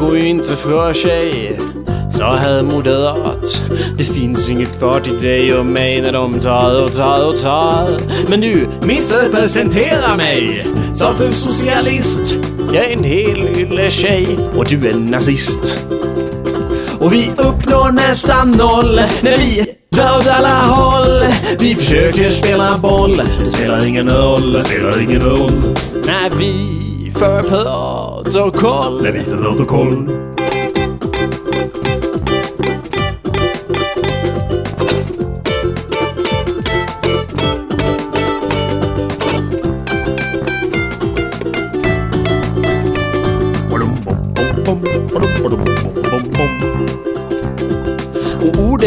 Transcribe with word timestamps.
går 0.00 0.18
ju 0.18 0.28
inte 0.28 0.56
för 0.56 0.92
sig. 0.92 1.58
Sa 2.10 2.36
här 2.36 2.62
moderat. 2.62 3.62
Det 3.98 4.04
finns 4.04 4.50
inget 4.50 4.78
kvar 4.78 5.00
till 5.00 5.18
dig 5.18 5.54
och 5.54 5.66
mig 5.66 6.00
när 6.00 6.12
de 6.12 6.40
tar 6.40 6.84
och 6.84 6.94
tar 6.94 7.28
och 7.28 7.38
tar. 7.38 7.88
Men 8.28 8.40
du 8.40 8.68
missrepresenterar 8.82 10.16
mig. 10.16 10.66
Sa 10.94 11.14
fru 11.14 11.32
socialist. 11.32 12.38
Jag 12.72 12.84
är 12.84 12.96
en 12.96 13.04
hel 13.04 13.90
tjej 13.90 14.38
och 14.56 14.64
du 14.64 14.88
är 14.88 14.94
nazist. 14.94 15.78
Och 17.00 17.12
vi 17.12 17.30
uppnår 17.30 17.92
nästan 17.92 18.50
noll 18.50 19.00
när 19.20 19.36
vi 19.36 19.66
drar 19.90 20.18
åt 20.18 20.26
alla 20.26 20.62
håll. 20.62 21.20
Vi 21.58 21.74
försöker 21.74 22.30
spela 22.30 22.78
boll, 22.78 23.22
det 23.38 23.46
spelar 23.46 23.86
ingen 23.86 24.10
roll, 24.10 24.52
det 24.52 24.62
spelar 24.62 25.02
ingen 25.02 25.20
roll. 25.20 25.52
När 26.06 26.30
vi 26.38 27.12
för 27.14 27.42
protokoll. 28.24 29.02
När 29.02 29.12
vi 29.12 29.24
för 29.24 29.36
protokoll. 29.36 30.10
Och 45.14 45.44
orden 45.44 45.79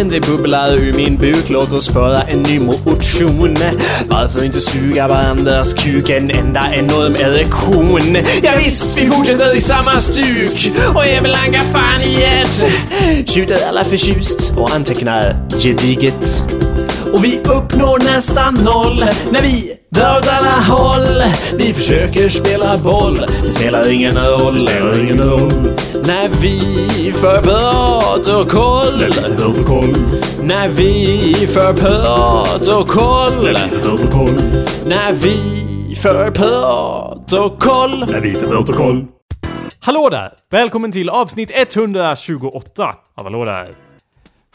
det 0.09 0.19
bubblar 0.19 0.71
ur 0.73 0.93
min 0.93 1.17
buk. 1.17 1.49
Låt 1.49 1.73
oss 1.73 1.89
föra 1.89 2.21
en 2.21 2.41
ny 2.41 2.59
motion. 2.59 3.57
Varför 4.07 4.45
inte 4.45 4.61
suga 4.61 5.07
varandras 5.07 5.73
kuk? 5.73 6.09
En 6.09 6.31
enda 6.31 6.75
enorm 6.75 7.15
erektion. 7.15 8.17
Ja, 8.43 8.51
visst, 8.57 8.97
vi 8.97 9.05
fortsätter 9.05 9.55
i 9.55 9.61
samma 9.61 10.01
stuk. 10.01 10.71
Och 10.95 11.05
är 11.05 11.21
väl 11.21 11.35
kan 11.53 11.63
fan 11.73 12.01
i 12.01 12.23
ett. 12.23 12.65
Tjuter 13.29 13.57
alla 13.69 13.83
förtjust 13.83 14.53
och 14.57 14.71
antecknar 14.71 15.35
gediget. 15.63 16.43
Och 17.13 17.23
vi 17.23 17.39
uppnår 17.39 18.13
nästan 18.13 18.53
noll 18.53 19.05
när 19.31 19.41
vi 19.41 19.73
drar 19.89 20.17
åt 20.17 20.27
alla 20.27 20.75
håll. 20.75 21.23
Vi 21.53 21.73
försöker 21.73 22.29
spela 22.29 22.77
boll, 22.77 23.25
det 23.43 23.51
spelar 23.51 23.91
ingen 23.91 24.17
roll. 24.17 24.53
Det 24.53 24.59
spelar 24.59 24.99
ingen 25.03 25.19
roll. 25.23 25.51
När 26.07 26.29
vi 26.29 27.11
för 27.11 27.41
protokoll. 27.41 28.99
När 30.43 30.69
vi 30.69 31.33
för 31.47 31.73
protokoll. 31.73 33.37
När 34.85 35.13
vi 35.13 35.95
för 35.95 36.31
protokoll. 36.31 37.99
När 37.99 38.21
vi 38.21 38.33
för 38.33 38.47
protokoll. 38.47 39.05
Hallå 39.79 40.09
där! 40.09 40.33
Välkommen 40.51 40.91
till 40.91 41.09
avsnitt 41.09 41.51
128 41.53 42.95
av 43.15 43.23
Hallå 43.23 43.45
där! 43.45 43.73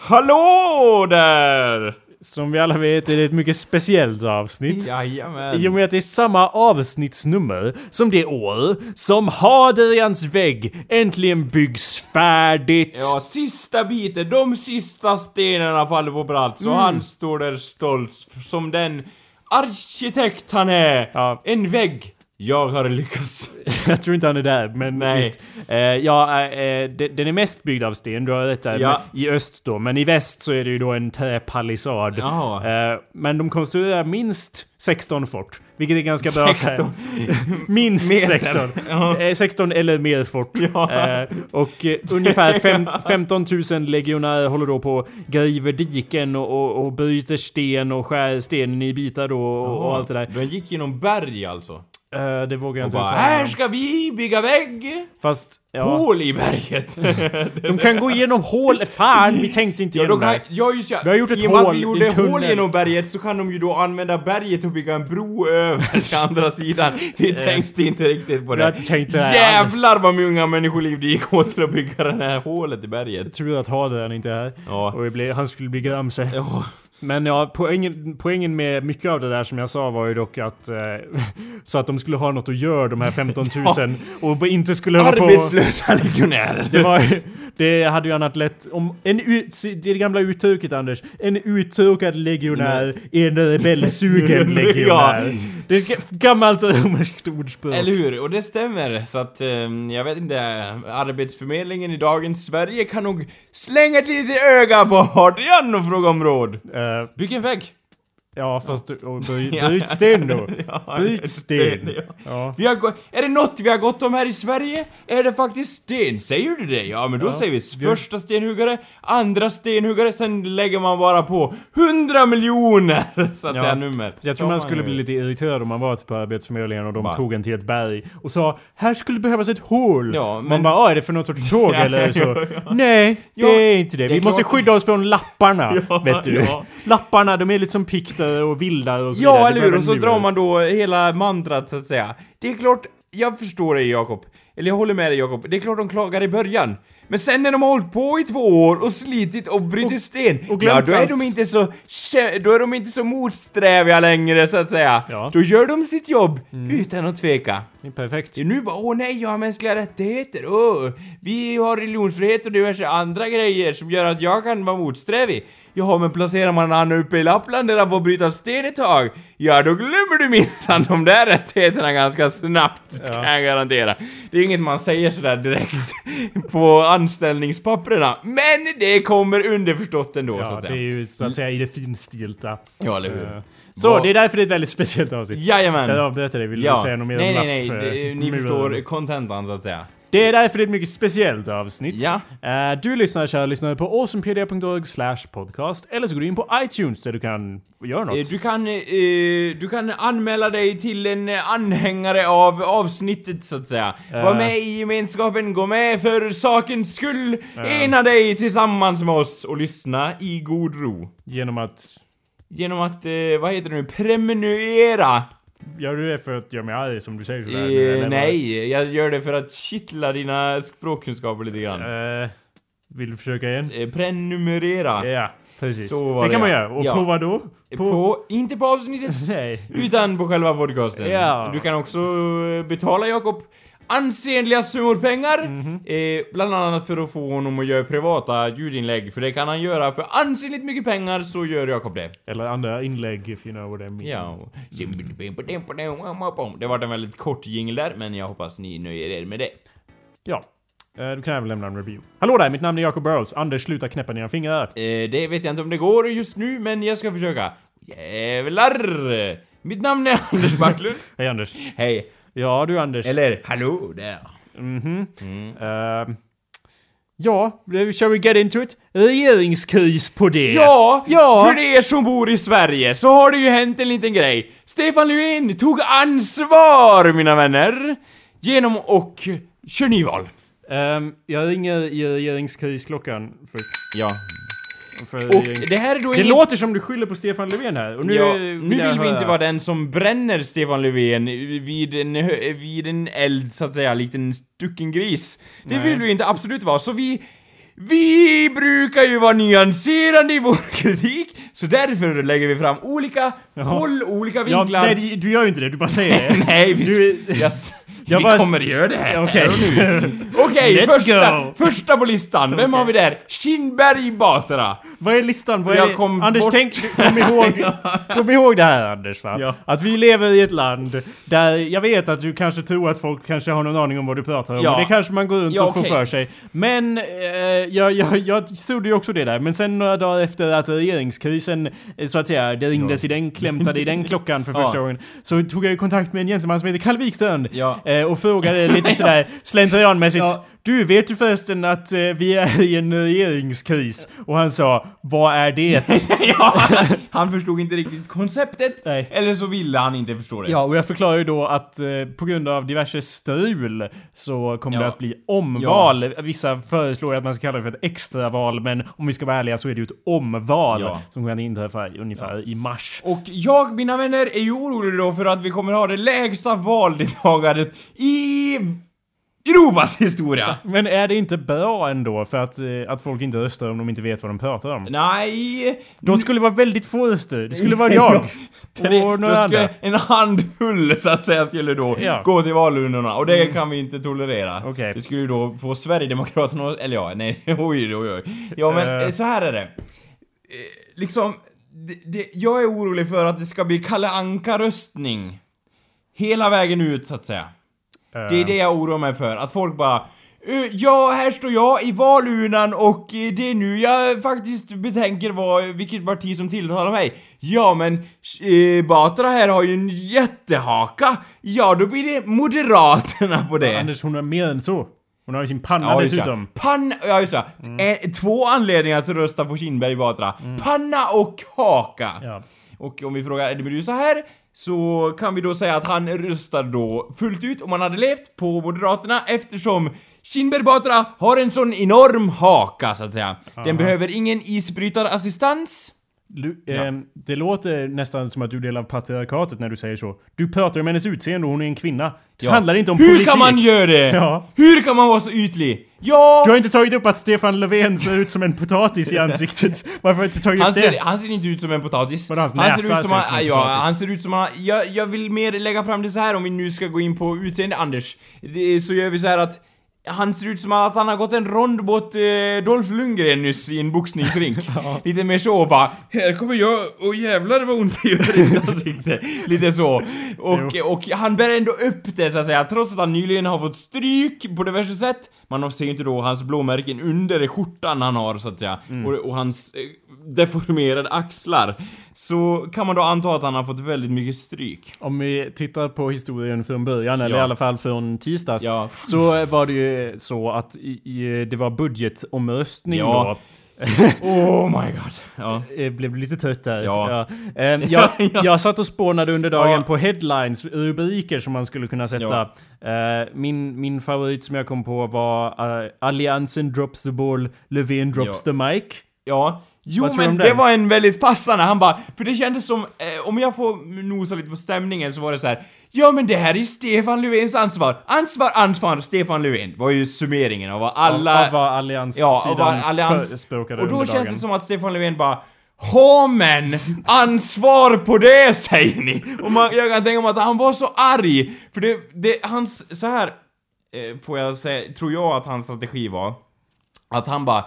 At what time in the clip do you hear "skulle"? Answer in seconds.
75.48-75.68, 81.98-82.16, 84.74-84.98, 124.60-124.82, 128.94-129.20, 376.16-376.36, 377.54-377.76, 381.46-381.74, 385.00-385.20, 501.66-501.86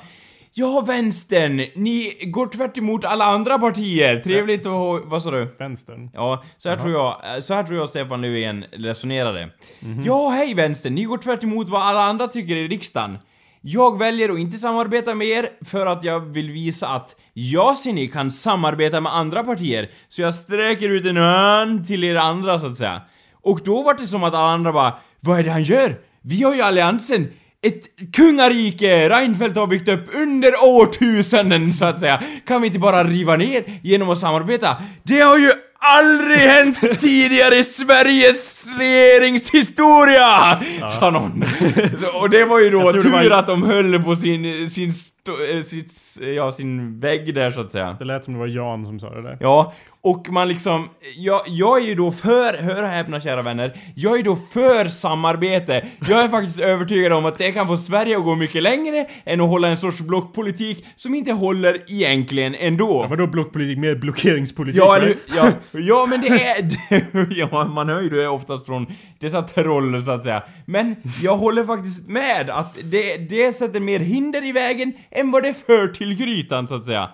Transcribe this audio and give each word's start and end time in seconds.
Ja, 0.54 0.84
vänstern, 0.88 1.56
ni 1.76 2.14
går 2.26 2.48
tvärt 2.48 2.78
emot 2.78 3.06
alla 3.06 3.26
andra 3.26 3.60
partier. 3.60 4.20
Trevligt 4.20 4.66
att 4.66 4.72
ha... 4.72 5.00
Vad 5.04 5.24
sa 5.24 5.32
du? 5.32 5.56
Vänstern. 5.60 6.10
Ja, 6.14 6.44
så 6.58 6.70
här, 6.70 6.78
tror 6.78 6.92
jag, 6.92 7.44
så 7.44 7.54
här 7.54 7.64
tror 7.64 7.80
jag 7.80 7.90
Stefan 7.90 8.22
Löfven 8.22 8.66
resonerade. 8.72 9.50
Mhm. 9.80 10.04
Ja, 10.06 10.30
hej 10.30 10.54
vänstern, 10.54 10.96
ni 10.96 11.04
går 11.04 11.18
tvärt 11.18 11.44
emot 11.44 11.70
vad 11.70 11.82
alla 11.82 12.02
andra 12.04 12.28
tycker 12.28 12.56
i 12.56 12.68
riksdagen. 12.68 13.18
Jag 13.62 14.00
väljer 14.00 14.30
att 14.30 14.40
inte 14.40 14.58
samarbeta 14.58 15.16
med 15.16 15.28
er 15.28 15.50
för 15.66 15.86
att 15.86 16.04
jag 16.04 16.20
vill 16.20 16.52
visa 16.52 16.88
att 16.88 17.16
jag 17.34 17.78
ser 17.78 17.94
ni 17.94 18.08
kan 18.08 18.32
samarbeta 18.32 19.02
med 19.02 19.16
andra 19.16 19.44
partier. 19.44 19.90
Så 20.10 20.22
jag 20.22 20.34
sträcker 20.36 20.90
ut 20.90 21.06
en 21.06 21.18
hand 21.18 21.88
till 21.88 22.04
er 22.04 22.16
andra 22.16 22.60
så 22.60 22.68
att 22.68 22.78
säga. 22.78 23.02
Och 23.42 23.62
då 23.64 23.84
var 23.84 23.94
det 23.94 24.08
som 24.08 24.24
att 24.24 24.34
alla 24.34 24.52
andra 24.52 24.72
bara 24.74 24.94
Vad 25.20 25.40
är 25.40 25.44
det 25.44 25.52
han 25.52 25.64
gör? 25.64 25.96
Vi 26.22 26.44
har 26.44 26.54
ju 26.54 26.62
alliansen! 26.62 27.28
Ett 27.68 28.12
kungarike 28.16 29.10
Reinfeldt 29.10 29.58
har 29.58 29.68
byggt 29.68 29.90
upp 29.90 30.10
under 30.16 30.52
årtusenden 30.64 31.74
så 31.74 31.86
att 31.86 32.00
säga. 32.00 32.22
Kan 32.48 32.62
vi 32.62 32.68
inte 32.68 32.80
bara 32.80 33.04
riva 33.04 33.36
ner 33.38 33.64
genom 33.84 34.10
att 34.10 34.18
samarbeta? 34.18 34.78
Det 35.04 35.20
har 35.22 35.38
ju 35.38 35.52
aldrig 35.80 36.38
hänt 36.40 37.00
tidigare 37.00 37.56
i 37.56 37.64
Sveriges 37.64 38.68
regeringshistoria! 38.80 40.60
Sa 41.00 41.10
någon. 41.10 41.44
Så, 42.02 42.20
och 42.20 42.30
det 42.30 42.46
var 42.46 42.60
ju 42.60 42.70
då 42.70 42.92
tur 42.92 43.10
var- 43.10 43.38
att 43.38 43.48
de 43.48 43.64
höll 43.64 44.04
på 44.04 44.16
sin, 44.16 44.70
sin, 44.70 44.92
sitt, 45.64 45.92
ja, 46.36 46.52
sin 46.52 47.00
vägg 47.00 47.36
där 47.36 47.52
så 47.52 47.62
att 47.62 47.72
säga. 47.72 47.96
Det 48.00 48.06
lät 48.06 48.26
som 48.26 48.34
det 48.34 48.40
var 48.40 48.48
Jan 48.48 48.86
som 48.86 49.00
sa 49.00 49.10
det 49.10 49.22
där. 49.22 49.38
Ja, 49.40 49.74
och 50.04 50.30
man 50.30 50.48
liksom, 50.48 50.90
jag, 51.18 51.42
jag 51.46 51.82
är 51.84 51.88
ju 51.88 51.96
då 51.96 52.12
för, 52.12 52.64
hör 52.64 52.84
och 52.84 52.90
häpna 52.90 53.22
kära 53.22 53.42
vänner, 53.42 53.78
jag 53.96 54.20
är 54.20 54.24
då 54.24 54.36
för 54.36 54.88
samarbete. 54.88 55.86
Jag 56.10 56.24
är 56.24 56.30
faktiskt 56.30 56.60
övertygad 56.72 57.14
om 57.14 57.26
att 57.26 57.38
det 57.38 57.52
kan 57.52 57.68
få 57.68 57.78
Sverige 57.78 58.18
att 58.18 58.24
gå 58.24 58.36
mycket 58.36 58.64
längre 58.64 59.08
än 59.26 59.42
att 59.42 59.50
hålla 59.50 59.68
en 59.68 59.78
sorts 59.78 60.02
blockpolitik 60.02 60.86
som 60.96 61.16
inte 61.16 61.32
håller 61.32 61.92
egentligen 61.92 62.56
ändå. 62.56 63.08
Vadå 63.10 63.28
blockpolitik? 63.28 63.78
Mer 63.78 63.96
blockeringspolitik? 63.96 64.82
Ja, 64.82 64.96
eller? 64.96 65.06
eller, 65.06 65.18
ja, 65.36 65.52
ja, 65.72 66.06
men 66.10 66.22
det 66.22 66.28
är... 66.28 67.40
ja, 67.40 67.66
man 67.66 67.90
hör 67.90 68.02
ju 68.02 68.10
det 68.10 68.28
oftast 68.28 68.66
från 68.66 68.88
dessa 69.20 69.42
troll, 69.42 70.04
så 70.04 70.12
att 70.12 70.24
säga. 70.24 70.44
Men 70.66 70.96
jag 71.22 71.38
håller 71.38 71.66
faktiskt 71.66 72.10
med 72.10 72.50
att 72.50 72.78
det, 72.84 73.18
det 73.30 73.54
sätter 73.54 73.80
mer 73.80 74.00
hinder 74.00 74.46
i 74.46 74.52
vägen 74.52 74.94
än 75.12 75.32
vad 75.32 75.44
det 75.44 75.54
för 75.54 75.88
till 75.88 76.14
grytan, 76.16 76.68
så 76.68 76.76
att 76.76 76.86
säga. 76.86 77.10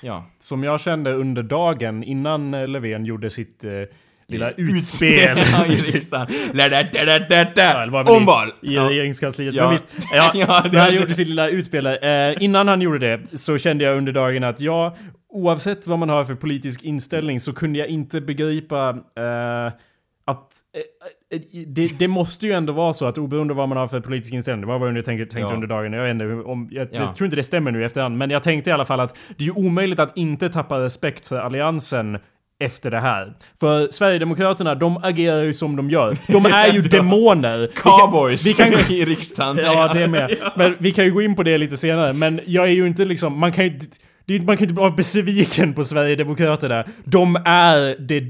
Ja. 0.00 0.26
Som 0.38 0.64
jag 0.64 0.80
kände 0.80 1.12
under 1.12 1.42
dagen 1.42 2.04
innan 2.04 2.54
eh, 2.54 2.68
Löfven 2.68 3.04
gjorde 3.04 3.30
sitt 3.30 3.64
eh, 3.64 3.70
lilla 4.28 4.50
Utspel 4.50 5.38
utspel. 5.38 5.66
i 5.70 5.74
riksdagen. 5.92 6.26
Ja, 7.56 8.04
Omval! 8.16 8.48
I, 8.62 8.74
Ja. 8.74 8.88
regeringskansliet. 8.90 9.54
Ja. 9.54 9.62
Men 9.62 9.70
visst, 9.70 9.86
ja, 10.12 10.30
Ja, 10.34 10.60
det- 10.64 10.72
när 10.72 10.80
han 10.80 10.94
gjorde 10.94 11.14
sitt 11.14 11.28
lilla 11.28 11.48
utspel. 11.48 11.86
Eh, 11.86 12.42
innan 12.42 12.68
han 12.68 12.80
gjorde 12.80 12.98
det 12.98 13.38
så 13.38 13.58
kände 13.58 13.84
jag 13.84 13.96
under 13.96 14.12
dagen 14.12 14.44
att 14.44 14.60
ja, 14.60 14.96
oavsett 15.28 15.86
vad 15.86 15.98
man 15.98 16.08
har 16.08 16.24
för 16.24 16.34
politisk 16.34 16.82
inställning 16.82 17.40
så 17.40 17.52
kunde 17.52 17.78
jag 17.78 17.88
inte 17.88 18.20
begripa 18.20 18.88
eh, 18.90 19.72
att 20.24 20.48
eh, 20.74 20.80
det, 21.66 21.98
det 21.98 22.08
måste 22.08 22.46
ju 22.46 22.52
ändå 22.52 22.72
vara 22.72 22.92
så 22.92 23.06
att 23.06 23.18
oberoende 23.18 23.54
vad 23.54 23.68
man 23.68 23.78
har 23.78 23.86
för 23.86 24.00
politisk 24.00 24.32
inställning, 24.34 24.60
det 24.60 24.66
var 24.66 24.78
vad 24.78 24.96
jag 24.96 25.04
tänkte, 25.04 25.38
Ja. 25.40 25.54
under 25.54 25.66
dagen, 25.66 25.92
jag 25.92 26.02
vet 26.02 26.10
inte 26.10 26.24
om, 26.50 26.68
jag, 26.70 26.88
Ja. 26.92 26.98
jag 26.98 27.16
tror 27.16 27.24
inte 27.26 27.36
det 27.36 27.42
stämmer 27.42 27.70
nu 27.70 27.80
i 27.82 27.84
efterhand, 27.84 28.18
men 28.18 28.30
jag 28.30 28.42
tänkte 28.42 28.70
i 28.70 28.72
alla 28.72 28.84
fall 28.84 29.00
att 29.00 29.16
det 29.36 29.44
är 29.44 29.46
ju 29.46 29.52
omöjligt 29.52 29.98
att 29.98 30.16
inte 30.16 30.48
tappa 30.48 30.80
respekt 30.80 31.26
för 31.26 31.38
alliansen 31.38 32.18
efter 32.64 32.90
det 32.90 33.00
här. 33.00 33.34
För 33.60 33.88
Sverigedemokraterna, 33.90 34.74
de 34.74 34.96
agerar 34.96 35.42
ju 35.44 35.54
som 35.54 35.76
de 35.76 35.90
gör. 35.90 36.16
De 36.32 36.46
är 36.52 36.72
ju 36.72 36.82
demoner. 36.82 37.58
Vi 37.58 37.66
kan- 37.82 37.98
Cowboys 37.98 38.46
Vi 38.46 38.52
kan, 38.52 38.72
i 38.90 39.04
riksdagen. 39.04 39.56
Ja, 39.56 39.92
det 39.92 40.06
med. 40.08 40.36
Men 40.56 40.76
vi 40.78 40.92
kan 40.92 41.04
ju 41.04 41.10
gå 41.12 41.22
in 41.22 41.34
på 41.36 41.42
det 41.42 41.58
lite 41.58 41.76
senare. 41.76 42.12
Men 42.12 42.40
jag 42.46 42.64
är 42.66 42.72
ju 42.72 42.86
inte 42.86 43.04
liksom, 43.04 43.38
man 43.38 43.52
kan 43.52 43.64
ju 43.64 43.70
är- 44.26 44.40
Man 44.46 44.56
kan 44.56 44.68
inte 44.68 44.80
vara 44.80 44.90
besviken 44.90 45.74
på 45.74 45.84
Sverigedemokraterna. 45.84 46.84
De 47.04 47.36
är, 47.44 47.96
det, 48.08 48.20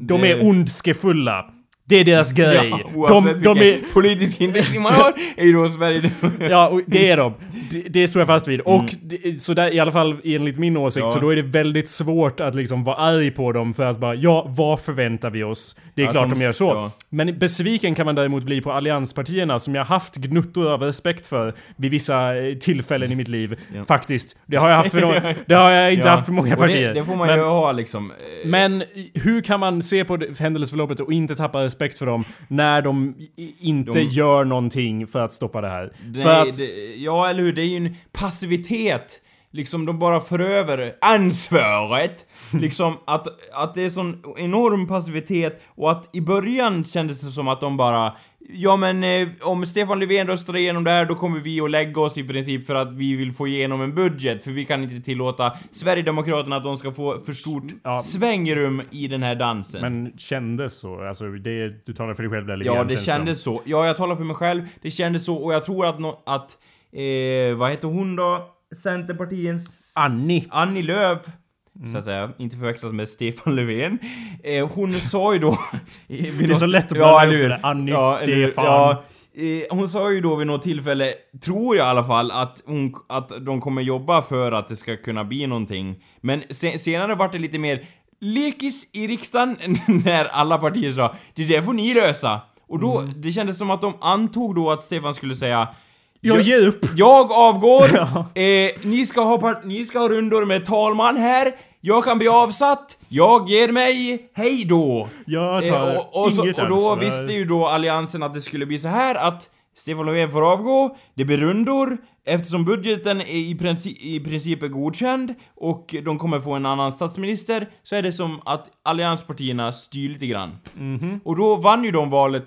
de 0.00 0.24
är 0.24 0.46
ondskefulla. 0.46 1.44
Det 1.88 1.96
är 1.96 2.04
deras 2.04 2.32
grej. 2.32 2.70
Ja, 2.94 3.08
de, 3.08 3.40
de 3.42 3.58
är, 3.58 3.92
politisk 3.92 4.40
inriktning 4.40 4.82
man 4.82 4.92
har, 4.92 5.12
är 5.36 5.44
ju 5.44 5.52
då 5.52 5.68
Sverige... 5.68 6.10
Ja, 6.50 6.68
och 6.68 6.80
det 6.86 7.10
är 7.10 7.16
de. 7.16 7.34
Det, 7.70 7.80
det 7.88 8.08
står 8.08 8.20
jag 8.20 8.26
fast 8.26 8.48
vid. 8.48 8.60
Och 8.60 8.84
det, 9.02 9.42
så 9.42 9.54
där, 9.54 9.74
i 9.74 9.80
alla 9.80 9.92
fall 9.92 10.16
enligt 10.24 10.58
min 10.58 10.76
åsikt, 10.76 10.98
Mm. 11.02 11.06
Ja. 11.08 11.14
så 11.14 11.20
då 11.20 11.32
är 11.32 11.36
det 11.36 11.42
väldigt 11.42 11.88
svårt 11.88 12.40
att 12.40 12.54
liksom 12.54 12.84
vara 12.84 12.96
arg 12.96 13.30
på 13.30 13.52
dem 13.52 13.74
för 13.74 13.84
att 13.84 13.98
bara, 14.00 14.14
ja, 14.14 14.44
vad 14.48 14.80
förväntar 14.80 15.30
vi 15.30 15.42
oss? 15.42 15.80
Det 15.94 16.02
är 16.02 16.06
Att 16.06 16.12
klart 16.12 16.30
de- 16.30 16.38
de, 16.38 16.44
gör 16.44 16.52
så. 16.52 16.64
ja. 16.64 16.90
Men 17.10 17.38
besviken 17.38 17.94
kan 17.94 18.06
man 18.06 18.14
däremot 18.14 18.42
bli 18.44 18.60
på 18.60 18.72
allianspartierna 18.72 19.58
som 19.58 19.74
jag 19.74 19.84
haft 19.84 20.16
gnuttor 20.16 20.72
av 20.72 20.82
respekt 20.82 21.26
för 21.26 21.54
vid 21.76 21.90
vissa 21.90 22.36
eh, 22.36 22.54
tillfällen 22.54 23.12
i 23.12 23.14
mitt 23.14 23.28
liv. 23.28 23.56
Ja. 23.76 23.84
Faktiskt. 23.84 24.36
Det 24.46 24.56
har 24.56 24.68
jag 24.68 24.76
haft 24.76 24.90
för, 24.90 25.00
no- 25.00 25.34
det 25.46 25.54
har 25.54 25.70
jag 25.70 25.92
inte 25.92 26.06
Ja. 26.06 26.10
haft 26.10 26.24
för 26.26 26.32
många 26.32 26.56
partier. 26.56 26.88
Det, 26.88 26.94
det 27.00 27.04
får 27.04 27.16
man 27.16 27.26
men, 27.26 27.38
ju 27.38 27.44
ha 27.44 27.72
liksom. 27.72 28.10
eh, 28.10 28.48
men 28.48 28.82
hur 29.14 29.40
kan 29.40 29.60
man 29.60 29.82
se 29.82 30.04
på 30.04 30.18
händelseförloppet 30.38 31.00
och 31.00 31.12
inte 31.12 31.36
tappa 31.36 31.62
respekt 31.62 31.77
för 31.78 32.06
dem 32.06 32.24
när 32.48 32.82
de 32.82 33.14
inte 33.58 33.92
De- 33.92 34.02
gör 34.02 34.44
någonting 34.44 35.06
för 35.06 35.24
att 35.24 35.32
stoppa 35.32 35.60
det 35.60 35.68
här? 35.68 35.92
Nej, 36.04 36.22
för 36.22 36.40
att, 36.40 36.58
det, 36.58 36.96
ja, 36.96 37.28
eller 37.30 37.42
hur? 37.42 37.52
Det 37.52 37.62
är 37.62 37.66
ju 37.66 37.76
en 37.76 37.94
passivitet. 38.12 39.20
Liksom, 39.50 39.86
de 39.86 39.98
bara 39.98 40.20
för 40.20 40.38
över 40.38 40.94
ansvaret. 41.00 42.26
liksom, 42.52 42.96
att, 43.06 43.26
att 43.52 43.74
det 43.74 43.84
är 43.84 43.90
sån 43.90 44.22
enorm 44.36 44.86
passivitet 44.86 45.62
och 45.68 45.90
att 45.90 46.16
i 46.16 46.20
början 46.20 46.84
kändes 46.84 47.20
det 47.20 47.30
som 47.30 47.48
att 47.48 47.60
de 47.60 47.76
bara 47.76 48.12
Ja 48.50 48.76
men 48.76 49.04
eh, 49.04 49.28
om 49.40 49.66
Stefan 49.66 50.00
Löfven 50.00 50.26
röstar 50.26 50.56
igenom 50.56 50.84
det 50.84 50.90
här 50.90 51.04
då 51.06 51.14
kommer 51.14 51.40
vi 51.40 51.60
att 51.60 51.70
lägga 51.70 52.00
oss 52.00 52.18
i 52.18 52.24
princip 52.24 52.66
för 52.66 52.74
att 52.74 52.92
vi 52.92 53.16
vill 53.16 53.32
få 53.32 53.48
igenom 53.48 53.80
en 53.80 53.94
budget 53.94 54.44
för 54.44 54.50
vi 54.50 54.64
kan 54.64 54.82
inte 54.82 55.00
tillåta 55.00 55.52
Sverigedemokraterna 55.70 56.56
att 56.56 56.64
de 56.64 56.76
ska 56.78 56.92
få 56.92 57.20
för 57.20 57.32
stort 57.32 57.64
Ja. 57.84 57.98
svängrum 58.00 58.82
i 58.90 59.08
den 59.08 59.22
här 59.22 59.34
dansen. 59.34 59.80
Men 59.80 60.18
kändes 60.18 60.74
så? 60.80 61.08
Alltså, 61.08 61.24
det, 61.24 61.86
du 61.86 61.92
talar 61.94 62.14
för 62.14 62.22
dig 62.22 62.32
själv 62.32 62.46
där 62.46 62.56
lite 62.56 62.70
Ja, 62.70 62.84
det 62.84 62.96
kändes 63.00 63.42
så. 63.42 63.62
Ja, 63.64 63.86
jag 63.86 63.96
talar 63.96 64.16
för 64.16 64.24
mig 64.24 64.36
själv. 64.36 64.62
Det 64.82 64.90
kändes 64.90 65.24
så 65.24 65.36
och 65.36 65.54
jag 65.54 65.64
tror 65.64 65.86
att, 65.86 65.98
no 65.98 66.22
att 66.26 66.58
eh, 66.92 67.56
vad 67.56 67.70
heter 67.70 67.88
hon 67.88 68.16
då? 68.16 68.54
Centerpartiets... 68.82 69.92
som. 69.92 70.02
Annie. 70.02 70.44
Annie 70.50 70.82
Lööf. 70.82 71.26
Mm. 71.78 71.92
Så 71.92 71.98
att 71.98 72.04
säga, 72.04 72.30
inte 72.38 72.56
förväxlas 72.56 72.92
med 72.92 73.08
Stefan 73.08 73.56
Löfven. 73.56 73.98
Eh, 74.44 74.68
hon 74.74 74.90
sa 74.90 75.32
ju 75.32 75.38
då... 75.38 75.58
Det 76.06 76.28
är 76.28 76.54
så 76.54 76.66
något- 76.66 76.72
lätt 76.72 76.84
att 76.84 76.98
blanda 76.98 77.22
eller 77.22 77.32
ihop 77.32 77.42
det 77.42 77.48
där. 77.48 77.60
Annie, 77.62 77.92
hur? 77.92 78.46
Stefan. 78.46 78.64
Ja, 78.64 79.02
eh, 79.36 79.76
hon 79.76 79.88
sa 79.88 80.12
ju 80.12 80.20
då 80.20 80.36
vid 80.36 80.46
något 80.46 80.62
tillfälle, 80.62 81.12
tror 81.44 81.76
jag 81.76 81.86
i 81.86 81.90
alla 81.90 82.04
fall, 82.04 82.30
att, 82.30 82.62
hon, 82.66 82.94
att 83.08 83.32
de 83.46 83.60
kommer 83.60 83.82
jobba 83.82 84.22
för 84.22 84.52
att 84.52 84.68
det 84.68 84.76
ska 84.76 84.96
kunna 84.96 85.24
bli 85.24 85.46
någonting. 85.46 85.96
Men 86.20 86.42
se, 86.50 86.78
senare 86.78 87.14
vart 87.14 87.32
det 87.32 87.38
lite 87.38 87.58
mer 87.58 87.84
lekis 88.20 88.90
i 88.92 89.06
riksdagen 89.06 89.56
när 90.04 90.24
alla 90.24 90.58
partier 90.58 90.92
sa 90.92 91.14
det 91.34 91.44
där 91.44 91.62
får 91.62 91.72
ni 91.72 91.94
lösa. 91.94 92.40
Och 92.68 92.78
då, 92.80 92.98
Mm. 92.98 93.12
det 93.20 93.32
kändes 93.32 93.58
som 93.58 93.70
att 93.70 93.80
de 93.80 93.92
antog 94.00 94.54
då 94.54 94.70
att 94.70 94.84
Stefan 94.84 95.14
skulle 95.14 95.36
säga 95.36 95.68
Jag 96.20 96.40
ger 96.40 96.66
upp. 96.66 96.86
jag 96.96 97.32
avgår, 97.32 97.98
eh, 98.38 98.70
ni, 98.82 99.06
ska 99.06 99.20
ha 99.20 99.60
ni 99.64 99.84
ska 99.84 99.98
ha 99.98 100.08
rundor 100.08 100.44
med 100.44 100.64
talman 100.64 101.16
här, 101.16 101.52
jag 101.80 102.04
kan 102.04 102.18
bli 102.18 102.28
avsatt, 102.28 102.98
jag 103.08 103.48
ger 103.50 103.72
mig, 103.72 104.28
hej 104.34 104.64
då! 104.64 105.08
Jag 105.26 105.66
tar 105.66 105.90
Eh, 105.90 105.96
och, 105.96 106.24
och, 106.24 106.32
så, 106.32 106.44
inget 106.44 106.58
och 106.58 106.68
då 106.68 106.74
ansvar. 106.74 106.96
visste 106.96 107.32
ju 107.32 107.44
då 107.44 107.66
alliansen 107.66 108.22
att 108.22 108.34
det 108.34 108.40
skulle 108.40 108.66
bli 108.66 108.78
så 108.78 108.88
här 108.88 109.14
att 109.14 109.50
Stefan 109.76 110.06
Löfven 110.06 110.30
får 110.30 110.52
avgå, 110.52 110.96
det 111.14 111.24
blir 111.24 111.38
rundor, 111.38 111.98
eftersom 112.26 112.64
budgeten 112.64 113.20
är 113.20 113.24
i, 113.24 113.54
princip, 113.54 114.02
i 114.02 114.20
princip 114.20 114.62
är 114.62 114.68
godkänd 114.68 115.34
och 115.56 115.94
de 116.04 116.18
kommer 116.18 116.40
få 116.40 116.52
en 116.54 116.66
annan 116.66 116.92
statsminister, 116.92 117.68
så 117.82 117.96
är 117.96 118.02
det 118.02 118.12
som 118.12 118.40
att 118.44 118.66
allianspartierna 118.84 119.72
styr 119.72 120.08
lite 120.08 120.26
grann. 120.26 120.50
Och 121.24 121.36
då 121.36 121.56
vann 121.56 121.84
ju 121.84 121.90
de 121.90 122.10
valet 122.10 122.46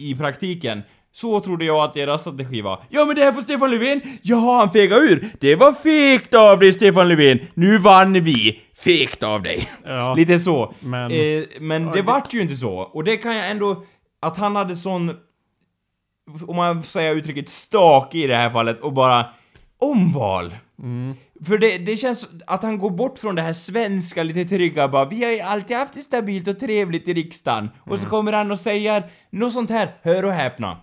i 0.00 0.14
praktiken. 0.14 0.82
Så 1.12 1.40
trodde 1.40 1.64
jag 1.64 1.84
att 1.84 1.94
deras 1.94 2.20
strategi 2.20 2.62
var. 2.62 2.82
Ja 2.88 3.04
men 3.04 3.16
det 3.16 3.22
här 3.22 3.32
får 3.32 3.40
Stefan 3.40 3.70
Löfven! 3.70 4.00
Jaha, 4.22 4.58
han 4.58 4.70
fegade 4.72 5.00
ur! 5.00 5.28
Det 5.40 5.56
var 5.56 5.72
fegt 5.72 6.34
av 6.34 6.58
dig 6.58 6.72
Stefan 6.72 7.08
Löfven! 7.08 7.38
Nu 7.54 7.78
vann 7.78 8.12
vi! 8.12 8.60
Fegt 8.76 9.22
av 9.22 9.42
dig! 9.42 9.68
Ja. 9.86 10.14
Lite 10.16 10.38
så. 10.38 10.74
Men- 10.80 11.10
eh, 11.10 11.42
men 11.60 11.86
det 11.92 12.02
vart 12.02 12.34
ju 12.34 12.40
inte 12.40 12.56
så. 12.56 12.72
Och 12.78 13.04
det 13.04 13.16
kan 13.16 13.36
jag 13.36 13.50
ändå... 13.50 13.84
Att 14.22 14.36
han 14.36 14.56
hade 14.56 14.76
sån... 14.76 15.10
Om 16.46 16.56
man 16.56 16.82
säger 16.82 17.14
uttrycket 17.14 17.48
stak 17.48 18.14
i 18.14 18.26
det 18.26 18.36
här 18.36 18.50
fallet 18.50 18.80
och 18.80 18.92
bara... 18.92 19.26
Omval! 19.80 20.54
För 21.46 21.58
det, 21.58 21.78
det 21.78 21.96
känns 21.96 22.28
att 22.46 22.62
han 22.62 22.78
går 22.78 22.90
bort 22.90 23.18
från 23.18 23.34
det 23.34 23.42
här 23.42 23.52
svenska 23.52 24.22
lite 24.22 24.44
trygga 24.44 24.88
bara 24.88 25.04
Vi 25.04 25.24
har 25.24 25.32
ju 25.32 25.40
alltid 25.40 25.76
haft 25.76 25.92
det 25.94 26.00
stabilt 26.00 26.48
och 26.48 26.58
trevligt 26.58 27.08
i 27.08 27.14
riksdagen. 27.14 27.70
Och 27.86 27.98
så 27.98 28.06
kommer 28.06 28.32
han 28.32 28.50
och 28.50 28.58
säger 28.58 29.10
något 29.30 29.52
sånt 29.52 29.70
här, 29.70 29.94
hör 30.02 30.24
och 30.24 30.32
häpna. 30.32 30.76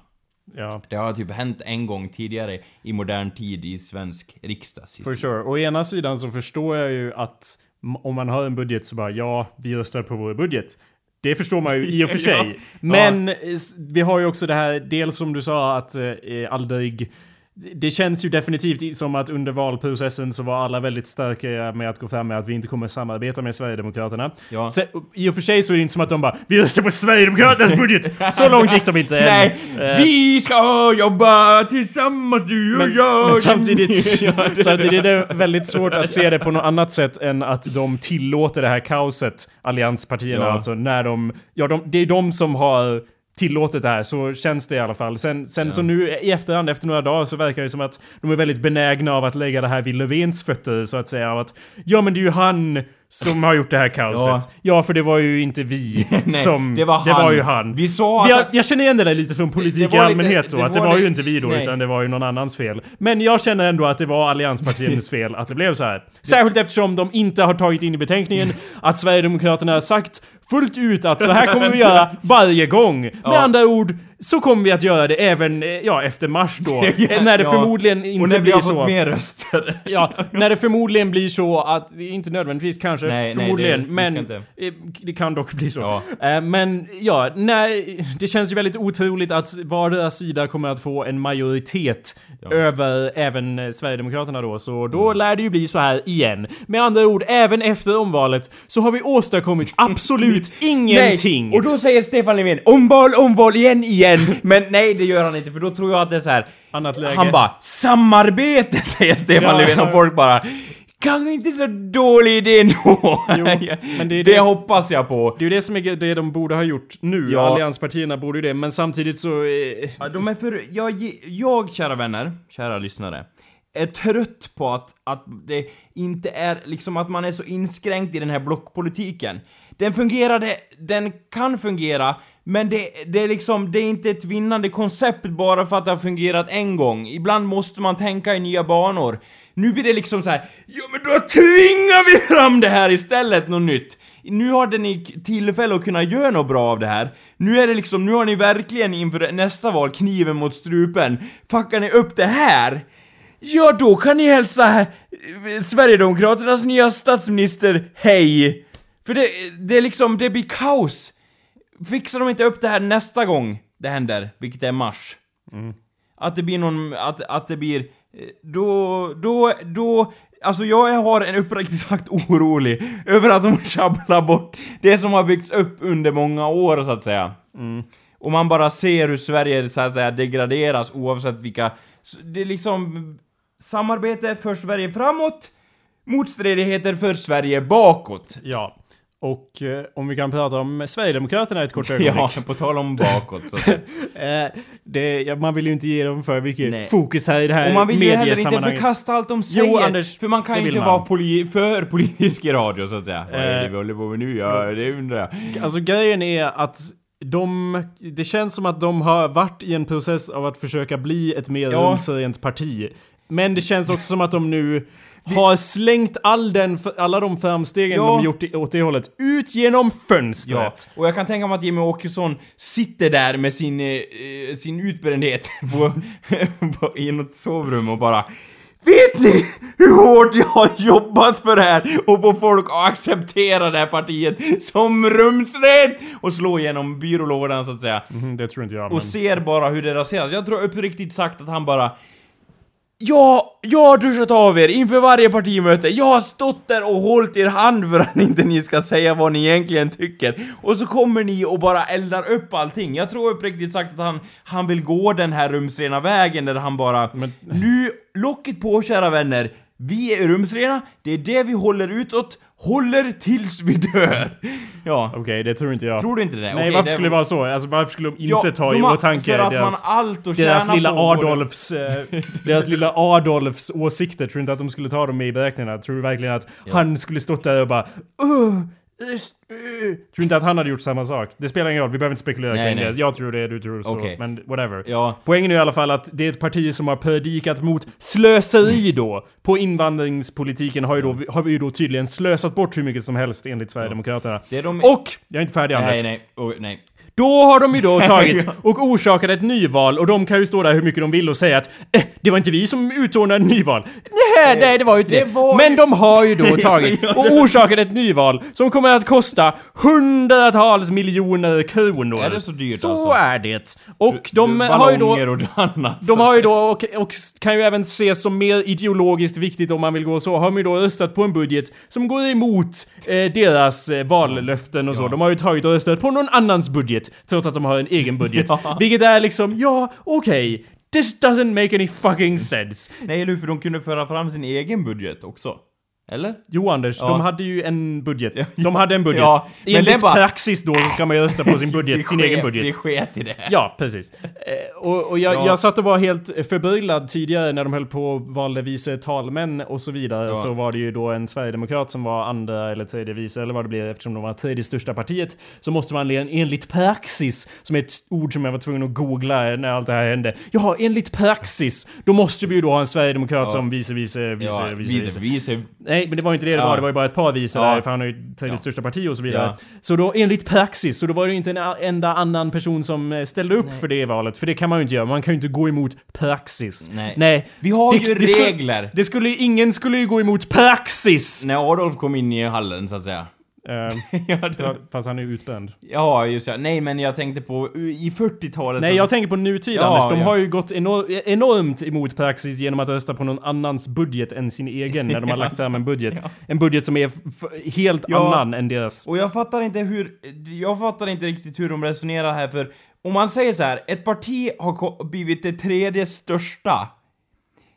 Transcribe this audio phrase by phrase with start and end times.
[0.56, 0.82] Ja.
[0.90, 5.18] Det har typ hänt en gång tidigare i modern tid i svensk For riksdagshistoria.
[5.18, 5.44] sure.
[5.44, 7.58] Å ena sidan så förstår jag ju att
[8.04, 10.78] om man har en budget så bara ja, vi röstar på vår budget.
[11.22, 12.34] Det förstår man ju i och för sig.
[12.36, 12.54] Ja.
[12.80, 13.36] Men eh,
[13.90, 16.14] vi har ju också det här, dels som du sa att eh,
[16.50, 17.12] aldrig
[17.76, 22.00] det känns ju definitivt som att under valprocessen så var alla väldigt starka med att
[22.00, 24.32] gå fram med att vi inte kommer samarbeta med Sverigedemokraterna.
[24.50, 24.70] Ja.
[24.70, 26.82] Sen, I och för sig så är det inte som att de bara Vi röstar
[26.82, 28.12] på Sverigedemokraternas budget!
[28.34, 29.26] Så långt gick de inte än.
[29.26, 29.56] Nej!
[29.92, 33.32] Eh, vi ska jobba tillsammans du och men, jag!
[33.32, 33.98] men samtidigt,
[34.64, 37.98] samtidigt är det väldigt svårt att se det på något annat sätt än att de
[37.98, 40.52] tillåter det här kaoset, allianspartierna Ja.
[40.52, 41.34] alltså, när de...
[41.54, 43.02] Ja, de, det är de som har
[43.40, 45.18] tillåtit det här, så känns det i alla fall.
[45.18, 48.32] Sen, sen så nu i efterhand, efter några dagar, så verkar det som att de
[48.32, 51.32] är väldigt benägna av att lägga det här vid Löfvens fötter, så att säga.
[51.32, 51.54] Av att,
[51.86, 52.84] ja men det är ju han
[53.24, 54.28] som har gjort det här kaoset.
[54.28, 54.84] Ja, Ja.
[54.84, 56.76] för det var ju inte vi Nej, som...
[56.76, 57.74] det var Det var ju han.
[57.76, 60.58] Vi sa jag, jag känner igen det där lite från politik Det i allmänhet då,
[60.58, 61.62] det att det var var ju inte vi då, nej.
[61.62, 62.82] utan det var ju någon annans fel.
[62.98, 66.04] Men jag känner ändå att det var allianspartiernas fel att det blev så här.
[66.22, 68.48] Särskilt eftersom de inte har tagit in i betänkningen
[68.82, 73.02] att Sverigedemokraterna har sagt fullt ut att så här kommer vi göra varje gång.
[73.02, 73.38] Med Ja.
[73.40, 76.86] andra ord så kommer vi att göra det även, eh, ja, efter mars då.
[76.98, 77.52] Ja, när det ja.
[77.52, 78.68] förmodligen Och inte när vi blir har så.
[78.74, 79.80] fått mer röster.
[79.86, 83.92] Ja, när det förmodligen blir så att, inte nödvändigtvis kanske, Nej, nej, förmodligen, det- vi
[83.92, 85.80] men eh, det kan dock bli så.
[85.80, 86.02] Ja.
[86.30, 91.04] Eh, Men ja, nej, det känns ju väldigt otroligt att vardera sida kommer att få
[91.06, 92.20] en majoritet
[92.52, 95.18] över även eh, Sverigedemokraterna då, så då Mm.
[95.18, 96.48] lär det ju bli så här igen.
[96.68, 101.50] Med andra ord, även efter omvalet så har vi åstadkommit absolut ingenting.
[101.50, 104.15] Nej, och då säger Stefan Löfven omval, omval igen, igen.
[104.42, 106.46] Men nej, det gör han inte för då tror jag att det är så här.
[106.72, 107.16] Annat läge.
[107.16, 109.58] Han bara samarbete säger Stefan Ja.
[109.58, 110.44] Löfven och folk bara
[111.00, 112.76] Kanske inte så dålig idé ändå.
[113.38, 113.60] Jo, men
[114.10, 115.36] det är det det- hoppas jag på.
[115.40, 117.30] Det är ju det som är det de borde ha gjort nu.
[117.32, 117.40] Ja.
[117.52, 119.44] Allianspartierna borde ju det, men samtidigt så...
[119.44, 123.26] Eh, Ja, de är för, jag, jag, kära vänner, kära lyssnare,
[123.80, 128.20] är trött på att, att det inte är liksom att man är så inskränkt i
[128.20, 129.40] den här blockpolitiken.
[129.70, 130.48] Den fungerade,
[130.80, 132.16] den kan fungera,
[132.48, 135.92] men det, det är liksom, det är inte ett vinnande koncept bara för att det
[135.92, 137.08] har fungerat en gång.
[137.08, 139.20] Ibland måste man tänka i nya banor.
[139.54, 143.48] Nu blir det liksom så här, ja men då tvingar vi fram det här istället,
[143.48, 143.98] något nytt.
[144.24, 147.14] Nu hade ni tillfälle att kunna göra något bra av det här.
[147.38, 151.18] Nu är det liksom, nu har ni verkligen inför nästa val kniven mot strupen.
[151.52, 152.86] Fuckar ni upp det här?
[153.40, 158.66] Ja, då kan ni hälsa eh, Sverigedemokraternas nya statsminister hej.
[159.06, 159.28] För det,
[159.60, 161.12] det är liksom, det blir kaos.
[161.90, 165.18] Fixar de inte upp det här nästa gång det händer, vilket är mars.
[166.18, 167.88] Att det blir någon, att, att det blir,
[168.44, 174.58] då, då, då, alltså jag har en uppriktigt sagt orolig över att de sjabblar bort
[174.82, 177.32] det som har byggts upp under många år så att säga.
[178.20, 181.72] Och man bara ser hur Sverige så att säga degraderas oavsett vilka,
[182.24, 183.20] det är liksom
[183.62, 185.52] samarbete för Sverige framåt,
[186.06, 188.38] motstridigheter för Sverige bakåt.
[188.44, 188.76] ja.
[189.26, 192.16] Och eh, om vi kan prata om Sverigedemokraterna ett kort ögonblick.
[192.36, 193.72] Ja, på tal om bakåt så.
[194.20, 194.48] Eh,
[194.84, 196.88] det, ja, man vill ju inte ge dem för mycket Nej.
[196.88, 199.64] fokus här i det här Och man vill ju heller inte förkasta allt de Jo,
[199.66, 199.86] säger.
[199.86, 200.88] Anders, för man kan ju inte man.
[200.88, 203.26] vara poli för politisk i radio så att säga.
[203.32, 203.70] Vad är det Eh.
[203.72, 204.38] vi håller på med nu?
[204.38, 205.64] Ja, det undrar jag.
[205.64, 206.78] Alltså grejen är att
[207.26, 211.34] de, det känns som att de har varit i en process av att försöka bli
[211.34, 211.78] ett mer Ja.
[211.80, 212.90] rumsrent parti.
[213.30, 214.86] Men det känns också som att de nu
[215.26, 218.06] har slängt all den, alla de framstegen Ja.
[218.08, 220.90] de gjort i- åt det hållet ut genom Ja, fönstret.
[220.96, 224.80] och jag kan tänka mig att Jimmy Åkesson sitter där med sin, eh, eh, sin
[224.80, 225.92] utbrändhet på,
[226.80, 228.26] på, i något sovrum och bara
[228.86, 229.46] Vet ni
[229.78, 233.86] hur hårt jag har jobbat för det här och få folk att acceptera det här
[233.86, 238.04] partiet som rumsrent och slå igenom byrålådan så att säga.
[238.10, 238.84] Mhm, det tror inte jag.
[238.90, 238.98] Men...
[238.98, 240.32] Och ser bara hur det raseras.
[240.32, 241.92] Jag tror uppriktigt sagt att han bara
[242.98, 245.88] Jag, jag har duschat av er inför varje partimöte.
[245.90, 249.32] Jag har stått där och hållit er hand för att inte ni ska säga vad
[249.32, 250.56] ni egentligen tycker.
[250.62, 252.96] Och så kommer ni och bara eldar upp allting.
[252.96, 256.78] Jag tror uppriktigt sagt att han, han vill gå den här rumsrena vägen där han
[256.78, 257.10] bara...
[257.40, 259.52] Nu, locket på kära vänner.
[259.78, 264.30] Vi är rumsrena, det är det vi håller utåt, håller tills vi dör.
[264.84, 265.12] Ja.
[265.16, 266.02] Okej, det tror inte jag.
[266.02, 266.42] Tror du inte det?
[266.42, 267.46] Nej, Okej, varför det- skulle det vara så?
[267.46, 269.98] Alltså varför skulle de inte Ja, ta i de har- åtanke För att deras, man
[269.98, 271.72] allt att deras lilla Adolfs...
[271.72, 272.04] Eh,
[272.46, 274.26] deras lilla Adolfs åsikter?
[274.28, 275.78] Tror du inte att de skulle ta dem i beräkningarna?
[275.78, 277.88] Tror du verkligen att han skulle stått där och bara.
[278.98, 281.30] Tror du inte att han hade gjort samma sak?
[281.38, 282.94] Det spelar ingen roll, vi behöver inte spekulera Nej, kring nej.
[282.94, 283.00] det.
[283.00, 283.90] Jag tror det, du tror så.
[283.90, 284.16] Okej.
[284.20, 284.84] Men whatever.
[284.88, 285.20] Ja.
[285.26, 288.92] Poängen är i alla fall att det är ett parti som har predikat mot slöseri
[288.92, 289.28] då.
[289.44, 293.16] På invandringspolitiken har, ju då, har vi ju då tydligen slösat bort hur mycket som
[293.16, 294.42] helst enligt Sverigedemokraterna.
[294.50, 295.04] Det är de- Och!
[295.28, 295.92] Jag är inte färdig Anders.
[295.92, 296.84] Nej, nej, oh, nej.
[297.18, 300.64] Då har de ju då tagit och orsakat ett nyval och de kan ju stå
[300.64, 303.46] där hur mycket de vill och säga att eh, det var inte vi som utordnade
[303.46, 303.84] ett nyval.
[304.38, 305.26] Nej, nej det var ju inte det.
[305.26, 309.54] det Men de har ju då tagit och orsakat ett nyval som kommer att kosta
[309.74, 312.24] hundratals miljoner kronor.
[312.24, 313.14] Är det så dyrt Så alltså?
[313.20, 313.78] är det.
[313.98, 315.10] Och de du- har ju då...
[315.10, 316.08] och annat.
[316.08, 319.82] De har ju då, och, och kan ju även ses som mer ideologiskt viktigt om
[319.82, 322.68] man vill gå så, har de ju då röstat på en budget som går emot
[323.08, 325.08] eh, deras eh, vallöften och så.
[325.08, 327.88] De har ju tagit och röstat på någon annans budget, trots att de har en
[327.88, 328.46] egen budget.
[328.64, 328.78] Ja.
[328.80, 330.66] Vilket är liksom, ja, okej.
[330.94, 332.92] This doesn't make any fucking sense.
[333.02, 333.40] Nej, eller hur?
[333.40, 335.56] För de kunde föra fram sin egen budget också.
[336.12, 336.34] Eller?
[336.52, 337.08] Jo Anders, Ja.
[337.08, 338.54] de hade ju en budget.
[338.56, 339.22] De hade en budget.
[339.22, 342.08] Ja, men det Enligt bara- praxis då så ska man ju rösta på sin budget,
[342.08, 342.66] sin sket- egen budget.
[342.66, 343.36] Vi sket i det.
[343.52, 344.14] Ja, precis.
[344.24, 344.30] Eh,
[344.82, 345.46] och och jag, Ja.
[345.46, 349.62] jag satt och var helt förbryllad tidigare när de höll på och valde vice talmän
[349.62, 350.28] och så vidare.
[350.28, 350.36] Ja.
[350.36, 353.66] Så var det ju då en sverigedemokrat som var andra eller tredje vice, eller vad
[353.66, 355.38] det blir eftersom de var tredje största partiet.
[355.60, 358.94] Så måste man en- enligt praxis, som är ett ord som jag var tvungen att
[358.94, 360.34] googla när allt det här hände.
[360.52, 364.74] Ja, enligt praxis, då måste vi ju då ha en sverigedemokrat som vice, vice, vice,
[364.76, 365.62] vice, vice, vice.
[365.96, 366.66] Nej, men det var inte det det Ja.
[366.68, 366.76] var.
[366.76, 367.76] Det var ju bara ett par vice Ja.
[367.76, 368.58] där, för han har ju tredje Ja.
[368.58, 369.44] största parti och så vidare.
[369.44, 369.58] Ja.
[369.82, 373.12] Så då enligt praxis, så då var det ju inte en enda annan person som
[373.14, 374.38] eh, ställde upp för det valet.
[374.38, 375.06] För det kan man ju inte göra.
[375.06, 376.92] Man kan ju inte gå emot praxis.
[377.18, 377.48] Nej.
[377.60, 378.90] Vi har Det- ju det skulle- regler.
[378.94, 381.46] Det skulle ju, ingen skulle ju gå emot praxis!
[381.46, 383.26] När Adolf kom in i hallen, så att säga.
[383.70, 383.74] Eh,
[384.28, 385.72] ja, det, ja, fast han är ju utbränd.
[385.80, 386.58] ja, just det.
[386.58, 388.82] Nej, men jag tänkte på i 40-talet.
[388.82, 390.10] Nej, så- jag tänker på nutid Ja, Anders.
[390.12, 390.26] De ja.
[390.26, 394.52] har ju gått enor- enormt emot praxis genom att rösta på någon annans budget än
[394.52, 396.22] sin egen när de har lagt fram en budget.
[396.48, 397.12] En budget som är
[397.76, 398.28] helt Ja.
[398.28, 399.08] annan än deras.
[399.08, 400.12] Och jag fattar inte hur...
[400.62, 402.72] Jag fattar inte riktigt hur de resonerar här, för
[403.04, 406.88] om man säger så här, ett parti har blivit det tredje största.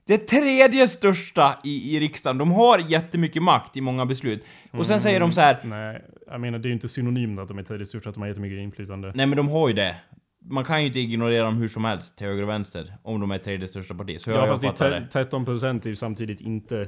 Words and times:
Det 0.09 0.19
tredje 0.19 0.89
största 0.89 1.59
i, 1.65 1.97
i 1.97 2.01
riksdagen. 2.01 2.39
De 2.39 2.51
har 2.53 2.79
jättemycket 2.79 3.43
makt 3.43 3.77
i 3.77 3.81
många 3.81 4.07
beslut. 4.07 4.45
Och 4.71 4.87
sen 4.87 5.01
säger 5.01 5.21
de 5.21 5.33
så 5.33 5.41
här, 5.41 5.57
Nej, 5.65 6.05
jag 6.31 6.41
menar 6.41 6.59
det 6.59 6.67
är 6.67 6.69
ju 6.71 6.75
inte 6.75 6.89
synonymt 6.89 7.39
att 7.41 7.49
de 7.49 7.59
är 7.59 7.63
tredje 7.63 7.87
största, 7.87 8.09
att 8.09 8.15
de 8.15 8.21
har 8.21 8.29
jättemycket 8.29 8.59
inflytande. 8.59 9.13
nej 9.15 9.27
men 9.27 9.37
de 9.37 9.49
har 9.49 9.69
ju 9.69 9.75
det. 9.75 9.97
Man 10.51 10.65
kan 10.65 10.81
ju 10.81 10.87
inte 10.87 11.01
ignorera 11.01 11.45
dem 11.45 11.57
hur 11.57 11.69
som 11.69 11.85
helst, 11.85 12.19
till 12.19 12.27
höger 12.27 12.43
och 12.43 12.49
vänster, 12.49 12.95
om 13.03 13.21
de 13.21 13.31
är 13.31 13.39
tredje 13.39 13.69
största 13.69 13.95
parti. 13.95 14.21
Så 14.21 14.31
jag, 14.31 14.37
Ja, 14.37 14.41
jag 14.41 14.49
fast 14.49 14.79
det 14.81 14.85
är 14.87 14.91
det. 14.91 15.01
te- 15.01 15.07
13 15.13 15.45
procent 15.45 15.85
är 15.87 15.91
ju 15.91 15.97
samtidigt 15.97 16.41
inte... 16.41 16.87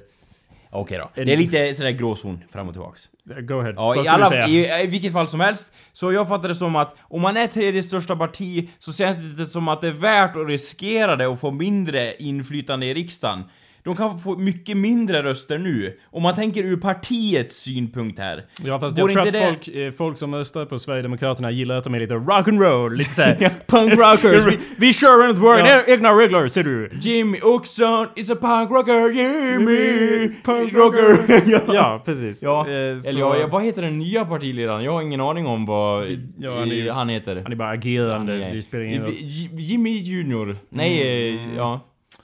Okej 0.73 0.99
då. 0.99 1.11
Det 1.15 1.33
är 1.33 1.37
lite 1.37 1.75
sådär 1.75 1.91
gråzon 1.91 2.45
fram 2.53 2.69
och 2.69 2.75
tillbaks. 2.75 3.09
Go 3.25 3.61
ahead. 3.61 3.73
Ja, 3.77 3.87
Vad 3.87 4.05
i, 4.05 4.09
alla, 4.09 4.29
säga? 4.29 4.47
i, 4.49 4.85
i 4.85 4.87
vilket 4.87 5.13
fall 5.13 5.29
som 5.29 5.41
helst. 5.41 5.73
Så 5.93 6.13
jag 6.13 6.29
fattar 6.29 6.49
det 6.49 6.55
som 6.55 6.77
att 6.77 6.97
om 7.01 7.21
man 7.21 7.37
är 7.37 7.47
tredje 7.47 7.83
största 7.83 8.17
parti 8.17 8.69
så 8.79 8.93
känns 8.93 9.37
det 9.37 9.47
som 9.47 9.69
att 9.69 9.81
det 9.81 9.89
är 9.89 9.93
värt 9.93 10.37
att 10.37 10.49
riskera 10.49 11.17
det 11.17 11.27
och 11.27 11.41
få 11.41 11.51
mindre 11.51 12.15
inflytande 12.19 12.87
i 12.87 12.95
riksdagen. 12.95 13.45
De 13.83 13.97
kan 13.97 14.19
få 14.19 14.37
mycket 14.37 14.77
mindre 14.77 15.23
röster 15.23 15.59
nu. 15.59 15.97
Om 16.11 16.23
man 16.23 16.35
tänker 16.35 16.63
ur 16.65 16.77
partiets 16.77 17.57
synpunkt 17.57 18.19
här. 18.19 18.45
Ja 18.65 18.79
fast 18.81 18.99
jag 18.99 19.11
tror 19.11 19.21
att 19.23 19.33
det- 19.33 19.47
folk, 19.49 19.69
eh, 19.69 19.91
folk 19.91 20.19
som 20.19 20.35
röstar 20.35 20.65
på 20.65 20.79
Sverigedemokraterna 20.79 21.51
gillar 21.51 21.75
att 21.75 21.85
de 21.85 21.95
är 21.95 22.01
lite 22.01 22.15
rock'n'roll, 22.15 22.91
lite 22.97 23.11
såhär 23.15 23.51
punkrockers. 23.67 24.45
vi, 24.53 24.59
vi 24.77 24.93
kör 24.93 25.27
runt 25.29 25.39
våra 25.39 25.69
Ja. 25.69 25.83
egna 25.87 26.09
regler, 26.11 26.49
ser 26.49 26.63
du. 26.65 26.91
Jimmy 27.01 27.39
Åkesson 27.41 28.07
is 28.17 28.31
a 28.31 28.37
punk 28.41 28.71
rocker, 28.71 29.11
Jimmy! 29.11 30.31
Punk 30.45 30.73
rocker! 30.73 31.43
ja. 31.51 31.61
Ja, 31.75 32.03
precis. 32.05 32.43
Ja, 32.43 32.61
Eh, 32.61 32.97
så- 32.97 33.09
eller 33.11 33.21
ja, 33.21 33.49
vad 33.53 33.65
heter 33.65 33.83
den 33.83 33.99
nya 33.99 34.25
partiledaren? 34.25 34.85
Jag 34.85 34.93
har 34.93 35.03
ingen 35.03 35.21
aning 35.21 35.47
om 35.47 35.67
vad 35.67 36.05
Ja, 36.39 36.59
han 36.59 36.73
är 36.73 36.91
han 36.91 37.09
heter. 37.09 37.41
Han 37.43 37.53
är 37.53 37.57
bara 37.57 37.69
agerande, 37.71 38.37
Nej. 38.39 38.51
det 38.55 38.63
spelar 38.63 38.85
ingen 38.85 39.03
roll. 39.05 39.13
Jimmy 39.59 39.91
Junior. 39.99 40.57
Nej, 40.69 41.31
Mm. 41.33 41.51
eh, 41.51 41.57
ja. 41.57 41.81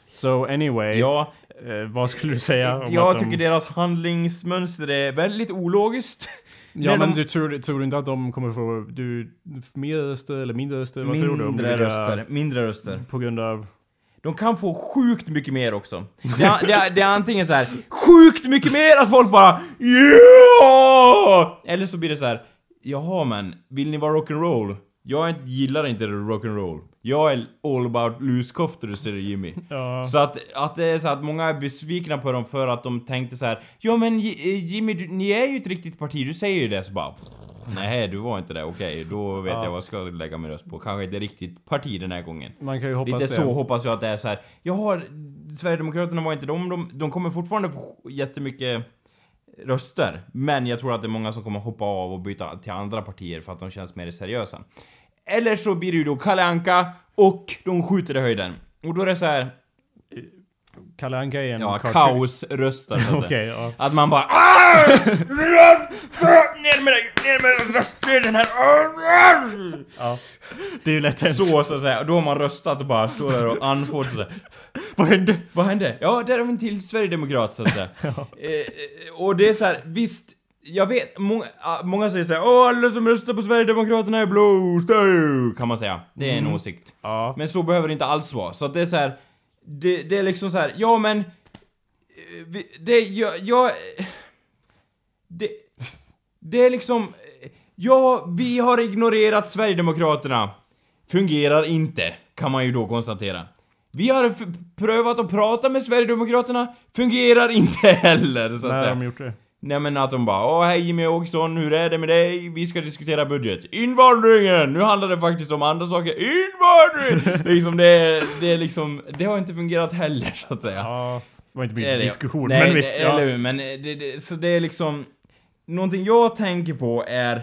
So 0.09 0.45
anyway, 0.45 0.99
Ja, 0.99 1.33
eh, 1.67 1.91
vad 1.91 2.11
skulle 2.11 2.33
du 2.33 2.41
säga 2.41 2.77
om 2.79 2.93
jag 2.93 3.09
att 3.11 3.19
de... 3.19 3.25
tycker 3.25 3.37
deras 3.37 3.67
handlingsmönster 3.67 4.91
är 4.91 5.13
väldigt 5.13 5.51
ologiskt. 5.51 6.29
Ja 6.73 6.97
men 6.97 7.09
de- 7.11 7.15
du 7.15 7.25
tror, 7.25 7.59
tror 7.59 7.85
inte 7.85 7.99
att 7.99 8.07
de 8.07 8.33
kommer 8.33 8.53
få 8.53 8.87
du, 8.89 9.31
mer 9.75 9.97
röster 10.03 10.35
eller 10.35 10.55
mindre 10.55 10.81
röster? 10.81 11.05
Vad 11.05 11.21
tror 11.21 11.37
du? 11.37 11.45
Mindre 11.45 11.79
röster, 11.79 12.25
mindre 12.29 12.67
röster. 12.67 13.01
På 13.11 13.19
grund 13.19 13.41
av... 13.41 13.67
De 14.23 14.35
kan 14.35 14.57
få 14.57 14.75
sjukt 14.95 15.29
mycket 15.29 15.55
mer 15.55 15.75
också. 15.75 16.05
Det, 16.39 16.45
är- 16.45 16.67
det, 16.67 16.73
är- 16.73 16.91
det 16.91 17.01
är 17.01 17.07
antingen 17.07 17.47
så 17.47 17.53
här 17.53 17.67
sjukt 17.91 18.45
mycket 18.49 18.73
mer 18.73 18.97
att 19.03 19.11
folk 19.11 19.31
bara 19.31 19.61
ja! 19.79 21.63
Eller 21.67 21.87
så 21.87 21.97
blir 21.97 22.09
det 22.11 22.17
så 22.17 22.25
här 22.25 22.43
jaha 22.83 23.25
men, 23.25 23.55
vill 23.71 23.91
ni 23.91 23.97
vara 23.97 24.13
rock'n'roll? 24.19 24.77
Jag 25.09 25.35
gillar 25.45 25.87
inte 25.87 26.05
rock'n'roll. 26.07 26.81
Jag 27.03 27.33
är 27.33 27.47
all 27.65 27.87
about 27.87 28.23
luskoftor, 28.23 28.95
säger 28.95 29.17
Jimmy. 29.17 29.55
Ja. 29.69 30.05
Så 30.05 30.19
att, 30.19 30.37
att 30.55 30.75
det 30.75 30.85
är 30.85 30.99
så 30.99 31.09
att 31.09 31.25
många 31.25 31.45
är 31.45 31.61
besvikna 31.61 32.19
på 32.19 32.33
dem 32.33 32.45
för 32.45 32.67
att 32.69 32.83
de 32.83 33.01
tänkte 33.01 33.37
så 33.37 33.47
här. 33.47 33.61
Ja 33.79 33.97
men 33.97 34.19
eh, 34.19 34.65
Jimmy, 34.65 34.95
du, 34.95 35.07
ni 35.09 35.31
är 35.31 35.47
ju 35.47 35.57
ett 35.57 35.67
riktigt 35.67 35.99
parti, 35.99 36.27
du 36.27 36.35
säger 36.35 36.63
ju 36.63 36.69
det 36.69 36.83
så 36.83 36.93
bara 36.93 37.15
Nej, 37.75 38.09
du 38.09 38.17
var 38.19 38.39
inte 38.39 38.55
det, 38.55 38.65
okej, 38.65 39.07
då 39.11 39.41
vet 39.41 39.53
Ja. 39.53 39.65
jag 39.65 39.71
vad 39.71 39.77
jag 39.77 39.85
ska 39.85 39.99
lägga 39.99 40.39
min 40.39 40.51
röst 40.51 40.71
på. 40.71 40.79
Kanske 40.79 41.05
inte 41.05 41.19
riktigt 41.19 41.65
parti 41.65 42.01
den 42.01 42.13
här 42.13 42.23
gången. 42.23 42.53
Man 42.61 42.81
kan 42.81 42.89
ju 42.89 42.95
hoppas 42.95 43.13
Lite 43.23 43.35
det. 43.35 43.43
så 43.43 43.53
hoppas 43.53 43.85
jag 43.85 43.95
att 43.95 44.01
det 44.01 44.09
är 44.09 44.17
så 44.17 44.29
här. 44.29 44.41
Jag 44.63 44.75
har... 44.75 45.03
Sverigedemokraterna 45.59 46.23
var 46.23 46.33
inte 46.33 46.47
de, 46.47 46.69
de, 46.69 46.89
de 46.93 47.11
kommer 47.11 47.31
fortfarande 47.31 47.71
få 47.71 48.11
jättemycket 48.11 48.85
röster. 49.65 50.23
Men 50.33 50.67
jag 50.67 50.79
tror 50.79 50.95
att 50.95 51.03
det 51.03 51.07
är 51.07 51.11
många 51.11 51.33
som 51.33 51.45
kommer 51.45 51.61
hoppa 51.61 51.85
av 51.85 52.13
och 52.13 52.21
byta 52.21 52.59
till 52.59 52.73
andra 52.73 53.03
partier 53.03 53.41
för 53.41 53.53
att 53.53 53.61
de 53.61 53.71
känns 53.71 53.95
mer 53.95 54.11
seriösa. 54.11 54.61
Eller 55.27 55.57
så 55.57 55.75
blir 55.75 55.93
det 55.93 55.99
ju 55.99 56.05
då 56.05 56.17
Kalle 56.17 56.45
Anka 56.45 56.93
och 57.15 57.57
de 57.65 57.83
skjuter 57.83 58.17
i 58.17 58.21
höjden. 58.21 58.53
Och 58.85 58.95
då 58.95 59.03
är 59.03 59.07
det 59.07 59.17
så 59.17 59.25
här. 59.25 59.51
Kalle 60.99 61.19
Anka 61.19 61.43
är 61.43 61.55
en 61.55 61.61
Ja, 61.61 61.79
säga. 62.29 63.01
Okej, 63.13 63.47
ja. 63.47 63.73
Att 63.77 63.95
man 63.95 64.11
bara 64.11 64.23
"Ah! 64.23 64.87
Ner 66.63 66.83
med 66.83 66.93
dig! 66.93 67.13
Ner 67.25 67.43
med 67.43 67.75
röstsedeln 67.77 68.35
här! 68.35 68.47
ja. 69.99 70.19
Det 70.85 70.91
är 70.91 70.95
ju 70.95 71.01
lätt 71.01 71.21
hänt. 71.21 71.35
Så 71.37 71.65
så 71.65 71.75
att 71.75 71.81
säga. 71.81 72.03
Då 72.05 72.15
har 72.15 72.21
man 72.21 72.39
röstat 72.39 72.81
och 72.81 72.87
bara 72.87 73.09
står 73.09 73.33
där 73.33 73.47
och 73.47 73.67
andfådd 73.67 74.07
sådär. 74.07 74.33
Vad 74.97 75.09
hände? 75.09 75.37
Vad 75.53 75.67
hände? 75.67 75.97
Ja, 76.01 76.23
där 76.27 76.39
har 76.39 76.45
vi 76.45 76.51
en 76.53 76.59
till 76.59 76.89
Sverigedemokrat 76.89 77.55
så 77.55 77.63
att 77.63 77.71
säga. 77.73 77.89
eh, 78.03 78.11
eh, 78.11 79.23
och 79.25 79.37
det 79.37 79.49
är 79.49 79.55
så 79.55 79.65
här, 79.65 79.77
visst, 79.85 80.33
jag 80.63 80.87
vet, 80.87 81.19
många, 81.19 81.45
ah, 81.61 81.83
många 81.83 82.11
säger 82.11 82.25
såhär 82.25 82.41
Åh, 82.45 82.69
alla 82.69 82.91
som 82.91 83.09
röstar 83.09 83.35
på 83.35 83.43
Sverigedemokraterna 83.43 84.19
är 84.19 84.27
blåsta, 84.27 84.95
kan 85.59 85.69
man 85.69 85.79
säga. 85.79 86.01
Det 86.15 86.31
är 86.31 86.39
en 86.39 86.47
åsikt. 86.47 86.93
Ja. 87.03 87.35
Men 87.39 87.49
så 87.49 87.63
behöver 87.63 87.89
det 87.89 87.93
inte 87.93 88.05
alls 88.05 88.33
vara. 88.33 88.53
Så 88.53 88.65
att 88.65 88.75
det 88.75 88.81
är 88.81 88.87
så 88.87 88.97
här, 88.97 89.13
det, 89.67 90.03
det 90.03 90.19
är 90.19 90.23
liksom 90.23 90.51
så 90.51 90.59
här, 90.59 90.75
ja 90.77 90.99
men... 90.99 91.19
eh, 91.19 91.25
Det, 92.81 93.01
jag, 93.01 93.39
jag... 93.39 93.71
Det, 95.29 95.49
det 96.41 96.65
är 96.67 96.71
liksom... 96.71 97.03
eh, 97.43 97.51
Ja, 97.79 98.25
vi 98.39 98.59
har 98.59 98.81
ignorerat 98.81 99.51
Sverigedemokraterna. 99.51 100.51
Fungerar 101.11 101.65
inte, 101.67 102.15
kan 102.35 102.53
man 102.53 102.65
ju 102.65 102.73
då 102.73 102.89
konstatera. 102.89 103.43
Vi 103.93 104.09
har 104.09 104.35
prövat 104.77 105.19
att 105.19 105.31
prata 105.31 105.69
med 105.69 105.83
Sverigedemokraterna, 105.83 106.75
fungerar 106.97 107.49
inte 107.49 107.87
heller, 108.03 108.49
så 108.49 108.55
att 108.55 108.63
När 108.63 108.71
har 108.71 108.79
säga. 108.79 108.91
de 108.95 109.03
gjort 109.05 109.19
det? 109.19 109.33
Nej 109.67 109.79
men 109.81 109.97
att 109.97 110.11
de 110.11 110.25
bara 110.25 110.47
Åh 110.47 110.65
hej 110.65 110.81
Jimmy 110.81 111.07
Åkesson, 111.07 111.57
hur 111.57 111.73
är 111.73 111.91
det 111.91 111.99
med 111.99 112.09
dig? 112.09 112.49
Vi 112.49 112.67
ska 112.67 112.81
diskutera 112.81 113.27
budget. 113.27 113.65
Invandringen! 113.73 114.73
Nu 114.73 114.81
handlar 114.81 115.09
det 115.09 115.21
faktiskt 115.21 115.53
om 115.53 115.63
andra 115.63 115.87
saker. 115.87 116.13
Invandring! 116.13 117.45
liksom 117.55 117.77
det, 117.77 117.85
är- 117.87 118.41
det 118.41 118.53
är 118.53 118.59
liksom, 118.59 119.03
det 119.19 119.25
har 119.25 119.39
inte 119.39 119.55
fungerat 119.55 119.93
heller 119.93 120.33
så 120.35 120.55
att 120.55 120.63
säga. 120.63 120.77
Ja, 120.77 121.23
det 121.53 121.59
var 121.59 121.65
inte 121.65 121.75
mycket 121.77 122.01
diskussion, 122.01 122.49
Nej, 122.49 122.61
men 122.61 122.75
visst. 122.75 123.01
Ja. 123.01 123.09
eller 123.19 123.27
hur, 123.31 123.39
men 123.39 123.57
det, 123.57 123.77
det, 123.95 124.23
så 124.23 124.35
det 124.35 124.49
är 124.49 124.61
liksom... 124.61 125.05
Någonting 125.69 126.05
jag 126.05 126.37
tänker 126.37 126.75
på 126.75 127.05
är 127.09 127.41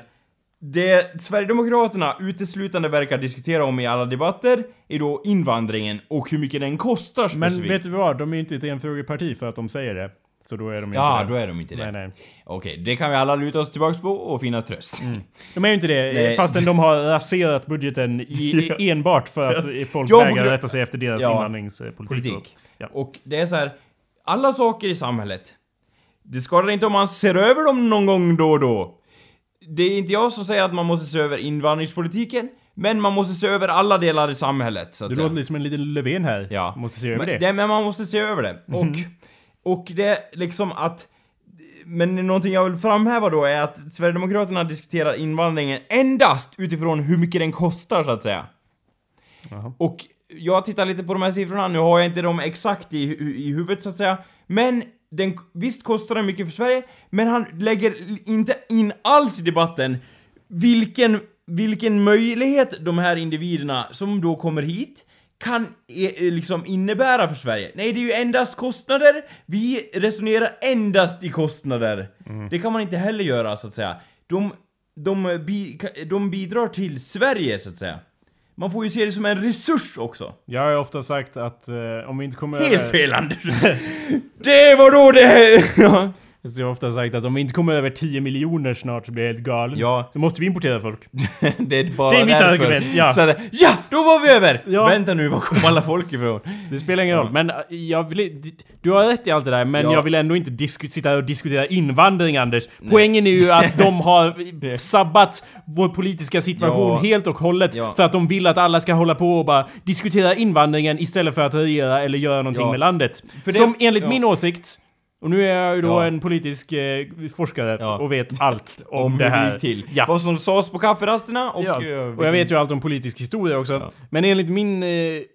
det 0.61 1.21
Sverigedemokraterna 1.21 2.15
uteslutande 2.19 2.89
verkar 2.89 3.17
diskutera 3.17 3.65
om 3.65 3.79
i 3.79 3.87
alla 3.87 4.05
debatter 4.05 4.63
är 4.89 4.99
då 4.99 5.21
invandringen 5.25 5.99
och 6.07 6.31
hur 6.31 6.37
mycket 6.37 6.61
den 6.61 6.77
kostar 6.77 7.21
Men 7.23 7.29
specifikt. 7.51 7.71
vet 7.71 7.83
du 7.83 7.89
vad? 7.89 8.17
De 8.17 8.31
är 8.33 8.37
ju 8.37 8.39
inte 8.39 8.55
ett 8.55 8.63
enfrågeparti 8.63 9.37
för 9.37 9.47
att 9.47 9.55
de 9.55 9.69
säger 9.69 9.93
det. 9.95 10.09
Så 10.45 10.55
då 10.55 10.69
är 10.69 10.81
de 10.81 10.83
inte 10.83 10.97
Ja, 10.97 11.23
det. 11.23 11.29
då 11.33 11.35
är 11.39 11.47
de 11.47 11.59
inte 11.61 11.75
det. 11.75 11.91
Nej, 11.91 12.07
nej. 12.07 12.11
Okej, 12.45 12.77
det 12.77 12.95
kan 12.95 13.09
vi 13.11 13.15
alla 13.15 13.35
luta 13.35 13.59
oss 13.59 13.71
tillbaks 13.71 13.97
på 14.01 14.09
och 14.09 14.41
finna 14.41 14.61
tröst. 14.61 15.03
De 15.53 15.65
är 15.65 15.69
ju 15.69 15.73
inte 15.75 15.87
det, 15.87 16.13
Nej. 16.13 16.35
fastän 16.37 16.65
de 16.65 16.79
har 16.79 16.95
raserat 17.03 17.65
budgeten 17.65 18.21
i, 18.21 18.71
enbart 18.89 19.29
för 19.29 19.55
att 19.55 19.87
folk 19.89 20.09
Ja, 20.11 20.19
vägrar 20.19 20.45
rätta 20.45 20.67
sig 20.67 20.81
efter 20.81 20.97
deras 20.97 21.21
Ja. 21.21 21.31
invandringspolitik. 21.31 22.07
politik. 22.07 22.55
Ja. 22.77 22.87
Och 22.93 23.13
det 23.23 23.39
är 23.39 23.45
så 23.45 23.55
här, 23.55 23.71
alla 24.25 24.53
saker 24.53 24.87
i 24.89 24.95
samhället, 24.95 25.53
det 26.23 26.39
skadar 26.41 26.69
inte 26.69 26.85
om 26.85 26.91
man 26.91 27.07
ser 27.07 27.35
över 27.35 27.65
dem 27.65 27.89
någon 27.89 28.05
gång 28.05 28.35
då 28.35 28.51
och 28.51 28.59
då. 28.59 28.95
Det 29.67 29.83
är 29.83 29.97
inte 29.97 30.13
jag 30.13 30.31
som 30.33 30.45
säger 30.45 30.63
att 30.63 30.73
man 30.73 30.85
måste 30.85 31.05
se 31.05 31.19
över 31.19 31.37
invandringspolitiken, 31.37 32.49
men 32.75 33.01
man 33.01 33.13
måste 33.13 33.33
se 33.33 33.47
över 33.47 33.67
alla 33.67 33.97
delar 33.97 34.31
i 34.31 34.35
samhället, 34.35 34.95
så 34.95 35.05
att 35.05 35.09
Du 35.09 35.15
säga. 35.15 35.23
låter 35.23 35.35
lite 35.35 35.47
som 35.47 35.55
en 35.55 35.63
liten 35.63 35.93
Löfven 35.93 36.23
här. 36.25 36.47
Ja. 36.51 36.73
Måste 36.77 36.99
se 36.99 37.07
över 37.13 37.25
men, 37.25 37.39
det. 37.41 37.53
men 37.53 37.67
man 37.69 37.83
måste 37.83 38.05
se 38.05 38.19
över 38.19 38.43
det. 38.43 38.59
Och, 38.77 38.85
och 39.63 39.91
det 39.95 40.29
liksom 40.33 40.71
att... 40.71 41.07
Men 41.85 42.15
någonting 42.27 42.53
jag 42.53 42.69
vill 42.69 42.79
framhäva 42.79 43.29
då 43.29 43.43
är 43.43 43.61
att 43.61 43.91
Sverigedemokraterna 43.91 44.63
diskuterar 44.63 45.13
invandringen 45.13 45.79
endast 45.89 46.55
utifrån 46.57 46.99
hur 46.99 47.17
mycket 47.17 47.41
den 47.41 47.51
kostar, 47.51 48.03
så 48.03 48.09
att 48.09 48.23
säga. 48.23 48.45
Jaha. 49.49 49.73
Och 49.77 50.05
jag 50.27 50.65
tittar 50.65 50.85
lite 50.85 51.03
på 51.03 51.13
de 51.13 51.21
här 51.21 51.31
siffrorna, 51.31 51.67
nu 51.67 51.79
har 51.79 51.99
jag 51.99 52.07
inte 52.07 52.21
dem 52.21 52.39
exakt 52.39 52.93
i, 52.93 53.03
i 53.19 53.51
huvudet 53.51 53.83
så 53.83 53.89
att 53.89 53.95
säga. 53.95 54.17
Men 54.47 54.83
den, 55.11 55.37
visst 55.53 55.83
kostar 55.83 56.15
den 56.15 56.25
mycket 56.25 56.45
för 56.45 56.53
Sverige, 56.53 56.83
men 57.09 57.27
han 57.27 57.45
lägger 57.59 57.93
inte 58.29 58.55
in 58.69 58.93
alls 59.01 59.39
i 59.39 59.41
debatten 59.41 59.97
vilken, 60.47 61.19
vilken 61.47 62.03
möjlighet 62.03 62.85
de 62.85 62.97
här 62.97 63.15
individerna 63.15 63.87
som 63.91 64.21
då 64.21 64.35
kommer 64.35 64.61
hit 64.61 65.05
kan 65.43 65.67
e, 65.87 66.31
liksom 66.31 66.63
innebära 66.65 67.27
för 67.27 67.35
Sverige. 67.35 67.71
Nej, 67.75 67.93
det 67.93 67.99
är 67.99 68.03
ju 68.03 68.11
endast 68.11 68.57
kostnader. 68.57 69.13
Vi 69.45 69.89
resonerar 69.93 70.49
endast 70.61 71.23
i 71.23 71.29
kostnader. 71.29 72.07
Det 72.49 72.59
kan 72.59 72.73
man 72.73 72.81
inte 72.81 72.97
heller 72.97 73.23
göra, 73.23 73.57
så 73.57 73.67
att 73.67 73.73
säga. 73.73 73.95
De, 74.29 74.53
de, 74.95 75.43
bi, 75.45 75.79
de 76.05 76.31
bidrar 76.31 76.67
till 76.67 77.05
Sverige, 77.05 77.59
så 77.59 77.69
att 77.69 77.77
säga. 77.77 77.99
Man 78.55 78.71
får 78.71 78.83
ju 78.83 78.89
se 78.89 79.05
det 79.05 79.11
som 79.11 79.25
en 79.25 79.41
resurs 79.43 79.97
också. 79.97 80.33
Jag 80.45 80.61
har 80.61 80.69
ju 80.69 80.77
ofta 80.77 81.01
sagt 81.01 81.37
att 81.37 81.67
eh, 81.67 82.09
om 82.09 82.17
vi 82.17 82.25
inte 82.25 82.37
kommer 82.37 82.59
Helt 82.59 82.73
över... 82.73 82.89
fel 82.89 83.13
Anders! 83.13 83.43
det 84.43 84.75
var 84.75 84.91
då 84.91 85.11
det... 85.11 86.13
Så 86.47 86.61
jag 86.61 86.67
har 86.67 86.71
ofta 86.71 86.91
sagt 86.91 87.15
att 87.15 87.25
om 87.25 87.33
vi 87.33 87.41
inte 87.41 87.53
kommer 87.53 87.73
över 87.73 87.89
10 87.89 88.21
miljoner 88.21 88.73
snart 88.73 89.05
så 89.05 89.11
blir 89.11 89.23
jag 89.23 89.33
helt 89.33 89.45
galen. 89.45 89.79
Ja. 89.79 90.09
Så 90.13 90.19
måste 90.19 90.41
vi 90.41 90.47
importera 90.47 90.79
folk. 90.79 90.99
det 91.57 91.79
är 91.79 91.97
bara 91.97 92.09
Det 92.09 92.17
är 92.17 92.25
mitt 92.25 92.39
därför. 92.39 92.65
argument, 92.65 92.93
ja. 92.95 93.11
Så 93.13 93.21
att, 93.21 93.37
ja, 93.51 93.69
då 93.89 93.97
var 93.97 94.21
vi 94.25 94.29
över! 94.29 94.63
Ja. 94.67 94.85
Vänta 94.87 95.13
nu, 95.13 95.27
var 95.27 95.39
kom 95.39 95.57
alla 95.65 95.81
folk 95.81 96.13
ifrån? 96.13 96.39
Det 96.71 96.79
spelar 96.79 97.03
ingen 97.03 97.17
roll. 97.17 97.31
Men 97.31 97.49
eh, 97.49 97.55
jag 97.69 98.09
vill, 98.09 98.41
du 98.81 98.91
har 98.91 99.03
rätt 99.07 99.27
i 99.27 99.31
allt 99.31 99.45
det 99.45 99.51
där, 99.51 99.65
men 99.65 99.83
Ja. 99.85 99.93
jag 99.93 100.01
vill 100.03 100.15
ändå 100.15 100.35
inte 100.35 100.67
sitta 100.67 101.13
och 101.13 101.23
diskutera 101.23 101.65
invandring, 101.65 102.37
Anders. 102.37 102.63
Poängen 102.89 103.27
är 103.27 103.31
ju 103.31 103.51
att 103.51 103.77
de 103.77 104.01
har 104.01 104.77
sabbat 104.77 105.45
vår 105.65 105.89
politiska 105.89 106.41
situation 106.41 106.89
Ja. 106.91 106.99
helt 106.99 107.27
och 107.27 107.37
hållet 107.39 107.73
för 107.73 107.99
att 108.03 108.11
de 108.11 108.27
vill 108.27 108.47
att 108.47 108.57
alla 108.57 108.79
ska 108.79 108.93
hålla 108.93 109.15
på 109.15 109.39
och 109.39 109.45
bara 109.45 109.67
diskutera 109.83 110.33
invandringen 110.35 110.99
istället 110.99 111.35
för 111.35 111.41
att 111.41 111.53
regera 111.53 112.01
eller 112.03 112.17
göra 112.17 112.37
någonting 112.41 112.71
med 112.71 112.79
landet. 112.79 113.23
Det- 113.45 113.53
Som 113.53 113.75
enligt 113.79 114.07
min 114.07 114.23
åsikt 114.23 114.79
och 115.23 115.29
nu 115.29 115.43
är 115.43 115.55
jag 115.55 115.75
ju 115.75 115.81
då 115.81 115.87
Ja. 115.87 116.05
en 116.05 116.19
politisk 116.19 116.71
eh, 116.73 117.07
forskare 117.35 117.77
Ja. 117.79 117.97
och 117.97 118.11
vet 118.11 118.41
allt 118.41 118.83
om, 118.87 119.03
Om 119.03 119.17
det 119.17 119.23
hur 119.23 119.31
det 119.31 119.37
här. 119.37 119.51
gick 119.51 119.61
till. 119.61 119.85
Ja. 119.93 120.05
Vad 120.07 120.21
som 120.21 120.37
sades 120.37 120.69
på 120.69 120.79
kafferasterna 120.79 121.51
och... 121.51 121.63
Ja, 121.63 121.83
eh, 121.83 122.17
och 122.17 122.25
jag 122.25 122.31
vet 122.31 122.51
ju 122.51 122.55
allt 122.55 122.71
om 122.71 122.79
politisk 122.81 123.19
historia 123.21 123.57
också. 123.57 123.73
Ja. 123.73 123.91
Men 124.09 124.25
enligt 124.25 124.49
min 124.49 124.83
eh, 124.83 124.89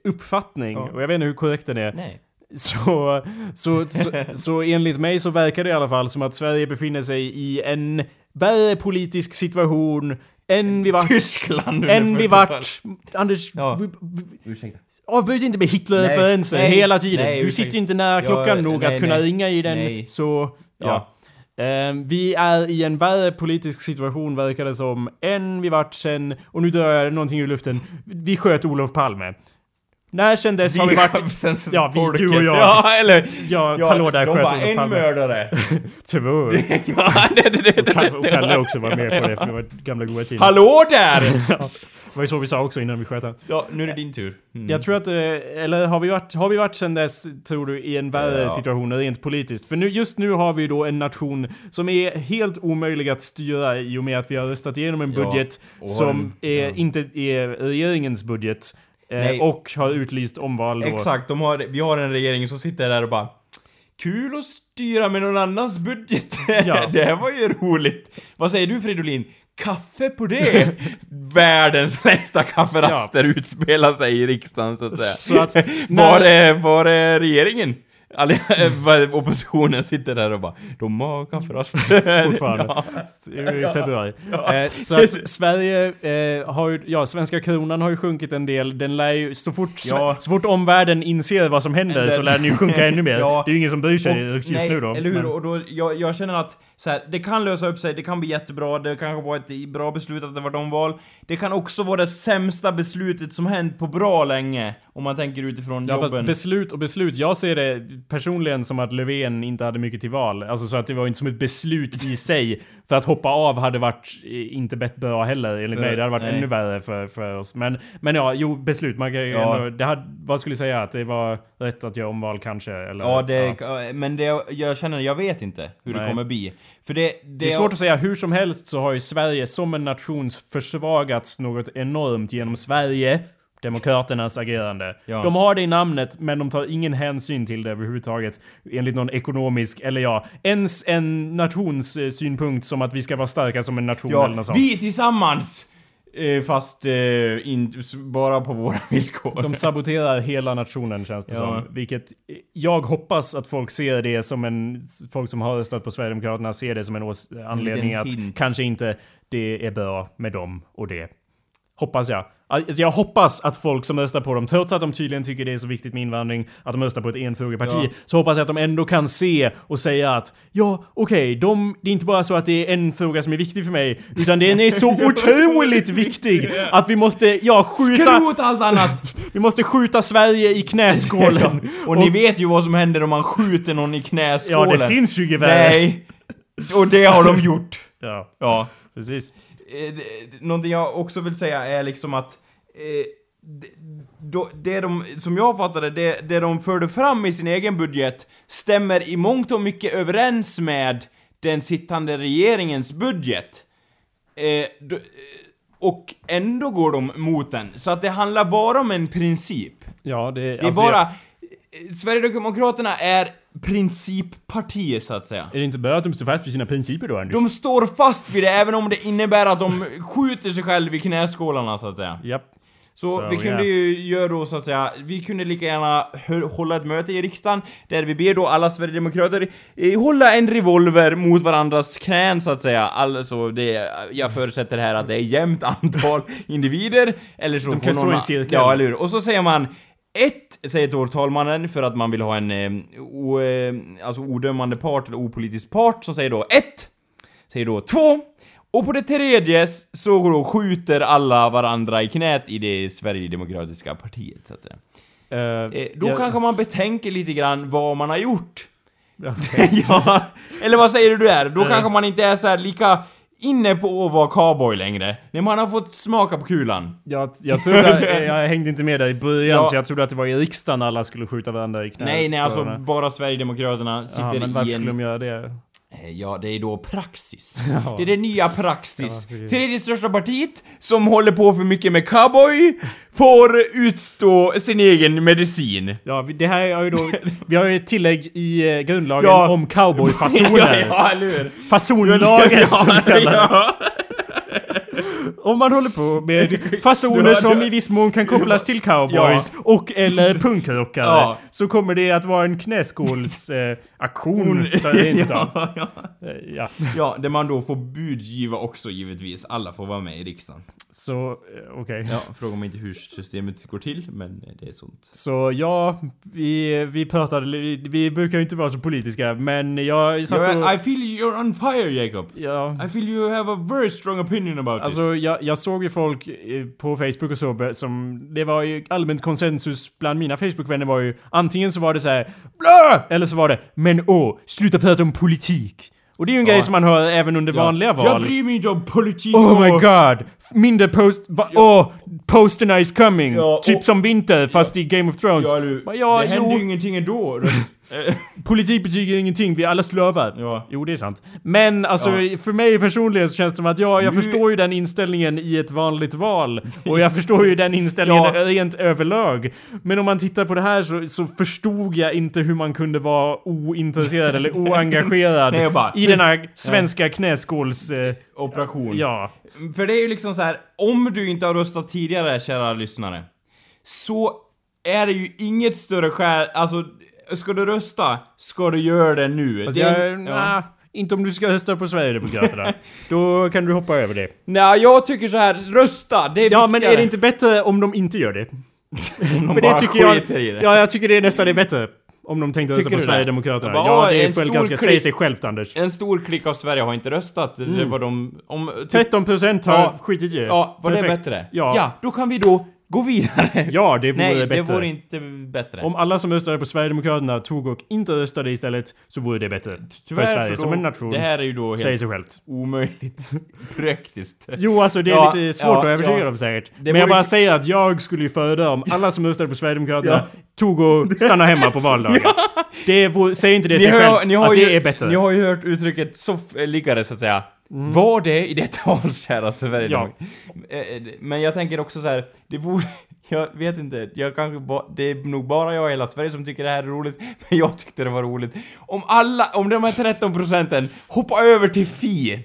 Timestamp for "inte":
1.14-1.26, 15.42-15.58, 17.78-17.94, 56.74-57.00, 109.44-109.64, 111.06-111.18, 114.56-114.76, 125.42-125.70, 158.62-158.96, 171.92-172.04, 215.64-215.78, 262.04-262.24, 268.70-268.84, 312.66-312.78, 318.42-318.56, 338.56-338.68, 362.14-362.40, 371.30-371.46, 380.92-381.14, 387.02-387.18, 387.94-388.18, 396.94-397.10, 404.86-405.20, 407.90-408.12, 423.56-423.68, 433.78-434.10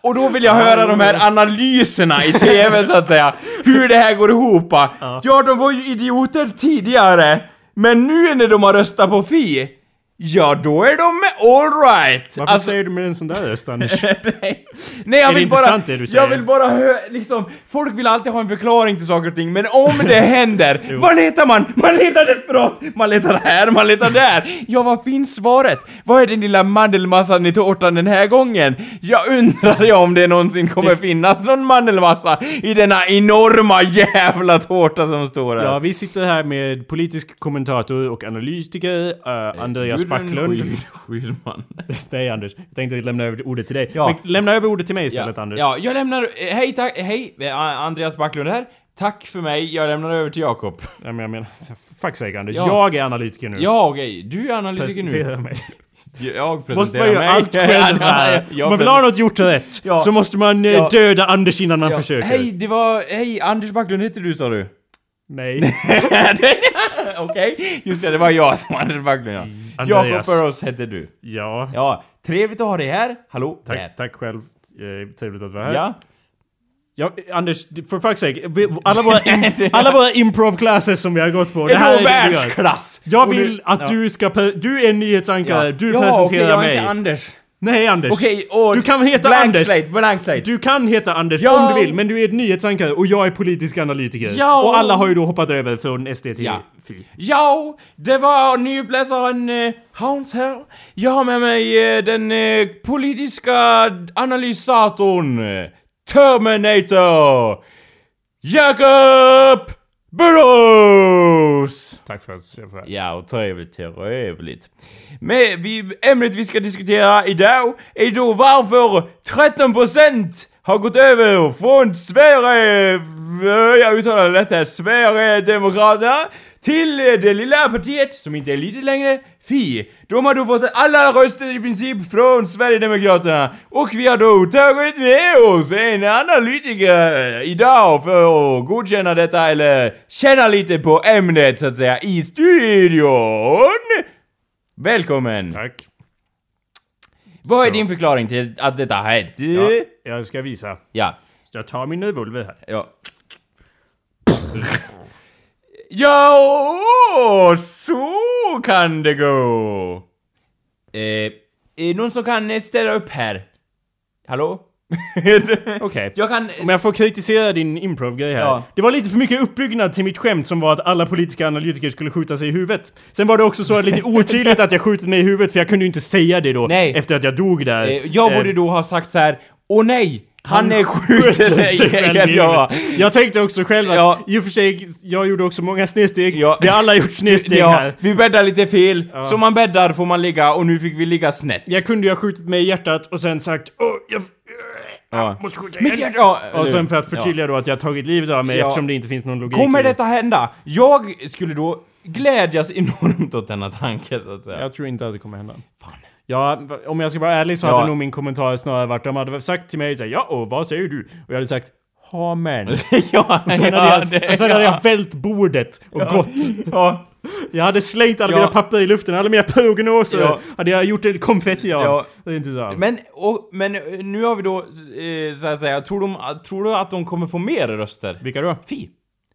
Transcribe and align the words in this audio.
och 0.00 0.14
då 0.14 0.28
vill 0.28 0.44
jag 0.44 0.54
höra 0.54 0.86
de 0.86 1.00
här 1.00 1.26
analyserna 1.26 2.24
i 2.24 2.32
TV 2.32 2.84
så 2.84 2.92
att 2.92 3.08
säga, 3.08 3.34
hur 3.64 3.88
det 3.88 3.96
här 3.96 4.14
går 4.14 4.30
ihop. 4.30 4.72
Ja, 5.22 5.42
de 5.46 5.58
var 5.58 5.70
ju 5.72 5.92
idioter 5.92 6.50
tidigare, 6.56 7.40
men 7.74 8.06
nu 8.06 8.34
när 8.34 8.48
de 8.48 8.62
har 8.62 8.72
röstat 8.74 9.10
på 9.10 9.22
Fi, 9.22 9.68
ja 10.16 10.54
då 10.54 10.84
är 10.84 10.96
de 10.96 11.22
alright! 11.40 12.36
Varför 12.36 12.58
säger 12.58 12.84
du 12.84 12.90
med 12.90 13.06
en 13.06 13.14
sån 13.14 13.28
där 13.28 13.34
röst 13.34 13.68
Anders? 13.68 14.02
Nej, 14.02 14.66
Nej 15.04 15.20
jag 15.20 15.30
Är 15.30 15.32
det 15.32 15.38
vill 15.38 15.48
bara... 15.48 15.78
det 15.78 15.96
du 15.96 16.06
säger? 16.06 16.22
Jag 16.22 16.28
vill 16.28 16.42
bara 16.42 16.68
hö, 16.68 16.96
liksom... 17.10 17.44
Folk 17.70 17.98
vill 17.98 18.06
alltid 18.06 18.32
ha 18.32 18.40
en 18.40 18.48
förklaring 18.48 18.96
till 18.96 19.06
saker 19.06 19.28
och 19.28 19.34
ting, 19.34 19.52
men 19.52 19.66
om 19.72 19.98
det 20.06 20.14
händer, 20.20 20.96
vad 21.00 21.16
letar 21.16 21.46
man? 21.46 21.64
Man 21.74 21.96
letar 21.96 22.26
desperat! 22.26 22.80
Man 22.94 23.10
letar 23.10 23.40
här, 23.44 23.70
man 23.70 23.86
letar 23.86 24.10
där! 24.10 24.44
Ja, 24.68 24.82
vad 24.82 25.04
finns 25.04 25.34
svaret? 25.34 25.78
Vad 26.04 26.22
är 26.22 26.26
den 26.26 26.40
lilla 26.40 26.62
mandelmassan 26.62 27.46
i 27.46 27.52
tårtan 27.52 27.94
den 27.94 28.06
här 28.06 28.26
gången? 28.26 28.74
Jag 29.00 29.28
undrar 29.28 29.84
jag 29.84 30.02
om 30.02 30.14
det 30.14 30.26
någonsin 30.26 30.68
kommer 30.68 30.94
finnas 30.94 31.44
någon 31.44 31.64
mandelmassa 31.64 32.38
i 32.62 32.74
denna 32.74 33.06
enorma 33.06 33.82
jävla 33.82 34.58
tårta 34.58 35.06
som 35.06 35.28
står 35.28 35.56
här. 35.56 35.64
Ja, 35.64 35.78
vi 35.78 35.92
sitter 35.92 36.24
här 36.24 36.42
med 36.42 36.88
politisk 36.88 37.40
kommentator 37.40 38.10
och 38.10 38.24
analytiker, 38.24 39.08
uh, 39.08 39.62
Andreas 39.62 40.04
Backlund. 40.04 40.62
Skydman. 41.34 41.64
Nej 42.10 42.28
Anders, 42.30 42.52
jag 42.56 42.76
tänkte 42.76 42.96
lämna 42.96 43.24
över 43.24 43.48
ordet 43.48 43.66
till 43.66 43.76
dig. 43.76 43.90
Ja. 43.92 44.06
Men 44.22 44.32
lämna 44.32 44.52
över 44.54 44.68
ordet 44.68 44.86
till 44.86 44.94
mig 44.94 45.02
Ja, 45.02 45.06
istället 45.06 45.38
Anders. 45.38 45.58
ja, 45.58 45.76
jag 45.80 45.94
lämnar... 45.94 46.28
Hej, 46.54 46.72
tack, 46.72 46.98
hej! 46.98 47.34
eh, 47.40 47.56
Andreas 47.58 48.16
Backlund 48.16 48.48
här. 48.48 48.64
Tack 48.98 49.26
för 49.26 49.40
mig, 49.40 49.74
jag 49.74 49.88
lämnar 49.88 50.10
över 50.10 50.30
till 50.30 50.42
Jakob. 50.42 50.82
Ja, 51.04 51.12
men 51.12 51.18
jag 51.18 51.30
menar, 51.30 51.46
fuck 52.00 52.16
sake 52.16 52.40
Anders. 52.40 52.56
Ja. 52.56 52.66
Jag 52.66 52.94
är 52.94 53.02
analytiker 53.04 53.48
nu. 53.48 53.56
Ja, 53.60 53.88
okej. 53.88 54.22
Du 54.22 54.48
är 54.50 54.54
analytiker 54.54 55.02
nu. 55.02 55.10
Presentera 55.10 55.40
mig. 55.40 55.52
Jag 56.20 56.66
presenterar 56.66 56.76
Måste 56.76 56.98
man 56.98 57.06
göra 57.08 57.18
mig. 57.18 57.28
allt 57.28 57.52
själv 57.56 57.98
Ja, 58.00 58.06
här. 58.06 58.44
Om 58.62 58.68
man 58.70 58.78
vill 58.78 58.88
ha 58.88 59.00
något 59.02 59.18
gjort 59.18 59.40
rätt 59.40 59.80
Ja. 59.84 59.98
så 60.00 60.12
måste 60.12 60.38
man 60.38 60.64
eh, 60.64 60.72
Ja. 60.72 60.88
döda 60.92 61.24
Anders 61.26 61.60
innan 61.60 61.80
man 61.80 61.90
Ja. 61.90 61.96
försöker. 61.96 62.28
Hej, 62.28 62.52
det 62.52 62.66
var... 62.66 63.02
Hej, 63.08 63.40
Anders 63.40 63.70
Backlund 63.70 64.02
heter 64.02 64.20
du 64.20 64.34
sa 64.34 64.48
du? 64.48 64.66
Nej. 65.28 65.74
Okej, 67.18 67.80
just 67.84 68.02
det, 68.02 68.10
det 68.10 68.18
var 68.18 68.30
jag 68.30 68.58
som 68.58 68.76
Anders 68.76 69.02
Backlund 69.02 69.36
ja. 69.36 69.46
Andreas. 69.78 70.26
Burrows 70.26 70.62
hette 70.62 70.86
du. 70.86 71.08
Ja. 71.20 71.70
Ja, 71.74 72.04
trevligt 72.26 72.60
att 72.60 72.66
ha 72.66 72.76
dig 72.76 72.86
här. 72.86 73.16
Hallå? 73.30 73.62
Där. 73.66 73.74
Tack, 73.74 73.96
tack 73.96 74.14
själv. 74.14 74.36
Eh, 74.38 75.14
trevligt 75.18 75.42
att 75.42 75.52
vara 75.52 75.64
här. 75.64 75.74
Ja. 75.74 75.94
Ja, 76.94 77.10
Anders, 77.32 77.66
for 77.90 78.00
fuck's 78.00 78.14
sake. 78.16 78.48
vi- 78.48 78.68
Alla 78.84 79.02
våra, 79.02 79.18
im- 79.24 79.70
alla 79.72 79.92
våra 79.92 80.10
improv 80.10 80.56
classes 80.56 81.00
som 81.00 81.14
vi 81.14 81.20
har 81.20 81.30
gått 81.30 81.52
på. 81.52 81.64
Är 81.64 81.68
det 81.68 81.78
här 81.78 81.94
är 81.94 81.98
det 81.98 82.04
världsklass! 82.04 83.00
Jag 83.04 83.26
vill 83.26 83.60
att 83.64 83.80
ja. 83.80 83.86
du 83.86 84.10
ska... 84.10 84.28
Du 84.54 84.84
är 84.84 84.92
nyhetsankare, 84.92 85.72
du 85.72 85.92
ja, 85.92 86.00
presenterar 86.00 86.24
okej, 86.24 86.38
jag 86.38 86.50
är 86.64 86.68
mig. 86.68 86.76
inte 86.76 86.88
Anders. 86.88 87.30
Nej 87.60 87.86
Anders. 87.86 88.12
Okej, 88.12 88.46
och... 88.50 88.74
Du 88.76 88.82
kan 88.82 89.06
heta 89.06 89.28
blank 89.28 89.44
Anders. 89.44 89.64
Slate, 89.66 89.88
blank 89.88 90.22
slate. 90.22 90.40
Du 90.40 90.58
kan 90.58 90.88
heta 90.88 91.14
Anders 91.14 91.42
Ja. 91.42 91.68
om 91.68 91.74
du 91.74 91.80
vill, 91.80 91.94
men 91.94 92.08
du 92.08 92.22
är 92.24 92.28
nyhetsankare 92.28 92.92
och 92.92 93.06
jag 93.06 93.26
är 93.26 93.30
politisk 93.30 93.78
analytiker. 93.78 94.32
Ja. 94.36 94.62
Och 94.62 94.78
alla 94.78 94.94
har 94.94 95.08
ju 95.08 95.14
då 95.14 95.24
hoppat 95.24 95.50
över 95.50 95.76
från 95.76 96.14
SD 96.14 96.22
till 96.22 96.44
Ja. 96.44 96.62
Fi. 96.88 97.06
Ja, 97.16 97.78
det 97.96 98.18
var 98.18 98.56
nyuppläsaren 98.58 99.48
eh, 99.48 99.72
Hans 99.92 100.34
här. 100.34 100.56
Jag 100.94 101.10
har 101.10 101.24
med 101.24 101.40
mig 101.40 101.96
eh, 101.96 102.04
den 102.04 102.32
eh, 102.32 102.66
politiska 102.86 103.54
analysatorn 104.14 105.36
Terminator 106.12 107.58
Jacob 108.42 109.70
Burrows! 110.10 112.00
Tack 112.06 112.22
för 112.24 112.32
att 112.34 112.58
jag 112.58 112.70
får 112.70 112.84
Ja, 112.86 113.14
och 113.14 113.28
trevligt, 113.28 113.72
trevligt. 113.72 114.70
Men 115.20 115.62
vi, 115.62 115.92
ämnet 116.02 116.34
vi 116.34 116.44
ska 116.44 116.60
diskutera 116.60 117.26
idag 117.26 117.78
är 117.94 118.10
då 118.10 118.32
varför 118.34 119.08
13% 119.28 120.46
har 120.62 120.78
gått 120.78 120.96
över 120.96 121.52
från 121.52 121.94
Sverige, 121.94 123.00
jag 123.80 123.98
uttalar 123.98 124.30
det 124.30 124.50
här, 124.50 124.64
Sverigedemokraterna 124.64 126.18
till 126.60 127.00
eh, 127.00 127.12
det 127.20 127.34
lilla 127.34 127.68
partiet 127.68 128.14
som 128.14 128.34
inte 128.34 128.52
är 128.52 128.56
lite 128.56 128.80
längre, 128.82 129.20
Fi. 129.48 129.90
De 130.06 130.24
har 130.26 130.34
då 130.34 130.46
fått 130.46 130.62
alla 130.74 131.12
röster 131.12 131.56
i 131.56 131.60
princip 131.60 132.10
från 132.10 132.46
Sverigedemokraterna 132.46 133.54
och 133.68 133.88
vi 133.92 134.06
har 134.06 134.16
då 134.16 134.50
tagit 134.50 134.98
med 134.98 135.36
oss 135.36 135.72
en 135.72 136.04
analytiker 136.04 137.42
idag 137.42 138.04
för 138.04 138.22
att 138.58 138.66
godkänna 138.66 139.14
detta 139.14 139.48
eller 139.48 139.94
känna 140.08 140.48
lite 140.48 140.78
på 140.78 141.02
ämnet 141.04 141.58
så 141.58 141.66
att 141.66 141.76
säga 141.76 141.98
i 141.98 142.22
studion. 142.22 143.68
Välkommen! 144.76 145.52
Tack. 145.52 145.84
Vad 147.42 147.62
är 147.62 147.66
Så. 147.66 147.72
din 147.72 147.88
förklaring 147.88 148.26
till 148.28 148.54
att 148.58 148.76
detta 148.76 148.94
har 148.94 149.10
hänt? 149.10 149.38
Ja, 149.38 149.70
jag 150.04 150.26
ska 150.26 150.42
visa. 150.42 150.76
Ja. 150.92 151.18
Jag 151.52 151.66
tar 151.66 151.86
min 151.86 152.04
revolver 152.04 152.44
här. 152.44 152.56
Ja. 152.66 152.86
Ja, 155.90 157.56
så 157.62 158.10
kan 158.64 159.02
det 159.02 159.14
gå! 159.14 160.02
Eh, 160.92 161.32
är 161.76 161.94
någon 161.94 162.10
som 162.10 162.24
kan 162.24 162.50
eh, 162.50 162.60
ställa 162.60 162.92
upp 162.92 163.08
här? 163.08 163.42
Hallå? 164.26 164.60
Okej. 165.80 166.12
Jag 166.14 166.28
kan... 166.28 166.48
Om 166.62 166.68
jag 166.68 166.82
får 166.82 166.92
kritisera 166.92 167.52
din 167.52 167.78
improv-grej 167.78 168.34
här. 168.34 168.40
Ja. 168.40 168.62
Det 168.74 168.82
var 168.82 168.90
lite 168.92 169.08
för 169.08 169.18
mycket 169.18 169.40
uppbyggnad 169.40 169.92
till 169.92 170.04
mitt 170.04 170.18
skämt 170.18 170.46
som 170.46 170.60
var 170.60 170.72
att 170.72 170.80
alla 170.80 171.06
politiska 171.06 171.46
analytiker 171.46 171.90
skulle 171.90 172.10
skjuta 172.10 172.36
sig 172.36 172.48
i 172.48 172.50
huvudet. 172.50 172.92
Sen 173.12 173.26
var 173.26 173.38
det 173.38 173.44
också 173.44 173.64
så 173.64 173.82
lite 173.82 174.02
otydligt 174.04 174.60
att 174.60 174.72
jag 174.72 174.80
skjutit 174.80 175.08
mig 175.08 175.20
i 175.20 175.22
huvudet 175.22 175.52
för 175.52 175.60
jag 175.60 175.68
kunde 175.68 175.84
ju 175.84 175.86
inte 175.86 176.00
säga 176.00 176.40
det 176.40 176.52
då 176.52 176.66
Nej. 176.66 176.92
efter 176.96 177.16
att 177.16 177.24
jag 177.24 177.36
dog 177.36 177.66
där. 177.66 177.86
Eh, 177.86 178.06
jag 178.06 178.32
borde 178.32 178.48
Eh, 178.48 178.54
då 178.54 178.68
ha 178.68 178.82
sagt 178.82 179.08
så 179.08 179.18
här. 179.18 179.38
Åh 179.68 179.84
nej! 179.84 180.27
Han, 180.42 180.70
sig 180.70 181.90
själv 181.90 182.28
i 182.30 182.36
ja. 182.36 182.70
Jag 182.98 183.12
tänkte 183.12 183.40
också 183.40 183.64
själv 183.64 183.90
att, 183.90 183.96
Ja. 183.96 184.18
i 184.26 184.38
och 184.38 184.42
för 184.44 184.50
sig, 184.50 184.88
jag 185.02 185.26
gjorde 185.28 185.44
också 185.44 185.62
många 185.62 185.86
snedsteg. 185.86 186.36
Ja. 186.36 186.58
Vi 186.60 186.68
har 186.68 186.78
alla 186.78 186.94
gjort 186.94 187.12
snedsteg 187.12 187.58
ja, 187.58 187.68
här. 187.68 187.92
vi 187.98 188.14
bäddar 188.14 188.42
lite 188.42 188.66
fel. 188.66 189.04
Som 189.24 189.40
man 189.40 189.54
bäddar 189.54 189.92
får 189.92 190.06
man 190.06 190.22
ligga 190.22 190.52
och 190.52 190.66
nu 190.66 190.78
fick 190.78 190.94
vi 190.98 191.06
ligga 191.06 191.32
snett. 191.32 191.62
Jag 191.66 191.84
kunde 191.86 192.06
ju 192.06 192.10
ha 192.10 192.16
skjutit 192.16 192.48
mig 192.48 192.62
i 192.62 192.66
hjärtat 192.66 193.06
och 193.06 193.20
sen 193.20 193.40
sagt 193.40 193.72
Åh, 193.80 193.86
jag... 194.08 194.22
Ja. 195.10 195.36
måste 195.40 195.58
skjuta 195.58 195.80
igen. 195.80 196.12
ja, 196.14 196.38
ja, 196.52 196.60
Och 196.60 196.68
sen 196.68 196.86
för 196.88 196.96
att 196.96 197.12
ja. 197.12 197.18
förtydliga 197.18 197.46
då 197.46 197.56
att 197.56 197.66
jag 197.66 197.80
tagit 197.80 198.06
livet 198.06 198.30
av 198.30 198.44
mig 198.44 198.56
Ja. 198.58 198.66
eftersom 198.66 198.86
det 198.86 198.94
inte 198.94 199.08
finns 199.08 199.24
någon 199.24 199.40
logik 199.40 199.58
Kommer 199.58 199.82
detta 199.82 200.04
hända? 200.04 200.50
Jag 200.64 201.14
skulle 201.30 201.54
då 201.54 201.80
glädjas 202.02 202.70
enormt 202.70 203.34
åt 203.34 203.48
denna 203.48 203.70
tanke 203.70 204.20
så 204.24 204.30
att 204.34 204.44
säga. 204.44 204.60
Jag 204.60 204.72
tror 204.74 204.88
inte 204.88 205.06
att 205.06 205.12
det 205.12 205.18
kommer 205.18 205.36
hända. 205.36 205.54
Ja, 206.30 206.62
om 206.86 207.00
jag 207.00 207.10
ska 207.10 207.20
vara 207.20 207.34
ärlig 207.34 207.58
så 207.58 207.66
Ja. 207.66 207.74
hade 207.74 207.86
nog 207.86 207.96
min 207.96 208.10
kommentar 208.10 208.56
snarare 208.56 208.86
varit 208.86 209.04
de 209.04 209.16
hade 209.16 209.40
sagt 209.40 209.70
till 209.70 209.78
mig 209.78 209.96
såhär 209.96 210.10
ja 210.10 210.22
och 210.22 210.50
vad 210.50 210.66
säger 210.66 210.88
du? 210.88 211.00
Och 211.00 211.08
jag 211.28 211.34
hade 211.34 211.46
sagt 211.46 211.68
ha 212.10 212.34
men. 212.34 212.68
ja, 213.12 213.40
Och 213.46 213.52
sen, 213.52 213.72
ja, 213.72 213.80
hade, 213.80 214.06
jag, 214.12 214.22
det- 214.22 214.32
och 214.32 214.38
sen 214.38 214.50
hade 214.50 214.64
ja. 214.64 214.72
jag 214.74 214.82
vält 214.82 215.14
bordet 215.14 215.80
och 215.90 216.00
gått. 216.00 216.28
Ja, 216.72 217.04
Jag 217.52 217.64
hade 217.64 217.80
slängt 217.80 218.20
alla 218.20 218.32
Ja. 218.32 218.36
mina 218.38 218.48
papper 218.52 218.80
i 218.80 218.86
luften, 218.86 219.14
alla 219.14 219.28
mina 219.28 219.42
prognoser 219.42 220.20
Ja. 220.20 220.38
hade 220.56 220.70
jag 220.70 220.84
gjort 220.84 221.04
en 221.04 221.18
konfetti 221.18 221.72
av. 221.72 221.82
Ja. 221.82 222.06
Det 222.24 222.30
är 222.30 222.36
inte 222.36 222.52
så. 222.52 222.74
Men, 222.76 222.98
och, 223.12 223.48
men 223.52 223.74
eh, 223.74 223.82
nu 224.02 224.24
har 224.24 224.36
vi 224.36 224.42
då, 224.42 224.58
eh, 224.58 225.36
så 225.40 225.46
att 225.46 225.60
säga, 225.60 225.80
tror, 225.80 226.00
de, 226.00 226.16
tror 226.48 226.64
du 226.64 226.74
att 226.76 226.90
de 226.90 227.04
kommer 227.04 227.26
få 227.26 227.38
mer 227.38 227.68
röster? 227.68 228.18
Vilka 228.22 228.40
då? 228.42 228.56
Fi. 228.66 228.88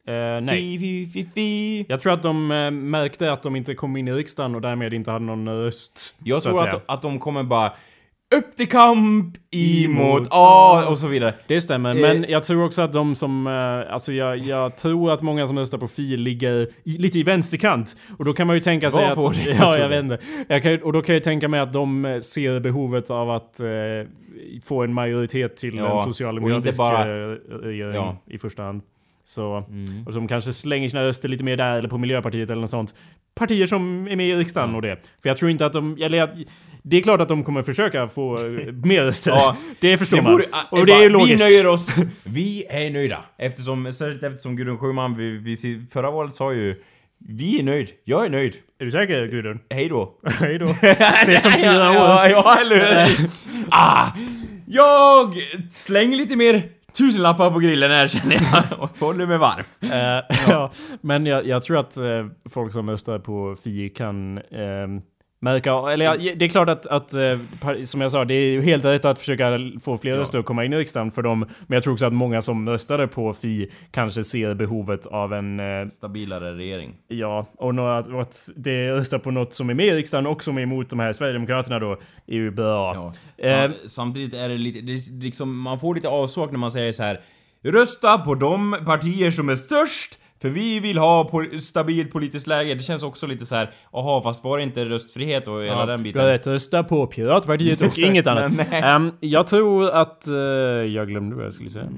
Eh, 0.07 0.41
nej. 0.41 0.77
Fi, 0.79 1.07
fi, 1.13 1.25
fi. 1.35 1.85
Jag 1.89 2.01
tror 2.01 2.13
att 2.13 2.23
de 2.23 2.51
eh, 2.51 2.71
märkte 2.71 3.31
att 3.31 3.43
de 3.43 3.55
inte 3.55 3.75
kom 3.75 3.97
in 3.97 4.07
i 4.07 4.11
riksdagen 4.13 4.55
och 4.55 4.61
därmed 4.61 4.93
inte 4.93 5.11
hade 5.11 5.25
någon 5.25 5.49
röst. 5.49 6.15
Jag 6.23 6.43
tror 6.43 6.67
att 6.67 6.73
att, 6.73 6.83
att 6.85 7.01
de 7.01 7.19
kommer 7.19 7.43
bara 7.43 7.73
upp 8.37 8.55
till 8.55 8.69
kamp, 8.69 9.35
emot. 9.55 10.27
A 10.31 10.85
och 10.87 10.97
så 10.97 11.07
vidare. 11.07 11.33
Det 11.47 11.61
stämmer, 11.61 11.89
Eh. 11.95 12.01
men 12.01 12.25
jag 12.29 12.43
tror 12.43 12.65
också 12.65 12.81
att 12.81 12.91
de 12.93 13.15
som... 13.15 13.47
eh, 13.47 13.93
Alltså 13.93 14.13
jag, 14.13 14.37
jag 14.37 14.77
tror 14.77 15.11
att 15.13 15.21
många 15.21 15.47
som 15.47 15.59
röstar 15.59 15.77
på 15.77 15.87
Fi 15.87 16.17
ligger 16.17 16.67
i, 16.83 16.97
lite 16.97 17.19
i 17.19 17.23
vänsterkant. 17.23 17.97
Och 18.17 18.25
då 18.25 18.33
kan 18.33 18.47
man 18.47 18.55
ju 18.55 18.59
tänka 18.59 18.91
sig 18.91 19.13
Vad 19.15 19.27
att... 19.27 19.35
det 19.45 19.51
Ja, 19.59 19.77
jag 19.77 19.89
vet 19.89 20.03
inte. 20.03 20.17
Jag 20.47 20.63
kan, 20.63 20.83
och 20.83 20.93
då 20.93 21.01
kan 21.01 21.13
jag 21.13 21.19
ju 21.19 21.23
tänka 21.23 21.47
mig 21.47 21.59
att 21.59 21.73
de 21.73 22.05
eh, 22.05 22.19
ser 22.19 22.59
behovet 22.59 23.09
av 23.09 23.29
att 23.31 23.59
eh, 23.59 23.65
få 24.65 24.83
en 24.83 24.93
majoritet 24.93 25.57
till 25.57 25.75
Ja, 25.75 25.93
en 25.93 25.99
socialdemokratisk 25.99 26.79
eh, 26.79 26.85
regering 27.63 27.95
Ja. 27.95 28.17
i 28.27 28.37
första 28.37 28.63
hand. 28.63 28.81
Så, 29.25 29.65
Mm. 29.69 30.07
och 30.07 30.13
som 30.13 30.27
kanske 30.27 30.53
slänger 30.53 30.89
sina 30.89 31.03
röster 31.03 31.29
lite 31.29 31.43
mer 31.43 31.57
där 31.57 31.77
eller 31.77 31.89
på 31.89 31.97
Miljöpartiet 31.97 32.49
eller 32.49 32.61
något 32.61 32.69
sånt. 32.69 32.93
Partier 33.35 33.65
som 33.65 34.07
är 34.07 34.15
med 34.15 34.27
i 34.29 34.35
riksdagen 34.35 34.75
och 34.75 34.81
det. 34.81 34.95
För 35.21 35.29
jag 35.29 35.37
tror 35.37 35.51
inte 35.51 35.65
att 35.65 35.73
de, 35.73 35.97
eller 36.01 36.17
jag, 36.17 36.29
det 36.83 36.97
är 36.97 37.01
klart 37.01 37.21
att 37.21 37.27
de 37.27 37.43
kommer 37.43 37.63
försöka 37.63 38.07
få 38.07 38.31
mer 38.83 39.03
röster. 39.03 39.31
Ja, 39.31 39.57
det 39.79 39.97
förstår 39.97 40.17
Det 40.17 40.23
man. 40.23 40.31
borde, 40.31 40.45
ah, 40.51 40.63
och 40.79 40.85
det 40.85 40.93
är 40.93 41.01
ju 41.03 41.09
bara, 41.09 41.19
logiskt. 41.19 41.41
Vi 41.43 41.45
nöjer 41.45 41.67
oss. 41.67 41.87
Vi 42.25 42.63
är 42.69 42.91
nöjda. 42.91 43.25
Eftersom, 43.37 43.93
särskilt 43.93 44.23
eftersom 44.23 44.55
Gudrun 44.55 45.15
vid, 45.15 45.41
vid 45.43 45.59
sitt 45.59 45.93
förra 45.93 46.11
valet 46.11 46.35
sa 46.35 46.53
ju 46.53 46.81
Vi 47.27 47.59
är 47.59 47.63
nöjd. 47.63 47.89
Jag 48.03 48.25
är 48.25 48.29
nöjd. 48.29 48.55
Är 48.79 48.85
du 48.85 48.91
säker 48.91 49.25
Gudrun? 49.27 49.59
Hej 49.69 49.89
då. 49.89 50.13
Hej 50.39 50.57
då. 50.59 50.65
Ses 51.21 51.45
om 51.45 51.51
fyra 51.51 51.73
Ja, 51.73 52.23
år. 52.25 52.29
ja, 52.31 52.57
eller 52.61 53.05
hur? 53.07 53.29
ah, 53.69 54.07
Jag 54.67 55.35
slänger 55.69 56.17
lite 56.17 56.35
mer 56.35 56.63
tusenlappar 56.97 57.51
på 57.51 57.59
grillen 57.59 57.91
här 57.91 58.07
känner 58.07 58.35
jag. 58.35 58.79
Och 58.79 58.99
håller 58.99 59.25
mig 59.25 59.37
varm. 59.37 59.63
Eh, 59.81 60.37
ja. 60.47 60.71
Men 61.01 61.25
jag, 61.25 61.47
jag 61.47 61.63
tror 61.63 61.77
att 61.77 61.97
eh, 61.97 62.27
folk 62.49 62.73
som 62.73 62.89
röstar 62.89 63.19
på 63.19 63.55
Fi 63.63 63.89
kan 63.89 64.37
eh, 64.37 64.87
märka, 65.43 65.91
eller 65.91 66.05
ja, 66.05 66.15
det 66.35 66.45
är 66.45 66.49
klart 66.49 66.69
att, 66.69 66.87
att 66.87 67.13
eh, 67.13 67.39
som 67.83 68.01
jag 68.01 68.11
sa, 68.11 68.25
det 68.25 68.33
är 68.33 68.61
helt 68.61 68.85
rätt 68.85 69.05
att 69.05 69.19
försöka 69.19 69.59
få 69.81 69.97
fler 69.97 70.15
röster 70.15 70.39
att 70.39 70.45
komma 70.45 70.65
in 70.65 70.73
i 70.73 70.77
riksdagen 70.77 71.11
för 71.11 71.21
dem. 71.21 71.39
Men 71.39 71.75
jag 71.75 71.83
tror 71.83 71.93
också 71.93 72.05
att 72.05 72.13
många 72.13 72.41
som 72.41 72.69
röstade 72.69 73.07
på 73.07 73.33
Fi 73.33 73.71
kanske 73.91 74.23
ser 74.23 74.53
behovet 74.53 75.05
av 75.05 75.33
en, 75.33 75.59
eh, 75.59 75.87
Stabilare 75.91 76.55
regering. 76.55 76.95
ja, 77.07 77.45
och 77.57 77.75
nå- 77.75 77.87
att, 78.19 78.49
det 78.55 78.91
röstar 78.91 79.19
på 79.19 79.31
något 79.31 79.53
som 79.53 79.69
är 79.69 79.73
med 79.73 79.85
i 79.85 79.91
riksdagen 79.91 80.27
och 80.27 80.43
som 80.43 80.57
är 80.57 80.61
emot 80.61 80.89
de 80.89 80.99
här 80.99 81.13
Sverigedemokraterna 81.13 81.79
då, 81.79 81.91
är 82.27 82.35
ju 82.35 82.51
bra. 82.51 82.95
Ja. 82.95 83.13
Eh, 83.49 83.61
Sam, 83.61 83.73
samtidigt 83.87 84.33
är 84.33 84.49
det 84.49 84.57
lite, 84.57 84.81
det 84.81 85.23
liksom, 85.25 85.59
man 85.59 85.79
får 85.79 85.95
lite 85.95 86.07
avsmak 86.09 86.51
när 86.51 86.59
man 86.59 86.71
säger 86.71 86.91
så 86.93 87.03
här. 87.03 87.19
Rösta 87.63 88.17
på 88.17 88.35
de 88.35 88.75
partier 88.85 89.31
som 89.31 89.49
är 89.49 89.55
störst, 89.55 90.19
för 90.43 90.49
vi 90.49 90.79
vill 90.79 90.97
ha 90.97 91.23
po 91.23 91.59
stabilt 91.59 92.11
politiskt 92.11 92.47
läge. 92.47 92.75
Det 92.75 92.81
känns 92.83 93.03
också 93.03 93.27
lite 93.27 93.45
så 93.45 93.55
här. 93.55 93.71
aha 93.91 94.21
fast 94.23 94.43
var 94.43 94.57
det 94.57 94.63
inte 94.63 94.85
röstfrihet 94.85 95.47
och 95.47 95.63
hela 95.63 95.79
Ja, 95.79 95.85
den 95.85 96.03
biten? 96.03 96.25
rätt, 96.25 96.47
rösta 96.47 96.83
på 96.83 97.07
Piratpartiet 97.07 97.81
och 97.81 97.99
inget 97.99 98.27
annat. 98.27 98.51
Ehm, 98.71 99.11
jag 99.19 99.47
tror 99.47 99.89
att... 99.89 100.27
eh, 100.27 100.35
jag 100.35 101.07
glömde 101.07 101.35
vad 101.35 101.45
jag 101.45 101.53
skulle 101.53 101.69
säga. 101.69 101.89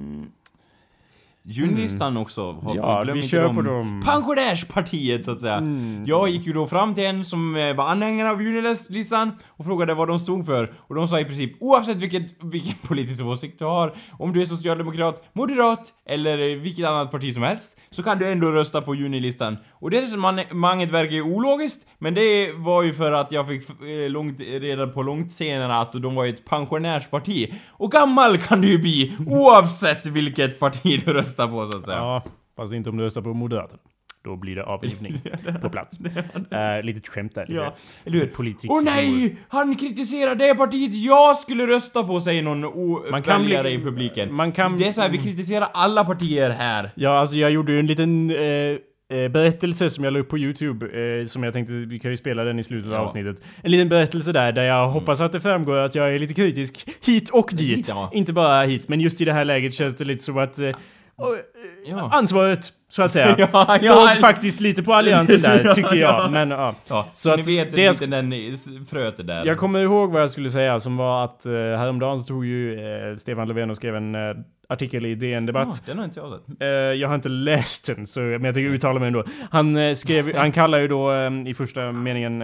Junlistan 1.47 2.17
också. 2.17 2.51
Har, 2.51 2.75
Ja, 2.75 3.03
glöm 3.03 3.13
vi 3.13 3.19
inte 3.19 3.29
kör 3.31 3.43
dem. 3.43 3.55
på 3.55 3.61
dem. 3.61 4.01
Pensionärspartiet 4.05 5.25
så 5.25 5.31
att 5.31 5.41
säga. 5.41 5.63
Jag 6.05 6.29
gick 6.29 6.47
ju 6.47 6.53
då 6.53 6.67
fram 6.67 6.93
till 6.93 7.03
en 7.05 7.25
som 7.25 7.55
eh, 7.55 7.75
var 7.75 7.85
anhängare 7.87 8.29
av 8.31 8.41
Junilistan 8.41 9.31
och 9.47 9.65
frågade 9.65 9.93
vad 9.93 10.07
de 10.07 10.19
stod 10.19 10.45
för. 10.45 10.73
Och 10.77 10.95
de 10.95 11.07
sa 11.07 11.19
i 11.19 11.25
princip 11.25 11.51
oavsett 11.59 11.97
vilket, 11.97 12.43
vilken 12.43 12.73
politisk 12.87 13.23
åsikt 13.23 13.59
du 13.59 13.65
har, 13.65 13.93
om 14.19 14.33
du 14.33 14.41
är 14.41 14.45
socialdemokrat, 14.45 15.23
moderat 15.33 15.93
eller 16.09 16.55
vilket 16.55 16.85
annat 16.85 17.11
parti 17.11 17.33
som 17.33 17.43
helst, 17.43 17.77
så 17.89 18.03
kan 18.03 18.19
du 18.19 18.31
ändå 18.31 18.51
rösta 18.51 18.81
på 18.81 18.95
Junilistan. 18.95 19.57
Och 19.71 19.89
det 19.91 20.01
resonemanget 20.01 20.91
verkar 20.91 21.13
ju 21.15 21.21
ologiskt, 21.21 21.87
men 21.99 22.13
det 22.13 22.51
var 22.53 22.83
ju 22.83 22.93
för 22.93 23.11
att 23.11 23.31
jag 23.31 23.47
fick 23.47 23.69
eh, 23.69 24.09
långt, 24.09 24.39
reda 24.39 24.87
på 24.87 25.03
långt 25.03 25.31
senare 25.33 25.75
att 25.79 25.91
de 25.93 26.15
var 26.15 26.23
ju 26.25 26.33
ett 26.33 26.45
pensionärsparti. 26.45 27.53
Och 27.71 27.91
gammal 27.91 28.37
kan 28.37 28.61
du 28.61 28.67
ju 28.67 28.77
bli 28.79 29.15
oavsett 29.27 30.05
vilket 30.05 30.59
parti 30.59 31.01
du 31.05 31.13
röstar 31.13 31.34
på 31.47 31.65
så 31.65 31.77
att 31.77 31.85
säga. 31.85 31.97
Ja, 31.97 32.23
fast 32.55 32.73
inte 32.73 32.89
om 32.89 32.97
du 32.97 33.03
röstar 33.03 33.21
på 33.21 33.33
Moderaterna. 33.33 33.81
Då 34.23 34.35
blir 34.35 34.55
det 34.55 34.63
avlivning 34.63 35.13
på 35.61 35.69
plats. 35.69 35.99
Uh, 35.99 36.83
lite 36.83 37.09
skämt 37.11 37.35
där. 37.35 37.41
Lite. 37.47 37.53
Ja, 37.53 37.75
eller 38.05 38.17
hur? 38.19 38.25
Politik. 38.27 38.71
Åh 38.71 38.81
nej! 38.83 39.35
Han 39.47 39.75
kritiserar 39.75 40.35
det 40.35 40.55
partiet 40.55 40.93
jag 40.95 41.35
skulle 41.37 41.67
rösta 41.67 42.03
på, 42.03 42.21
säger 42.21 42.43
någon 42.43 42.65
o- 42.65 43.05
Man 43.11 43.23
kan 43.23 43.41
väljare 43.41 43.63
bli- 43.63 43.73
i 43.73 43.81
publiken. 43.81 44.33
man 44.33 44.51
kan- 44.51 44.77
Det 44.77 44.87
är 44.87 44.91
så 44.91 45.01
här, 45.01 45.09
vi 45.09 45.17
kritiserar 45.17 45.67
alla 45.73 46.03
partier 46.05 46.49
här. 46.49 46.91
Ja, 46.95 47.17
alltså 47.19 47.37
jag 47.37 47.51
gjorde 47.51 47.71
ju 47.73 47.79
en 47.79 47.87
liten 47.87 48.29
eh, 48.29 49.17
eh, 49.17 49.31
berättelse 49.31 49.89
som 49.89 50.03
jag 50.03 50.13
la 50.13 50.19
upp 50.19 50.29
på 50.29 50.37
YouTube. 50.37 51.19
Eh, 51.19 51.25
som 51.25 51.43
jag 51.43 51.53
tänkte, 51.53 51.73
vi 51.73 51.99
kan 51.99 52.11
ju 52.11 52.17
spela 52.17 52.43
den 52.43 52.59
i 52.59 52.63
slutet 52.63 52.87
av 52.91 52.93
Ja. 52.97 52.99
avsnittet. 53.01 53.43
En 53.61 53.71
liten 53.71 53.89
berättelse 53.89 54.31
där, 54.31 54.51
där 54.51 54.63
jag 54.63 54.87
hoppas 54.87 55.21
att 55.21 55.31
det 55.31 55.39
framgår 55.39 55.77
att 55.77 55.95
jag 55.95 56.15
är 56.15 56.19
lite 56.19 56.33
kritisk 56.33 56.89
hit 57.05 57.29
och 57.29 57.49
dit. 57.53 57.77
Hit, 57.77 57.87
ja. 57.89 58.09
Inte 58.13 58.33
bara 58.33 58.63
hit, 58.63 58.87
men 58.87 59.01
just 59.01 59.21
i 59.21 59.25
det 59.25 59.33
här 59.33 59.45
läget 59.45 59.73
känns 59.73 59.95
det 59.95 60.05
lite 60.05 60.23
som 60.23 60.37
att... 60.37 60.59
Eh, 60.59 60.71
och, 61.17 61.33
eh, 61.35 61.39
Ja. 61.87 62.09
Ansvaret, 62.13 62.59
så 62.89 63.03
att 63.03 63.11
säga. 63.13 63.35
Ja, 63.53 63.79
Låg 63.81 64.17
faktiskt 64.17 64.59
lite 64.59 64.83
på 64.83 64.93
alliansen 64.93 65.41
där, 65.41 65.61
Ja, 65.65 65.73
tycker 65.73 65.95
ja. 65.95 66.21
jag. 66.23 66.31
Men 66.31 66.49
ja. 66.51 66.75
Ja, 66.89 67.07
Så 67.13 67.29
så, 67.29 67.33
att 67.33 67.45
ni 67.47 67.55
vet 67.57 67.71
det 67.75 67.91
lite 67.91 68.05
sk- 68.05 68.09
den 68.09 68.33
i- 68.33 68.57
fröet 68.89 69.19
är 69.19 69.23
där. 69.23 69.45
Jag 69.45 69.57
kommer 69.57 69.79
ihåg 69.79 70.11
vad 70.11 70.21
jag 70.21 70.29
skulle 70.29 70.49
säga 70.49 70.79
som 70.79 70.95
var 70.97 71.25
att 71.25 71.45
eh, 71.45 71.51
häromdagen 71.53 72.19
så 72.19 72.25
tog 72.27 72.45
ju 72.45 72.73
eh, 72.79 73.15
Stefan 73.17 73.47
Löfven 73.47 73.69
och 73.69 73.75
skrev 73.77 73.95
en 73.95 74.15
eh, 74.15 74.21
artikel 74.69 75.05
i 75.05 75.15
DN 75.15 75.45
Debatt. 75.45 75.67
Ja, 75.71 75.81
den 75.85 75.97
har 75.97 76.05
inte 76.05 76.19
jag 76.19 76.31
sett. 76.31 76.61
Eh, 76.61 76.67
jag 76.67 77.07
har 77.07 77.15
inte 77.15 77.29
läst 77.29 77.87
den, 77.95 78.05
så, 78.05 78.19
men 78.19 78.43
jag 78.43 78.55
tänker 78.55 78.69
uttala 78.69 78.99
mig 78.99 79.07
ändå. 79.07 79.23
Han, 79.51 79.77
eh, 79.77 79.93
skrev, 79.93 80.35
han 80.37 80.51
kallar 80.51 80.79
ju 80.79 80.87
då 80.87 81.11
eh, 81.13 81.31
i 81.47 81.53
första 81.53 81.91
meningen 81.91 82.41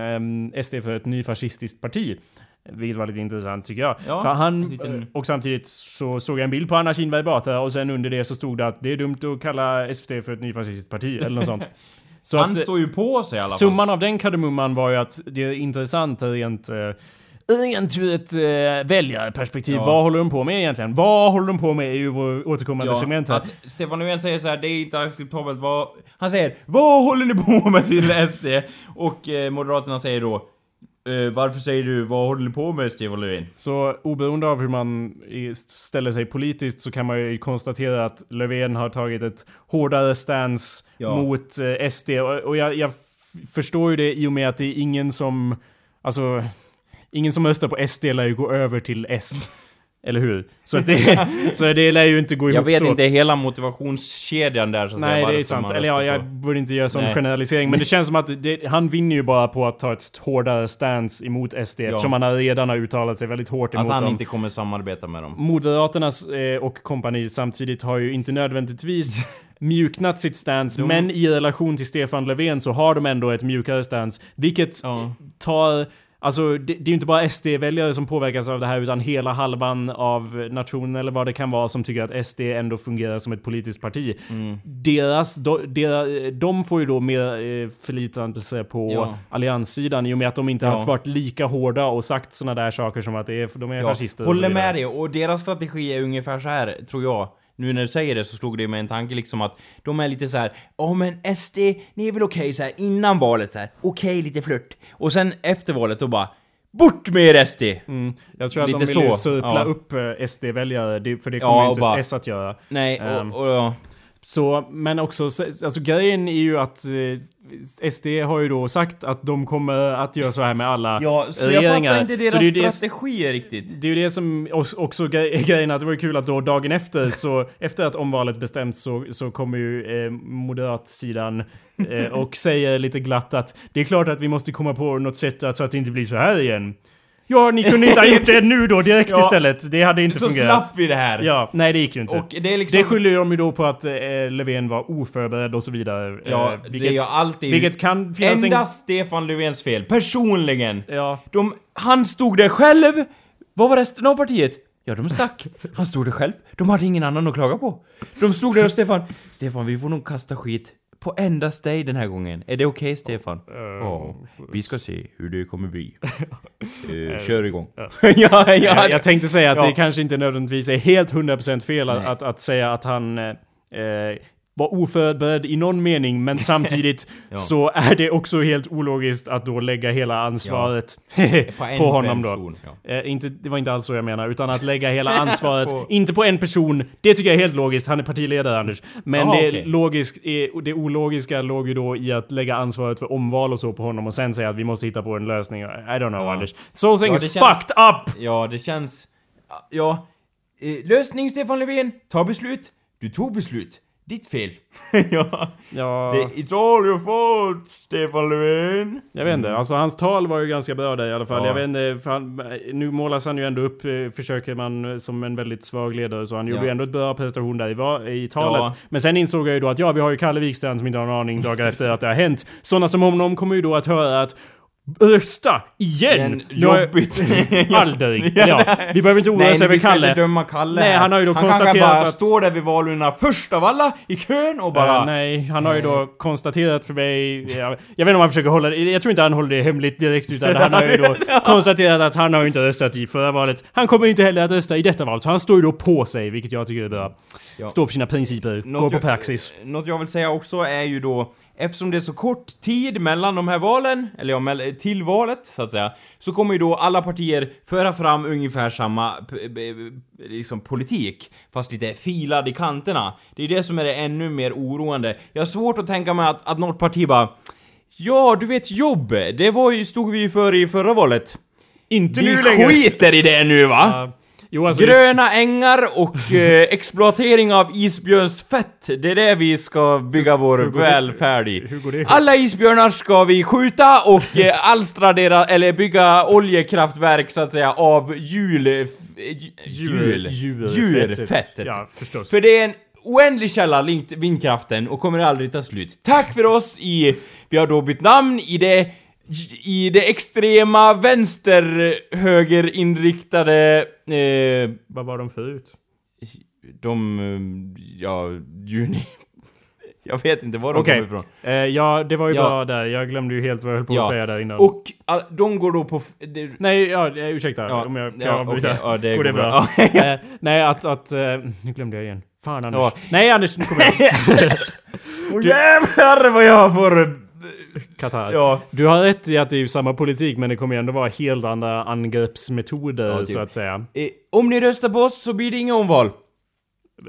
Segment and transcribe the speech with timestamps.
[0.53, 2.17] eh, SD för ett nyfascistiskt parti.
[2.69, 3.95] Vilket var lite intressant tycker jag.
[4.07, 7.59] Ja, han, en liten- Och samtidigt så såg jag en bild på Anna Kinberg Batra
[7.59, 10.33] och sen under det så stod det att det är dumt att kalla SD för
[10.33, 11.63] ett nyfascistiskt parti eller något sånt.
[12.23, 13.57] Så Han att, eh, står ju på sig i alla fall.
[13.59, 16.69] Summan av den kardemumman var ju att det är intressant rent...
[16.69, 16.75] Uh,
[17.61, 19.75] rent ur ett uh, väljarperspektiv.
[19.75, 19.83] Ja.
[19.83, 20.95] Vad håller de på med egentligen?
[20.95, 23.35] Vad håller de på med är ju vår återkommande Ja, segment här.
[23.37, 25.87] att Stefan Löfven säger så här, det är inte acceptabelt vad...
[26.17, 28.45] Han säger Vad håller ni på med till SD?
[28.95, 30.41] Och eh, Moderaterna säger då
[31.07, 33.45] eh, Varför säger du vad håller ni på med Stefan Löfven?
[33.53, 35.13] Så oberoende av hur man
[35.67, 40.83] ställer sig politiskt så kan man ju konstatera att Löfven har tagit ett hårdare stance
[40.97, 41.15] Ja.
[41.15, 42.09] mot eh, SD.
[42.09, 42.91] Och, och jag, jag
[43.53, 45.55] förstår ju det i och med att det är ingen som...
[46.01, 46.43] Alltså...
[47.13, 49.49] Ingen som röstar på SD lär ju gå över till S.
[50.03, 50.47] Eller hur?
[50.63, 51.19] Så, det,
[51.53, 52.85] så det lär ju inte gå ihop Jag vet så.
[52.85, 55.71] inte hela motivationskedjan där så att säga, Nej, det är sant.
[55.71, 57.13] Eller ja, jag borde inte göra sån Nej.
[57.13, 57.69] generalisering.
[57.69, 60.67] Men det känns som att det, han vinner ju bara på att ta ett hårdare
[60.67, 61.81] stance emot SD.
[61.81, 64.11] Eftersom han har redan har uttalat sig väldigt hårt emot Att han dem.
[64.11, 65.33] inte kommer samarbeta med dem.
[65.37, 69.27] Moderaternas eh, och kompani samtidigt har ju inte nödvändigtvis
[69.59, 73.43] mjuknat sitt stance, De- men i relation till Stefan Löfven så har de ändå ett
[73.43, 74.21] mjukare stance.
[74.35, 75.11] Vilket Ja.
[75.37, 75.85] tar...
[76.23, 79.31] Alltså, det, det är ju inte bara SD-väljare som påverkas av det här, utan hela
[79.33, 83.33] halvan av nationen, eller vad det kan vara, som tycker att SD ändå fungerar som
[83.33, 84.15] ett politiskt parti.
[84.29, 84.57] Mm.
[84.63, 89.13] Deras, de, deras, de får ju då mer eh, förlitelse på Ja.
[89.29, 90.71] allianssidan i och med att de inte Ja.
[90.71, 93.75] har varit lika hårda och sagt såna där saker som att det är, de är
[93.75, 94.25] Ja, fascister.
[94.25, 97.29] håller med dig, och deras strategi är ungefär så här, tror jag.
[97.55, 100.07] Nu när du säger det så slog det mig en tanke liksom att de är
[100.07, 101.57] lite så här, ja men SD,
[101.93, 104.77] ni är väl okej så här innan valet så här, okej lite flört.
[104.91, 106.29] Och sen efter valet då bara,
[106.71, 107.61] bort med er SD!
[107.87, 108.13] Mm.
[108.37, 109.63] Jag tror att Lite de vill så, surpla ja.
[109.63, 112.55] upp eh, SD-väljare, för det Ja, kommer och inte bara- S att göra.
[112.69, 113.31] Nej, Ehm.
[113.33, 113.73] och, och ja.
[114.33, 119.03] Så, men också, så- alltså grejen är ju att eh, SD har ju då sagt
[119.03, 121.89] att de kommer att göra så här med alla Ja, så jag regeringar.
[121.91, 123.81] fattar inte deras så det är ju det, strategier riktigt.
[123.81, 126.41] det är ju det som också- är grejen att det var ju kul att då
[126.41, 131.43] dagen efter så efter att omvalet bestämts så, så kommer ju eh, moderatsidan
[131.89, 135.17] eh, och säger lite glatt att det är klart att vi måste komma på något
[135.17, 136.73] sätt att, så att det inte blir så här igen.
[137.31, 139.19] Ja, ni kunde inte ha gjort det nu då direkt Ja.
[139.19, 139.71] istället.
[139.71, 140.65] Det hade inte Så fungerat.
[140.67, 141.21] slapp vi det här.
[141.21, 142.15] Ja, nej det gick ju inte.
[142.17, 142.77] Och det är liksom...
[142.77, 143.91] Det skyller de ju då på att eh,
[144.31, 146.19] Löfven var oförberedd och så vidare.
[146.25, 147.51] Ja, eh, det är alltid...
[147.51, 149.83] vilket kan finnas Endast Stefan Löfvens fel.
[149.83, 150.83] Personligen.
[150.87, 150.95] en...
[150.95, 152.93] Ja, De, han stod där själv.
[153.53, 154.51] Vad var resten av partiet?
[154.85, 155.47] Ja, de stack.
[155.75, 156.31] Han stod där själv.
[156.57, 157.79] De hade ingen annan att klaga på.
[158.19, 159.01] De stod där och Stefan,
[159.31, 160.73] Stefan vi får nog kasta skit
[161.03, 162.43] på endast dig den här gången.
[162.47, 163.39] Är det okej Stefan?
[163.81, 164.15] Ja,
[164.53, 165.97] vi ska se hur det kommer bli.
[166.89, 167.67] Eh, kör igång.
[167.75, 169.65] ja, ja, jag, jag tänkte säga att Ja.
[169.65, 173.25] det kanske inte nödvändigtvis är helt 100% fel att, att, att säga att han eh,
[173.73, 174.17] eh,
[174.53, 177.37] var oförberedd i någon mening, men samtidigt Ja.
[177.37, 180.97] så är det också helt ologiskt att då lägga hela ansvaret
[181.57, 182.29] på, en honom då.
[182.29, 182.91] person, ja.
[182.95, 185.85] Eh, inte, det var inte alls så jag menar, utan att lägga hela ansvaret, På-
[185.89, 186.83] inte på en person.
[187.01, 188.81] Det tycker jag är helt logiskt, han är partiledare Anders.
[189.03, 189.63] Men Jaha, det, okej.
[189.65, 193.73] logisk, eh, det ologiska låg ju då i att lägga ansvaret för omval och så
[193.73, 195.61] på honom och sen säga att vi måste hitta på en lösning.
[195.61, 196.33] I don't know Ja.
[196.33, 196.55] Anders.
[196.73, 198.15] So things känns- fucked up!
[198.19, 199.07] Ja, det känns...
[199.69, 200.07] Ja.
[200.61, 201.91] Eh, lösning Stefan Löfven.
[202.11, 202.71] Ta beslut.
[203.01, 203.81] Du tog beslut.
[204.05, 204.49] Ditt fel.
[205.11, 205.51] ja.
[205.69, 209.01] Ja, Det, it's all your fault, Stefan Löfven.
[209.13, 209.53] jag vet inte.
[209.55, 211.39] Alltså hans tal var ju ganska bra där i alla fall.
[211.41, 211.47] Ja.
[211.47, 212.41] Jag vet inte, för han,
[212.73, 216.25] nu målas han ju ändå upp, eh, försöker man, eh, som en väldigt svag ledare.
[216.25, 216.65] Så han gjorde Ja.
[216.65, 218.59] ju ändå ett bra prestation där i, i talet.
[218.59, 218.75] Ja.
[218.89, 220.99] Men sen insåg jag ju då att ja, vi har ju Kalle Wikstrand som inte
[220.99, 222.45] har en aning dagar efter att det har hänt.
[222.61, 224.35] Sådana som honom kommer ju då att höra att
[224.99, 226.29] Rösta igen!
[226.49, 227.21] Men jag- jobbigt.
[227.73, 228.33] Aldrig.
[228.35, 230.09] Ja, vi behöver inte oroa Nej, oss över vi ska Kalle.
[230.09, 232.63] inte döma Kalle Nej, han har ju då han konstaterat bara att- står där vid
[232.63, 234.97] valurnorna först av alla i kön och bara...
[234.97, 237.41] Eh, nej, han har ju då konstaterat för mig...
[237.57, 238.75] Jag, jag vet inte om han försöker hålla det...
[238.75, 241.15] Jag tror inte han håller det hemligt direkt utan han har ju då
[241.45, 243.63] konstaterat att han har ju inte röstat i förra valet.
[243.73, 246.05] Han kommer inte heller att rösta i detta valet, så han står ju då på
[246.05, 247.15] sig, vilket jag tycker är bra.
[247.59, 247.69] Ja.
[247.69, 249.53] Står för sina principer, Något går på jag- praxis.
[249.63, 253.35] Något jag vill säga också är ju då, eftersom det är så kort tid mellan
[253.35, 257.01] de här valen, eller ja, till valet så att säga, så kommer ju då alla
[257.01, 259.13] partier föra fram ungefär samma
[260.29, 263.13] liksom politik, fast lite filad i kanterna.
[263.35, 265.17] Det är det som är det ännu mer oroande.
[265.33, 267.29] Jag har svårt att tänka mig att, att något parti bara
[267.97, 271.37] Ja, du vet jobb, det var ju, stod vi ju för i förra valet.
[271.89, 272.67] Inte Vi nu längre!
[272.67, 273.89] skiter i det nu va?
[273.93, 274.17] Ja.
[274.53, 278.87] Jo, alltså, Gröna ängar och eh, exploatering av isbjörnsfett.
[278.99, 281.63] Det är det vi ska bygga vår välfärd i.
[282.07, 287.71] Alla isbjörnar ska vi skjuta och eh, alstra deras, eller bygga oljekraftverk så att säga
[287.71, 288.67] av jul...
[288.67, 288.89] f-
[289.65, 290.27] Jul...
[290.31, 291.65] djur, Djurfettet.
[291.65, 292.29] Ja, förstås.
[292.29, 292.73] För det är en
[293.03, 293.81] oändlig källa,
[294.17, 295.99] vindkraften, och kommer aldrig ta slut.
[296.03, 297.15] Tack för oss i...
[297.49, 298.87] Vi har då bytt namn i det...
[299.65, 303.85] I det extrema vänster-högerinriktade...
[304.07, 305.65] Eh, Vad var de förut?
[306.81, 307.19] de...
[307.19, 307.39] eh,
[307.97, 308.29] Ja,
[308.65, 309.07] juni...
[310.03, 310.95] Jag vet inte var de Okej.
[310.95, 311.23] kommer ifrån.
[311.43, 312.41] Eh, ja, det var ju Ja.
[312.41, 312.85] bra där.
[312.85, 314.01] Jag glömde ju helt vad jag höll på Ja.
[314.01, 314.59] att säga där innan.
[314.59, 316.01] Och all, de går då på...
[316.19, 318.67] Det, Nej, ja, eh, ursäkta Ja, om jag kan ja, avbryta.
[318.71, 319.51] okej, ja, det går det bra?
[319.51, 319.67] bra.
[320.03, 320.85] Eh, nej, att...
[320.85, 321.19] att eh,
[321.63, 322.21] nu glömde jag igen.
[322.45, 322.79] Fan Anders.
[322.79, 322.91] Ja.
[323.11, 323.99] Nej Anders, nu kommer jag.
[325.33, 327.20] Åh jävlar vad jag får...
[327.97, 328.33] Katar.
[328.33, 328.61] Ja.
[328.71, 330.93] Du har rätt i att det är ju samma politik, men det kommer ju ändå
[330.93, 333.27] vara helt andra angreppsmetoder, Ja, typ.
[333.27, 333.85] så att säga.
[333.93, 336.09] Eh, om ni röstar på oss så blir det inga omval.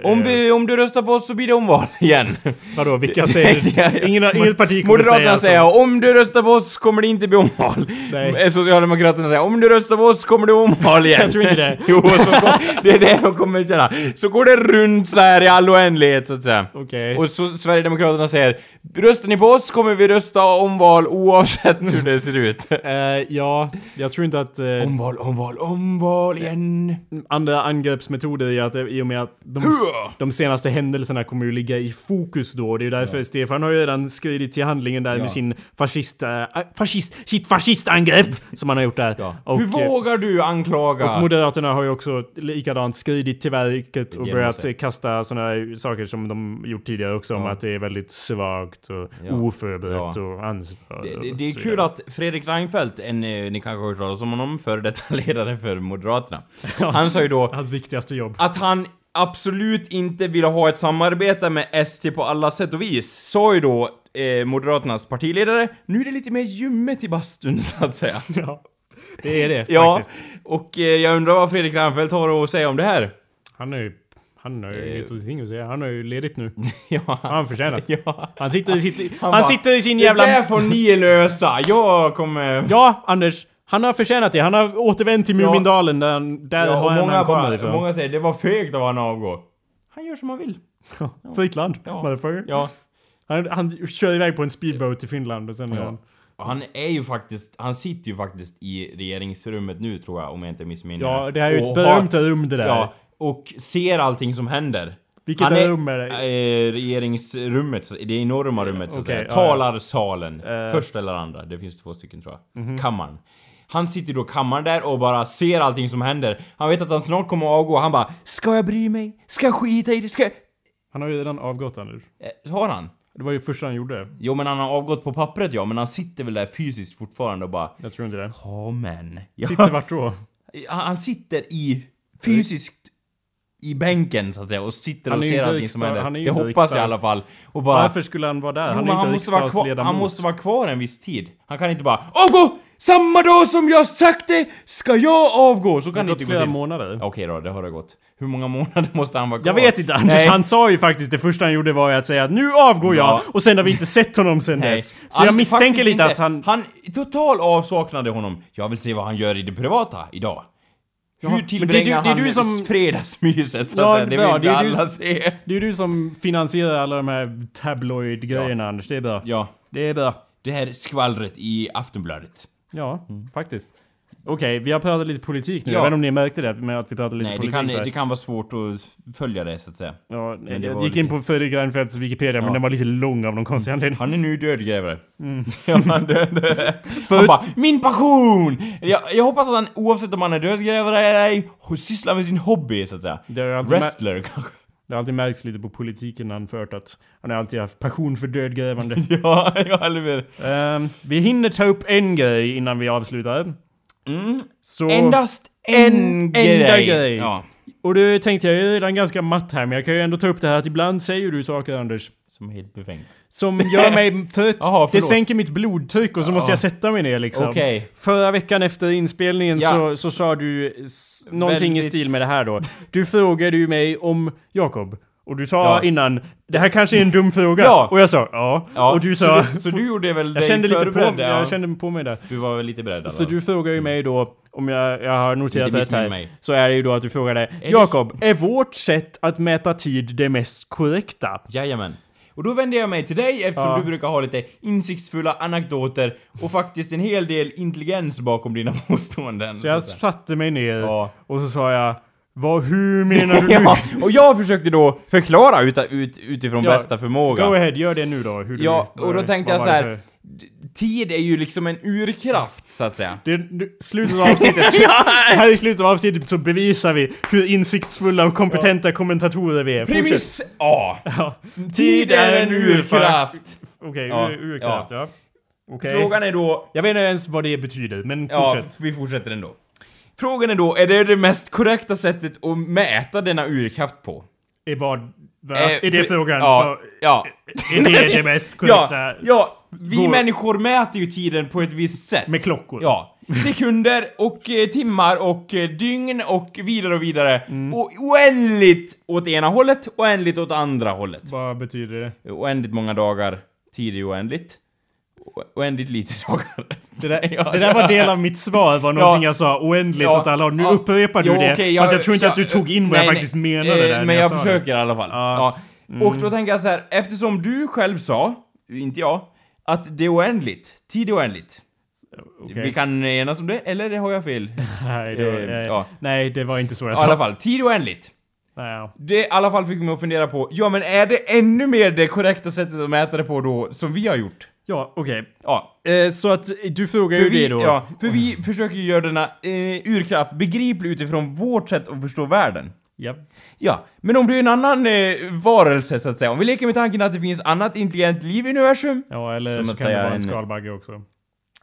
[0.05, 2.37] Om, vi, om du röstar på oss så blir det omval igen.
[2.77, 4.05] Vadå, vilka säger...
[4.05, 5.83] Ingen, inget parti kommer Moderaterna säga säger så.
[5.83, 7.87] om du röstar på oss kommer det inte bli omval.
[8.13, 8.33] Nej.
[8.43, 11.21] Eh, Socialdemokraterna säger om du röstar på oss kommer det omval igen.
[11.23, 11.79] Jag tror inte det.
[11.87, 12.31] jo, så
[12.83, 13.91] det är det de kommer känna.
[14.15, 16.67] Så går det runt så här i all oändlighet så att säga.
[16.75, 17.17] Okej.
[17.17, 18.57] Och så Sverigedemokraterna säger
[18.97, 22.67] röstar ni på oss kommer vi rösta omval oavsett hur det ser ut.
[22.71, 22.91] Eh,
[23.29, 24.59] ja, jag tror inte att...
[24.59, 26.97] eh, omval, omval, omval igen.
[27.29, 29.63] andra angreppsmetoder i, att, i och med att de,
[30.19, 32.77] de senaste händelserna kommer ju ligga i fokus då.
[32.77, 35.19] Det är ju därför Stefan har ju redan skridit till handlingen där Ja.
[35.19, 36.29] med sin fascist, äh,
[36.75, 37.29] fascist...
[37.29, 38.27] Sitt fascistangrepp!
[38.53, 39.17] Som han har gjort där.
[39.45, 41.15] Och, hur eh, vågar du anklaga?
[41.15, 46.29] och Moderaterna har ju också likadant skridit till verket och börjat kasta sådana saker som
[46.29, 47.51] de gjort tidigare också om Ja.
[47.51, 49.35] att det är väldigt svagt och Ja.
[49.35, 50.23] oförberett Ja.
[50.23, 51.03] och ansvar.
[51.03, 54.23] Det, det, det är kul att Fredrik Reinfeldt, en, eh, ni kanske har hört talas
[54.23, 56.43] om honom, före detta ledare för Moderaterna.
[56.79, 58.35] Han sa ju då Hans viktigaste jobb.
[58.39, 58.87] att han
[59.19, 63.61] absolut inte ville ha ett samarbete med ST på alla sätt och vis, sa ju
[63.61, 65.69] då eh, Moderaternas partiledare.
[65.87, 68.17] Nu är det lite mer ljummet i bastun, så att säga.
[68.37, 68.63] Ja,
[69.23, 70.21] det är det Ja, faktiskt.
[70.45, 73.11] och eh, jag undrar vad Fredrik Reinfeldt har att säga om det här.
[73.53, 73.93] Han är ju...
[74.43, 75.43] Han har ju Eh.
[75.43, 75.67] att säga.
[75.67, 76.51] Han har ju ledigt nu.
[76.89, 77.85] Ja, han förtjänat.
[77.89, 78.33] ja.
[78.37, 79.13] Han sitter i sitt...
[79.21, 80.27] Han, bara, sitter i sin Det jävla...
[80.27, 82.65] där får ni lösa, jag kommer...
[82.71, 83.47] Ja, Anders.
[83.71, 84.41] Han har förtjänat det.
[84.41, 85.47] Han har återvänt till Ja.
[85.47, 87.73] Mumindalen där, han- där Ja, har han, många, han kommer ifrån.
[87.73, 89.41] många säger det var fegt av han att avgå.
[89.95, 90.59] Han gör som han vill.
[91.37, 91.79] Fritt land.
[91.85, 92.03] Ja.
[92.03, 92.45] Motherfucker.
[92.49, 92.69] Ja.
[93.29, 95.85] Han, han kör iväg på en speedboat till Finland och sen Ja.
[95.85, 95.99] han...
[96.37, 100.43] Och han är ju faktiskt, han sitter ju faktiskt i regeringsrummet nu tror jag, om
[100.43, 102.67] jag inte missminner Ja, det här är ju ett har- berömt rum det där.
[102.67, 104.95] Ja, och ser allting som händer.
[105.25, 106.07] Vilket han är, rum är det?
[106.09, 109.27] Eh, regeringsrummet, det enorma rummet så att Okej, säga.
[109.31, 109.49] ja, ja.
[109.57, 110.37] Talarsalen.
[110.37, 110.71] Mhm.
[110.73, 112.81] Första eller andra, det finns två stycken tror jag.
[112.81, 113.19] Kammaren.
[113.73, 116.45] Han sitter då i kammaren där och bara ser allting som händer.
[116.57, 117.79] Han vet att han snart kommer att avgå.
[117.79, 119.17] Han bara Ska jag bry mig?
[119.27, 120.09] Ska jag skita i det?
[120.09, 120.33] Ska jag...
[120.93, 122.03] Han har ju redan avgått Anders.
[122.47, 122.91] Eh, Har han?
[123.15, 124.09] Det var ju första han gjorde.
[124.21, 127.45] Jo men han har avgått på pappret ja, men han sitter väl där fysiskt fortfarande
[127.45, 128.33] och bara Jag tror inte det.
[128.45, 129.21] Ja men...
[129.35, 129.49] Ja.
[129.49, 130.13] Sitter vart då?
[130.69, 131.87] Han han sitter i
[132.25, 132.75] fysiskt
[133.63, 136.03] i bänken så att säga och sitter Han och ser allting som händer.
[136.03, 137.23] han är Det hoppas jag i alla fall.
[137.47, 137.83] Och bara...
[137.83, 138.69] Varför skulle han vara där?
[138.69, 141.31] Jo, Han är inte måste vara kvar, han måste vara kvar en viss tid.
[141.47, 142.59] Han kan inte bara Avgå!
[142.87, 145.81] Samma dag som jag sagt det ska jag avgå!
[145.83, 146.51] Så kan det inte gå flera till.
[146.51, 146.99] månader.
[147.03, 147.97] Okej då, det har det gått.
[148.19, 149.49] Hur många månader måste han vara kvar?
[149.49, 150.27] Jag vet inte Anders, Nej.
[150.27, 152.97] han sa ju faktiskt det första han gjorde var ju att säga att nu avgår
[152.97, 153.23] jag Ja.
[153.35, 154.71] och sen har vi inte sett honom sen Nej.
[154.71, 154.89] dess.
[154.91, 156.05] Så Han- jag misstänker faktiskt lite inte.
[156.05, 156.43] att han...
[156.47, 156.63] Han
[156.95, 158.43] total avsaknade honom.
[158.53, 160.45] Jag vill se vad han gör i det privata idag.
[161.21, 163.95] Ja, Hur men det är tillbringar du- det är han som- fredagsmyset så att Ja,
[163.95, 164.05] säga?
[164.07, 165.33] Det vill vi det är du alla se.
[165.45, 169.23] Det är ju du som finansierar alla de här tabloid-grejerna Anders, det är bra.
[169.25, 170.15] Ja, Det är bra.
[170.45, 172.49] det här skvallret i Aftonbladet.
[172.73, 173.75] Ja, faktiskt.
[174.27, 175.73] Okej, vi har pratat lite politik nu.
[175.73, 175.79] Ja.
[175.79, 177.55] Jag vet inte om ni märkte det med att vi pratade lite Nej, det politik
[177.55, 177.85] kan, där.
[177.85, 179.95] det kan vara svårt att följa det så att säga.
[180.09, 182.53] Ja, Men jag var gick in lite- på Fredrik Reinfeldts Wikipedia men Ja.
[182.53, 183.99] den var lite lång av någon konstig anledning.
[183.99, 184.99] Han är nu dödgrävare.
[185.21, 185.45] Mm.
[185.67, 186.29] Ja, han död.
[187.09, 188.57] Han Förut- bara Min passion!
[188.83, 192.39] Jag, jag hoppas att han oavsett om han är dödgrävare eller ej, sysslar med sin
[192.39, 193.19] hobby så att säga.
[193.63, 194.51] Wrestler kanske.
[194.93, 198.17] Det har alltid märkts lite på politiken han fört att han har alltid haft passion
[198.17, 198.97] för dödgrävande.
[199.23, 200.25] ja, ja, eller hur?
[200.47, 203.55] Ehm, vi hinner ta upp en grej innan vi avslutar.
[204.09, 204.41] Mm.
[204.61, 204.91] Så...
[204.91, 206.63] Endast en, En grej.
[206.63, 207.17] enda grej.
[207.17, 207.45] Ja.
[207.83, 210.27] Och det tänkte jag är redan ganska matt här men jag kan ju ändå ta
[210.27, 212.11] upp det här att ibland säger du saker Anders
[212.43, 213.01] Som är helt befängd.
[213.29, 214.57] Som gör mig trött.
[214.61, 215.09] Jaha, det förlåt.
[215.09, 216.53] sänker mitt blodtryck och så måste Ja.
[216.53, 217.49] jag sätta mig ner liksom.
[217.49, 217.89] Okej.
[217.95, 219.71] Förra veckan efter inspelningen Ja.
[219.71, 222.61] så, så sa du s- någonting i Väldigt- stil med det här då.
[222.91, 224.97] Du frågade ju mig om Jakob.
[225.27, 225.83] Och du sa Ja.
[225.83, 227.65] innan, det här kanske är en dum fråga.
[227.73, 227.89] Ja.
[227.91, 228.67] Och jag sa ja.
[228.75, 229.43] Ja, Och du sa...
[229.45, 231.31] Så du, så du gjorde väl jag dig kände lite på, förberedd?
[231.31, 231.39] ja.
[231.39, 232.17] jag kände på mig där.
[232.29, 235.37] Du var väl lite beredd Så du frågar ju mig då, om jag, jag har
[235.37, 236.29] noterat Inte rätt här, mig.
[236.41, 240.15] så är det ju då att du frågade Jakob, är vårt sätt att mäta tid
[240.17, 241.41] det mest korrekta?
[241.49, 241.97] Jajamän.
[242.35, 243.77] Och då vänder jag mig till dig eftersom Ja.
[243.79, 249.57] du brukar ha lite insiktsfulla anekdoter och faktiskt en hel del intelligens bakom dina påståenden.
[249.57, 251.11] Så jag satte mig ner Ja.
[251.27, 251.95] och så sa jag
[252.35, 253.53] Vad, hur menar du nu?
[253.65, 257.47] Ja, och jag försökte då förklara ut, ut, utifrån Ja, bästa förmåga.
[257.47, 258.45] Go ahead, gör det nu då.
[258.59, 259.99] Ja, och då tänkte jag så här.
[260.75, 263.19] Tid är ju liksom en urkraft, så att säga.
[263.25, 264.75] Det, det, slutet av avsnittet.
[265.27, 269.87] här i slutet av avsnittet så bevisar vi hur insiktsfulla och kompetenta kommentatorer vi är.
[269.87, 270.97] Premiss A.
[271.05, 271.35] Ja.
[271.75, 273.59] Tid är en urkraft.
[273.85, 275.09] Okej, Ja, ur, urkraft ja.
[275.71, 276.01] Okej.
[276.01, 276.71] Frågan är då...
[276.73, 278.81] Jag vet inte ens vad det betyder, men Ja, fortsätt.
[278.81, 279.55] vi fortsätter ändå.
[280.21, 284.25] Frågan är då, är det det mest korrekta sättet att mäta denna urkraft på?
[284.67, 285.13] Är vad...
[285.43, 285.57] Va?
[285.57, 286.41] Eh, är det frågan?
[286.41, 286.79] Ja.
[287.01, 287.27] ja.
[287.77, 288.97] Är det det mest korrekta?
[288.97, 292.29] Ja, ja, vi Vår- människor mäter ju tiden på ett visst sätt.
[292.29, 292.83] Med klockor?
[292.83, 293.19] Ja.
[293.45, 297.39] Sekunder och eh, timmar och eh, dygn och vidare och vidare.
[297.49, 297.75] Mm.
[297.75, 301.23] Och oändligt åt ena hållet, oändligt åt andra hållet.
[301.25, 302.31] Vad betyder det?
[302.31, 303.39] Oändligt många dagar,
[303.77, 304.59] tid är oändligt.
[305.57, 306.45] Oändligt lite dagar.
[307.01, 310.03] Det där, Ja, det där var del av mitt svar, var någonting jag sa oändligt
[310.03, 310.55] Ja, åt alla håll.
[310.55, 312.83] Nu ja, upprepar du det, okej, fast jag tror inte att du jag- tog in
[312.83, 314.79] vad nej, jag nej, faktiskt menade eh, där Men jag, sa försöker det.
[314.79, 315.11] i alla fall.
[315.13, 315.57] Ja.
[316.01, 316.07] Ja.
[316.07, 318.35] Och då tänker jag så här, eftersom du själv sa,
[318.73, 319.21] inte jag,
[319.65, 320.71] att det är oändligt.
[320.93, 321.59] Tid är oändligt.
[322.45, 322.63] Okej.
[322.63, 324.51] Vi kan enas om det, eller det har jag fel?
[324.85, 325.87] Nej, det, Eh, ja.
[326.01, 327.05] nej, det var inte så jag I sa.
[327.05, 328.11] alla fall, tid är oändligt.
[328.57, 328.95] Nej, ja.
[328.99, 331.91] Det i alla fall fick mig att fundera på, ja men är det ännu mer
[331.91, 334.49] det korrekta sättet att mäta det på då, som vi har gjort?
[334.67, 335.29] Ja, okej.
[335.43, 335.81] Ja.
[335.85, 337.61] Eh, så att du frågar För ju vi, det då.
[337.61, 339.51] ja, för vi försöker ju göra denna eh,
[339.85, 342.71] urkraft begriplig utifrån vårt sätt att förstå världen.
[342.97, 343.15] Ja.
[343.59, 346.67] Ja, men om du är en annan eh, varelse så att säga, om vi leker
[346.67, 349.03] med tanken att det finns annat intelligent liv i universum.
[349.11, 351.03] Ja, eller Som så att kan det säga vara en en- skalbagge också.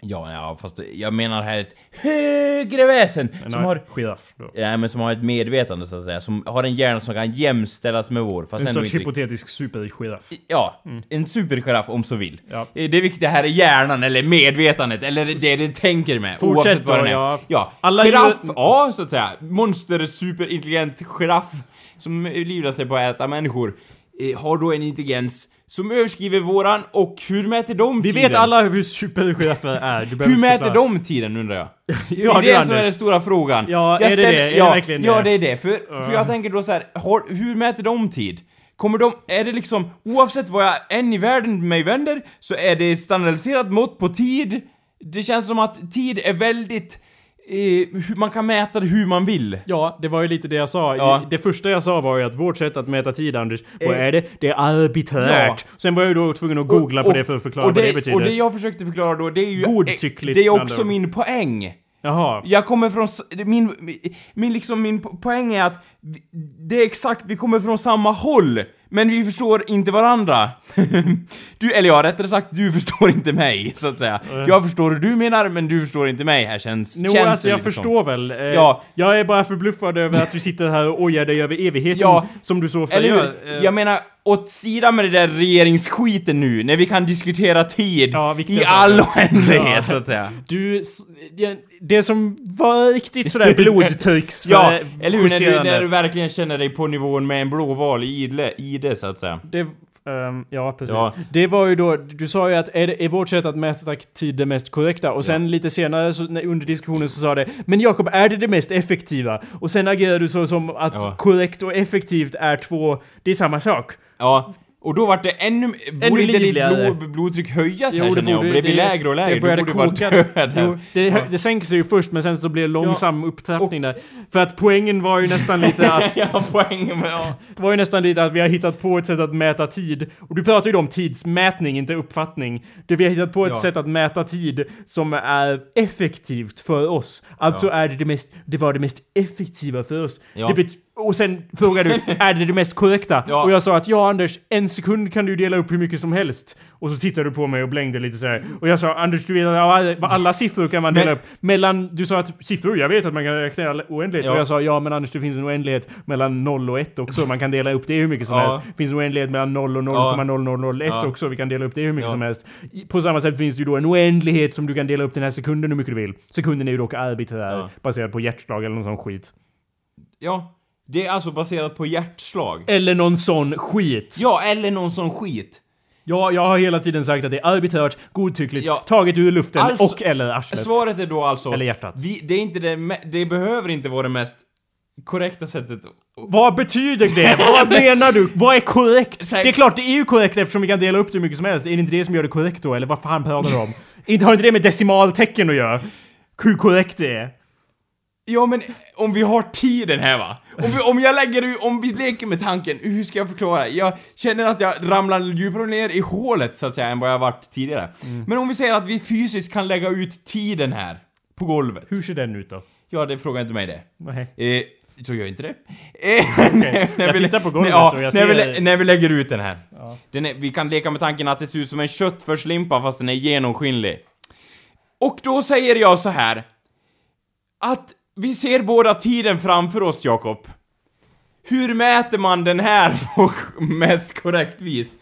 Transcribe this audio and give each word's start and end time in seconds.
Ja, 0.02 0.32
ja, 0.32 0.58
fast 0.62 0.80
jag 0.94 1.14
menar 1.14 1.42
här 1.42 1.60
ett 1.60 1.76
högre 2.02 2.86
väsen 2.86 3.30
En 3.46 3.52
som 3.52 3.64
har... 3.64 3.82
giraff 3.96 4.34
då. 4.38 4.52
Ja, 4.54 4.78
men 4.78 4.90
som 4.90 5.02
har 5.02 5.12
ett 5.12 5.24
medvetande 5.24 5.88
så 5.88 5.98
att 5.98 6.04
säga, 6.06 6.22
som 6.22 6.44
har 6.46 6.64
en 6.64 6.76
hjärna 6.76 7.00
som 7.00 7.14
kan 7.14 7.32
jämställas 7.32 8.12
med 8.12 8.24
vår, 8.24 8.46
fast 8.46 8.68
En 8.68 8.74
sorts 8.74 8.86
inte 8.94 8.98
hypotetisk 8.98 9.50
supergiraff. 9.50 10.30
Ja, 10.48 10.82
en 11.10 11.26
supergiraff 11.26 11.90
om 11.90 12.04
så 12.04 12.16
vill. 12.16 12.42
Ja. 12.50 12.68
Eh, 12.76 12.90
Det 12.90 13.02
viktiga 13.02 13.30
här 13.30 13.44
är 13.44 13.48
hjärnan, 13.48 14.04
eller 14.04 14.24
medvetandet, 14.24 15.04
eller 15.04 15.26
det 15.26 15.56
det 15.56 15.76
tänker 15.76 16.20
med. 16.20 16.38
Fortsätt 16.38 16.56
oavsett 16.68 16.86
vad 16.88 16.98
då, 16.98 17.04
den 17.04 17.08
är. 17.08 17.12
ja. 17.12 17.40
ja. 17.48 17.72
Alla 17.82 18.06
giraff, 18.06 18.36
djur- 18.44 18.54
ja, 18.56 18.92
så 18.94 19.02
att 19.02 19.10
säga. 19.10 19.30
Monster, 19.40 20.06
superintelligent 20.06 21.02
giraff 21.20 21.52
som 21.98 22.26
livnär 22.26 22.72
sig 22.72 22.86
på 22.86 22.96
att 22.96 23.16
äta 23.16 23.28
människor. 23.28 23.74
eh, 24.20 24.40
Har 24.40 24.58
då 24.58 24.74
en 24.74 24.82
intelligens 24.84 25.48
som 25.70 25.92
överskriver 25.92 26.40
våran, 26.40 26.82
och 26.92 27.22
hur 27.28 27.48
mäter 27.48 27.74
de 27.74 28.02
Vi 28.02 28.14
tiden? 28.14 28.32
vet 28.32 28.40
alla 28.40 28.62
hur 28.62 28.84
supergiraffer 28.84 29.76
är. 29.76 30.06
Du 30.06 30.26
Hur 30.26 30.38
mäter 30.42 30.74
de 30.74 31.04
tiden 31.04 31.38
undrar 31.38 31.56
jag? 31.56 31.68
Ja, 32.10 32.34
det 32.42 32.52
är 32.52 32.54
du 32.54 32.60
det 32.60 32.64
som 32.66 32.76
är 32.76 32.84
den 32.84 32.94
stora 32.94 33.22
frågan. 33.22 33.66
Ja, 33.70 33.98
Jag 34.02 34.12
är 34.12 34.18
det 34.18 34.22
det? 34.22 34.28
Är 34.42 34.50
det 34.50 34.58
ja, 34.58 34.70
verkligen 34.70 35.04
Ja, 35.04 35.16
det? 35.18 35.24
det 35.24 35.30
är 35.30 35.38
det. 35.40 35.58
För, 35.62 36.04
för 36.06 36.14
jag 36.14 36.28
tänker 36.28 36.50
då 36.50 36.64
så 36.64 36.72
här, 36.72 36.84
har, 36.96 37.24
hur 37.36 37.56
mäter 37.56 37.84
de 37.84 38.10
tid? 38.10 38.40
kommer 38.76 38.98
de, 38.98 39.14
är 39.28 39.44
det 39.44 39.52
liksom, 39.52 39.90
oavsett 40.06 40.50
vad 40.50 40.66
jag 40.66 40.74
än 40.90 41.14
i 41.14 41.18
världen 41.18 41.68
mig 41.68 41.84
vänder, 41.84 42.22
så 42.40 42.56
är 42.56 42.76
det 42.76 42.98
standardiserat 42.98 43.72
mått 43.72 44.00
på 44.00 44.08
tid. 44.10 44.62
Det 45.14 45.24
känns 45.24 45.48
som 45.48 45.60
att 45.60 45.92
tid 45.92 46.20
är 46.24 46.34
väldigt, 46.34 47.00
man 48.16 48.30
kan 48.30 48.46
mäta 48.46 48.80
det 48.80 48.86
hur 48.86 49.06
man 49.06 49.26
vill. 49.26 49.58
Ja, 49.66 49.98
det 50.02 50.08
var 50.08 50.22
ju 50.22 50.28
lite 50.28 50.48
det 50.48 50.56
jag 50.56 50.70
sa. 50.70 50.96
Ja. 50.96 51.22
Det 51.30 51.38
första 51.38 51.70
jag 51.70 51.84
sa 51.84 52.02
var 52.02 52.18
ju 52.18 52.24
att 52.24 52.36
vårt 52.36 52.58
sätt 52.58 52.78
att 52.78 52.88
mäta 52.88 53.12
tid, 53.12 53.36
Anders, 53.36 53.60
vad 53.80 53.96
Eh, 53.96 54.04
är 54.04 54.12
det? 54.12 54.26
Det 54.40 54.48
är 54.48 54.56
arbiträrt. 54.58 55.66
Sen 55.78 55.96
var 55.96 56.02
jag 56.04 56.08
ju 56.08 56.14
då 56.14 56.34
tvungen 56.34 56.58
att 56.58 56.68
googla 56.68 57.04
på 57.04 57.12
det 57.14 57.24
för 57.24 57.36
att 57.36 57.44
förklara 57.44 57.68
och 57.68 57.76
vad 57.76 57.86
det 57.86 57.94
betyder. 57.94 58.16
Och 58.18 58.24
det 58.24 58.32
jag 58.34 58.54
försökte 58.54 58.86
förklara 58.86 59.16
då, 59.18 59.30
det 59.30 59.42
är 59.42 59.52
ju... 59.52 59.64
Godtyckligt, 59.66 60.36
Det 60.40 60.46
är 60.46 60.62
också 60.62 60.84
min 60.84 61.12
poäng. 61.12 61.74
Jaha. 62.02 62.42
Jag 62.46 62.66
kommer 62.66 62.90
från, 62.90 63.08
min, 63.46 63.76
min, 64.34 64.54
liksom, 64.54 64.82
min 64.82 65.02
po- 65.02 65.22
poäng 65.22 65.54
är 65.54 65.64
att 65.64 65.86
det 66.70 66.76
är 66.82 66.86
exakt, 66.86 67.26
vi 67.28 67.36
kommer 67.36 67.60
från 67.60 67.78
samma 67.78 68.12
håll, 68.12 68.64
men 68.90 69.10
vi 69.10 69.24
förstår 69.26 69.64
inte 69.68 69.92
varandra. 69.92 70.50
du, 71.58 71.72
eller 71.74 71.90
ja, 71.90 72.04
rättare 72.04 72.28
sagt, 72.28 72.48
du 72.52 72.72
förstår 72.72 73.10
inte 73.10 73.34
mig, 73.34 73.72
så 73.76 73.88
att 73.88 73.98
säga. 73.98 74.20
Jag 74.48 74.64
förstår 74.64 74.92
hur 74.92 75.00
du 75.00 75.16
menar, 75.16 75.50
men 75.50 75.68
du 75.68 75.82
förstår 75.82 76.10
inte 76.10 76.24
mig 76.24 76.46
här, 76.46 76.60
känns, 76.60 76.98
Jo, 77.06 77.12
känns 77.14 77.28
alltså 77.28 77.48
det 77.48 77.52
jag 77.52 77.58
lite 77.58 77.72
som. 77.72 77.74
förstår 77.84 78.04
väl. 78.04 78.32
Eh, 78.32 78.38
Ja. 78.38 78.84
Jag 78.96 79.20
är 79.20 79.24
bara 79.24 79.44
förbluffad 79.44 79.98
över 79.98 80.22
att 80.24 80.32
du 80.32 80.40
sitter 80.40 80.70
här 80.70 80.88
och 80.90 81.02
ojar 81.02 81.26
dig 81.26 81.42
över 81.42 81.68
evigheten, 81.68 82.02
Ja. 82.02 82.28
som 82.42 82.62
du 82.62 82.70
så 82.70 82.82
ofta 82.84 82.96
Eller 82.96 83.10
gör. 83.10 83.34
Eh, 83.48 83.64
Jag 83.64 83.74
menar, 83.74 84.00
åt 84.24 84.50
sidan 84.50 84.96
med 84.96 85.06
det 85.06 85.10
där 85.10 85.28
regeringsskiten 85.28 86.40
nu, 86.40 86.64
när 86.64 86.76
vi 86.78 86.86
kan 86.86 87.06
diskutera 87.06 87.64
tid 87.64 88.10
Ja, 88.14 88.36
i 88.48 88.64
all 88.66 89.02
oändlighet, 89.02 89.86
så 89.86 89.96
att 89.96 90.06
säga. 90.06 90.32
Du, 90.48 90.82
ja, 91.36 91.56
det 91.82 92.04
som 92.04 92.38
var 92.40 92.94
riktigt 92.94 93.32
sådär 93.32 93.54
blodtrycks 93.56 94.48
Ja, 94.50 94.80
eller 95.02 95.18
hur? 95.18 95.30
När 95.30 95.40
du, 95.40 95.64
när 95.64 95.82
du 95.82 95.88
verkligen 95.88 96.30
känner 96.30 96.58
dig 96.58 96.70
på 96.70 96.88
nivån 96.88 97.28
med 97.28 97.42
en 97.42 97.50
blåval 97.50 98.04
i 98.04 98.08
idle, 98.24 98.54
i 98.58 98.78
det, 98.78 98.96
så 98.96 99.08
att 99.08 99.20
säga. 99.20 99.40
Det, 99.44 99.60
ehm, 99.60 100.46
ja, 100.50 100.76
precis. 100.80 100.94
Ja. 100.94 101.14
Det 101.32 101.48
var 101.48 101.68
ju 101.68 101.76
då, 101.76 101.98
du 101.98 102.28
sa 102.28 102.50
ju 102.50 102.56
att 102.56 102.70
är, 102.74 102.88
det, 102.88 103.04
är 103.06 103.10
vårt 103.10 103.30
sätt 103.30 103.46
att 103.46 103.56
mäta 103.56 103.96
tid 103.96 104.36
det 104.36 104.46
mest 104.46 104.72
korrekta? 104.72 105.12
Och 105.12 105.26
sen 105.26 105.52
lite 105.52 105.70
senare 105.70 106.14
så, 106.14 106.24
under 106.24 106.66
diskussionen 106.66 107.10
så 107.10 107.22
sa 107.22 107.36
det 107.36 107.46
Men 107.66 107.80
Jakob, 107.80 108.10
är 108.12 108.30
det 108.30 108.36
det 108.36 108.48
mest 108.48 108.72
effektiva? 108.72 109.42
Och 109.60 109.72
sen 109.72 109.88
agerade 109.88 110.20
du 110.20 110.28
så 110.28 110.48
som 110.48 110.70
att 110.70 110.94
Ja. 110.96 111.16
korrekt 111.18 111.64
och 111.64 111.74
effektivt 111.74 112.36
är 112.36 112.58
två, 112.58 112.98
det 113.24 113.32
är 113.32 113.36
samma 113.36 113.60
sak. 113.60 113.92
Ja, 114.20 114.54
och 114.82 114.96
då 114.96 115.06
vart 115.06 115.24
det 115.24 115.30
ännu... 115.32 115.68
Borde 115.68 116.08
inte 116.08 116.20
ditt 116.34 116.42
livligare. 116.42 116.92
blod, 116.92 117.12
blodtryck 117.12 117.50
höjas 117.50 117.96
här 117.98 118.16
känner 118.16 118.32
jag? 118.32 118.42
Blir 118.42 118.62
det 118.62 118.74
lägre 118.74 119.10
och 119.10 119.16
lägre? 119.16 119.30
Det 119.30 119.36
Du 119.36 119.42
började 119.42 119.64
borde 119.64 119.78
vara 119.78 119.90
koka. 119.90 120.10
död 120.10 120.26
här. 120.36 120.54
Jo, 120.58 120.78
det, 120.94 121.24
det 121.32 121.38
sänker 121.38 121.68
sig 121.68 121.78
ju 121.78 121.84
först 121.84 122.12
men 122.12 122.24
sen 122.24 122.38
så 122.38 122.50
blir 122.50 122.62
det 122.62 122.68
långsam 122.68 123.24
upptrappning 123.24 123.82
där. 123.82 123.96
För 124.34 124.40
att 124.40 124.58
poängen 124.58 125.02
var 125.04 125.20
ju 125.20 125.28
nästan 125.28 125.62
lite 125.62 125.92
att 125.94 126.18
Ja, 126.18 126.44
poängen 126.52 127.00
med... 127.00 127.10
Ja. 127.12 127.34
Det 127.56 127.62
var 127.64 127.72
ju 127.72 127.78
nästan 127.78 128.04
lite 128.04 128.24
att 128.24 128.32
vi 128.32 128.40
har 128.40 128.48
hittat 128.48 128.82
på 128.82 128.98
ett 128.98 129.06
sätt 129.06 129.20
att 129.20 129.36
mäta 129.36 129.68
tid. 129.68 130.10
Och 130.20 130.36
du 130.36 130.44
pratar 130.44 130.66
ju 130.68 130.72
då 130.72 130.80
om 130.80 130.88
tidsmätning, 130.88 131.78
inte 131.78 131.94
uppfattning. 131.96 132.66
Det 132.88 132.96
vi 132.96 133.04
har 133.04 133.12
hittat 133.12 133.34
på 133.34 133.46
ett 133.46 133.52
Ja. 133.56 133.62
sätt 133.62 133.78
att 133.78 133.88
mäta 133.88 134.24
tid 134.24 134.64
som 134.86 135.14
är 135.14 135.60
effektivt 135.76 136.60
för 136.60 136.88
oss. 136.90 137.24
Alltså 137.38 137.70
är 137.70 137.88
det 137.88 137.96
det 137.96 138.06
mest, 138.06 138.34
det 138.46 138.58
var 138.58 138.74
det 138.74 138.80
mest 138.80 138.98
effektiva 139.16 139.84
för 139.84 140.04
oss. 140.04 140.22
Ja. 140.34 140.48
Det 140.48 140.54
bet- 140.54 140.78
och 141.00 141.16
sen 141.16 141.44
frågar 141.58 141.84
du, 141.84 141.90
är 142.20 142.34
det 142.34 142.46
det 142.46 142.54
mest 142.54 142.76
korrekta? 142.76 143.24
Ja. 143.28 143.44
Och 143.44 143.52
jag 143.52 143.64
sa 143.64 143.78
att 143.78 143.88
ja 143.88 144.10
Anders, 144.10 144.40
en 144.50 144.70
sekund 144.70 145.14
kan 145.14 145.26
du 145.26 145.36
dela 145.36 145.58
upp 145.58 145.72
hur 145.72 145.78
mycket 145.78 146.00
som 146.00 146.14
helst. 146.14 146.60
Och 146.70 146.92
så 146.92 147.00
tittade 147.00 147.30
du 147.30 147.36
på 147.36 147.48
mig 147.48 147.64
och 147.64 147.70
blängde 147.70 148.00
lite 148.00 148.18
så 148.18 148.28
här. 148.28 148.44
Och 148.62 148.68
jag 148.68 148.80
sa 148.80 148.94
Anders, 148.94 149.26
du 149.26 149.34
vet 149.34 149.48
att 149.48 149.56
alla, 149.58 149.96
alla 150.02 150.34
siffror 150.34 150.68
kan 150.68 150.82
man 150.82 150.94
dela 150.94 151.06
Men- 151.06 151.14
upp. 151.16 151.22
Mellan, 151.40 151.88
du 151.92 152.06
sa 152.06 152.20
att 152.20 152.46
siffror, 152.46 152.78
jag 152.78 152.90
vet 152.90 153.06
att 153.06 153.14
man 153.14 153.24
kan 153.24 153.34
räkna 153.34 153.84
oändlighet. 153.90 154.26
Ja. 154.26 154.32
Och 154.32 154.40
jag 154.40 154.48
sa 154.48 154.62
ja 154.62 154.80
men 154.80 154.94
Anders, 154.94 155.12
det 155.12 155.20
finns 155.20 155.38
en 155.38 155.46
oändlighet 155.46 155.90
mellan 156.06 156.44
0 156.44 156.70
och 156.70 156.80
1 156.80 157.00
också. 157.00 157.26
Man 157.26 157.40
kan 157.40 157.52
dela 157.52 157.72
upp 157.72 157.88
det 157.88 157.94
hur 158.00 158.08
mycket 158.08 158.28
som 158.28 158.38
Ja. 158.38 158.52
helst. 158.52 158.68
Det 158.68 158.74
finns 158.78 158.92
en 158.92 158.98
oändlighet 158.98 159.30
mellan 159.32 159.54
0 159.54 159.78
och 159.78 159.84
0,0001 159.84 160.88
Ja. 160.88 161.08
också. 161.08 161.28
Vi 161.28 161.36
kan 161.36 161.50
dela 161.50 161.66
upp 161.66 161.76
det 161.76 161.82
hur 161.86 161.94
mycket 161.94 162.12
som 162.12 162.22
helst. 162.22 162.46
På 162.88 163.02
samma 163.02 163.20
sätt 163.20 163.38
finns 163.38 163.56
det 163.56 163.60
ju 163.60 163.66
då 163.66 163.78
en 163.78 163.86
oändlighet 163.86 164.54
som 164.54 164.68
du 164.68 164.74
kan 164.74 164.88
dela 164.88 165.04
upp 165.04 165.14
den 165.14 165.24
här 165.24 165.30
sekunden 165.30 165.72
hur 165.72 165.78
mycket 165.78 165.96
du 165.96 166.02
vill. 166.02 166.14
Sekunden 166.30 166.68
är 166.68 166.72
ju 166.72 166.78
dock 166.78 166.94
arbiträr, 166.94 167.70
baserad 167.82 168.12
på 168.12 168.20
hjärtslag 168.20 168.64
eller 168.66 168.76
någon 168.76 168.84
sån 168.84 168.98
skit. 168.98 169.34
ja. 170.20 170.56
Det 170.92 171.06
är 171.06 171.12
alltså 171.12 171.32
baserat 171.32 171.78
på 171.78 171.86
hjärtslag. 171.86 172.64
Eller 172.68 172.96
någon 172.96 173.18
sån 173.18 173.58
skit. 173.58 174.18
Ja, 174.22 174.42
eller 174.42 174.72
någon 174.72 174.92
sån 174.92 175.12
skit. 175.12 175.62
Ja, 176.04 176.32
jag 176.32 176.46
har 176.46 176.58
hela 176.58 176.80
tiden 176.80 177.06
sagt 177.06 177.26
att 177.26 177.32
det 177.32 177.40
är 177.40 177.46
arbiträrt, 177.46 177.98
godtyckligt, 178.14 178.68
Ja. 178.68 178.84
taget 178.88 179.18
ur 179.18 179.32
luften 179.32 179.62
Alltså, 179.62 179.84
och 179.84 180.02
eller 180.02 180.30
arslet. 180.30 180.64
Svaret 180.64 181.00
är 181.00 181.06
då 181.06 181.24
alltså... 181.26 181.52
Eller 181.52 181.66
hjärtat. 181.66 181.94
Vi, 181.98 182.20
det 182.24 182.34
är 182.34 182.40
inte 182.40 182.60
det, 182.60 182.98
det 183.06 183.26
behöver 183.26 183.70
inte 183.70 183.90
vara 183.90 184.04
det 184.04 184.10
mest 184.10 184.38
korrekta 185.04 185.48
sättet. 185.48 185.80
Vad 186.18 186.56
betyder 186.56 187.16
det? 187.16 187.36
Vad 187.40 187.70
menar 187.70 188.12
du? 188.12 188.30
Vad 188.36 188.56
är 188.56 188.60
korrekt? 188.60 189.32
Det 189.32 189.50
är 189.50 189.52
klart, 189.52 189.76
det 189.76 189.82
är 189.82 189.96
ju 189.96 190.06
korrekt 190.06 190.38
eftersom 190.38 190.62
vi 190.62 190.68
kan 190.68 190.80
dela 190.80 190.98
upp 190.98 191.08
det 191.08 191.14
hur 191.14 191.22
mycket 191.22 191.38
som 191.38 191.46
helst. 191.46 191.66
Är 191.66 191.70
det 191.70 191.78
inte 191.80 191.92
det 191.98 192.06
som 192.06 192.16
gör 192.16 192.24
det 192.24 192.30
korrekt 192.30 192.64
då? 192.64 192.76
Eller 192.76 192.88
vad 192.88 193.02
fan 193.02 193.24
pratar 193.24 193.52
du 193.52 193.58
om? 193.58 193.74
inte 194.06 194.26
har 194.26 194.32
inte 194.34 194.44
det 194.44 194.52
med 194.52 194.62
decimaltecken 194.62 195.50
att 195.50 195.56
göra? 195.56 195.80
Hur 196.44 196.54
korrekt 196.56 196.98
det 196.98 197.16
är? 197.18 197.30
Ja 198.26 198.46
men 198.46 198.62
om 198.96 199.14
vi 199.14 199.22
har 199.22 199.42
tiden 199.42 200.00
här 200.00 200.18
va? 200.18 200.38
Om, 200.64 200.72
vi, 200.72 200.80
om 200.92 201.00
jag 201.00 201.16
lägger 201.16 201.42
ut, 201.42 201.58
om 201.62 201.82
vi 201.82 201.88
leker 201.94 202.28
med 202.28 202.40
tanken, 202.40 202.80
hur 202.82 203.04
ska 203.04 203.20
jag 203.20 203.28
förklara? 203.30 203.68
Jag 203.68 203.98
känner 204.16 204.46
att 204.46 204.60
jag 204.60 204.74
ramlar 204.82 205.20
djupare 205.22 205.66
ner 205.66 205.90
i 205.90 206.00
hålet 206.00 206.58
så 206.58 206.68
att 206.68 206.76
säga 206.76 206.88
än 206.88 207.00
vad 207.00 207.12
jag 207.12 207.20
varit 207.20 207.50
tidigare. 207.52 207.90
Men 208.28 208.38
om 208.38 208.48
vi 208.48 208.54
säger 208.54 208.74
att 208.74 208.86
vi 208.86 209.00
fysiskt 209.00 209.54
kan 209.54 209.68
lägga 209.68 209.90
ut 209.90 210.26
tiden 210.26 210.74
här, 210.74 211.00
på 211.36 211.46
golvet. 211.46 211.86
Hur 211.90 212.02
ser 212.02 212.14
den 212.14 212.36
ut 212.36 212.50
då? 212.50 212.64
Ja, 212.90 213.06
det 213.06 213.18
frågar 213.18 213.42
inte 213.42 213.54
mig 213.54 213.68
det. 213.68 213.82
Nej. 213.98 214.58
Eh, 214.58 214.64
så 215.06 215.14
gör 215.14 215.20
jag 215.20 215.28
inte 215.30 215.44
det. 215.44 215.50
Eh, 215.50 216.54
när, 216.54 216.98
när 216.98 217.06
Jag 217.06 217.14
vi- 217.14 217.20
tittar 217.20 217.40
på 217.40 217.50
golvet 217.50 217.72
ja, 217.72 217.92
och 217.92 218.02
jag 218.04 218.14
när 218.14 218.26
vi, 218.26 218.36
ser- 218.36 218.54
lä- 218.54 218.60
när 218.60 218.76
vi 218.78 218.84
lägger 218.84 219.10
ut 219.10 219.30
den 219.30 219.40
här. 219.40 219.58
Den 220.12 220.26
är, 220.26 220.34
vi 220.34 220.50
kan 220.52 220.70
leka 220.70 220.92
med 220.92 221.00
tanken 221.00 221.28
att 221.28 221.40
det 221.40 221.48
ser 221.48 221.60
ut 221.60 221.70
som 221.70 221.80
en 221.80 221.88
köttfärslimpa 221.88 222.82
fast 222.82 222.98
den 223.00 223.10
är 223.10 223.14
genomskinlig. 223.14 224.00
Och 225.02 225.20
då 225.24 225.42
säger 225.44 225.76
jag 225.76 226.00
så 226.00 226.10
här. 226.10 226.44
Att 227.66 227.94
vi 228.22 228.34
ser 228.34 228.64
båda 228.64 228.94
tiden 228.94 229.40
framför 229.40 229.84
oss, 229.84 230.06
Jakob. 230.06 230.48
Hur 231.48 231.74
mäter 231.74 232.18
man 232.18 232.44
den 232.44 232.60
här 232.60 232.94
på 233.16 233.32
mest 233.64 234.22
korrekt 234.22 234.62
vis? 234.62 234.98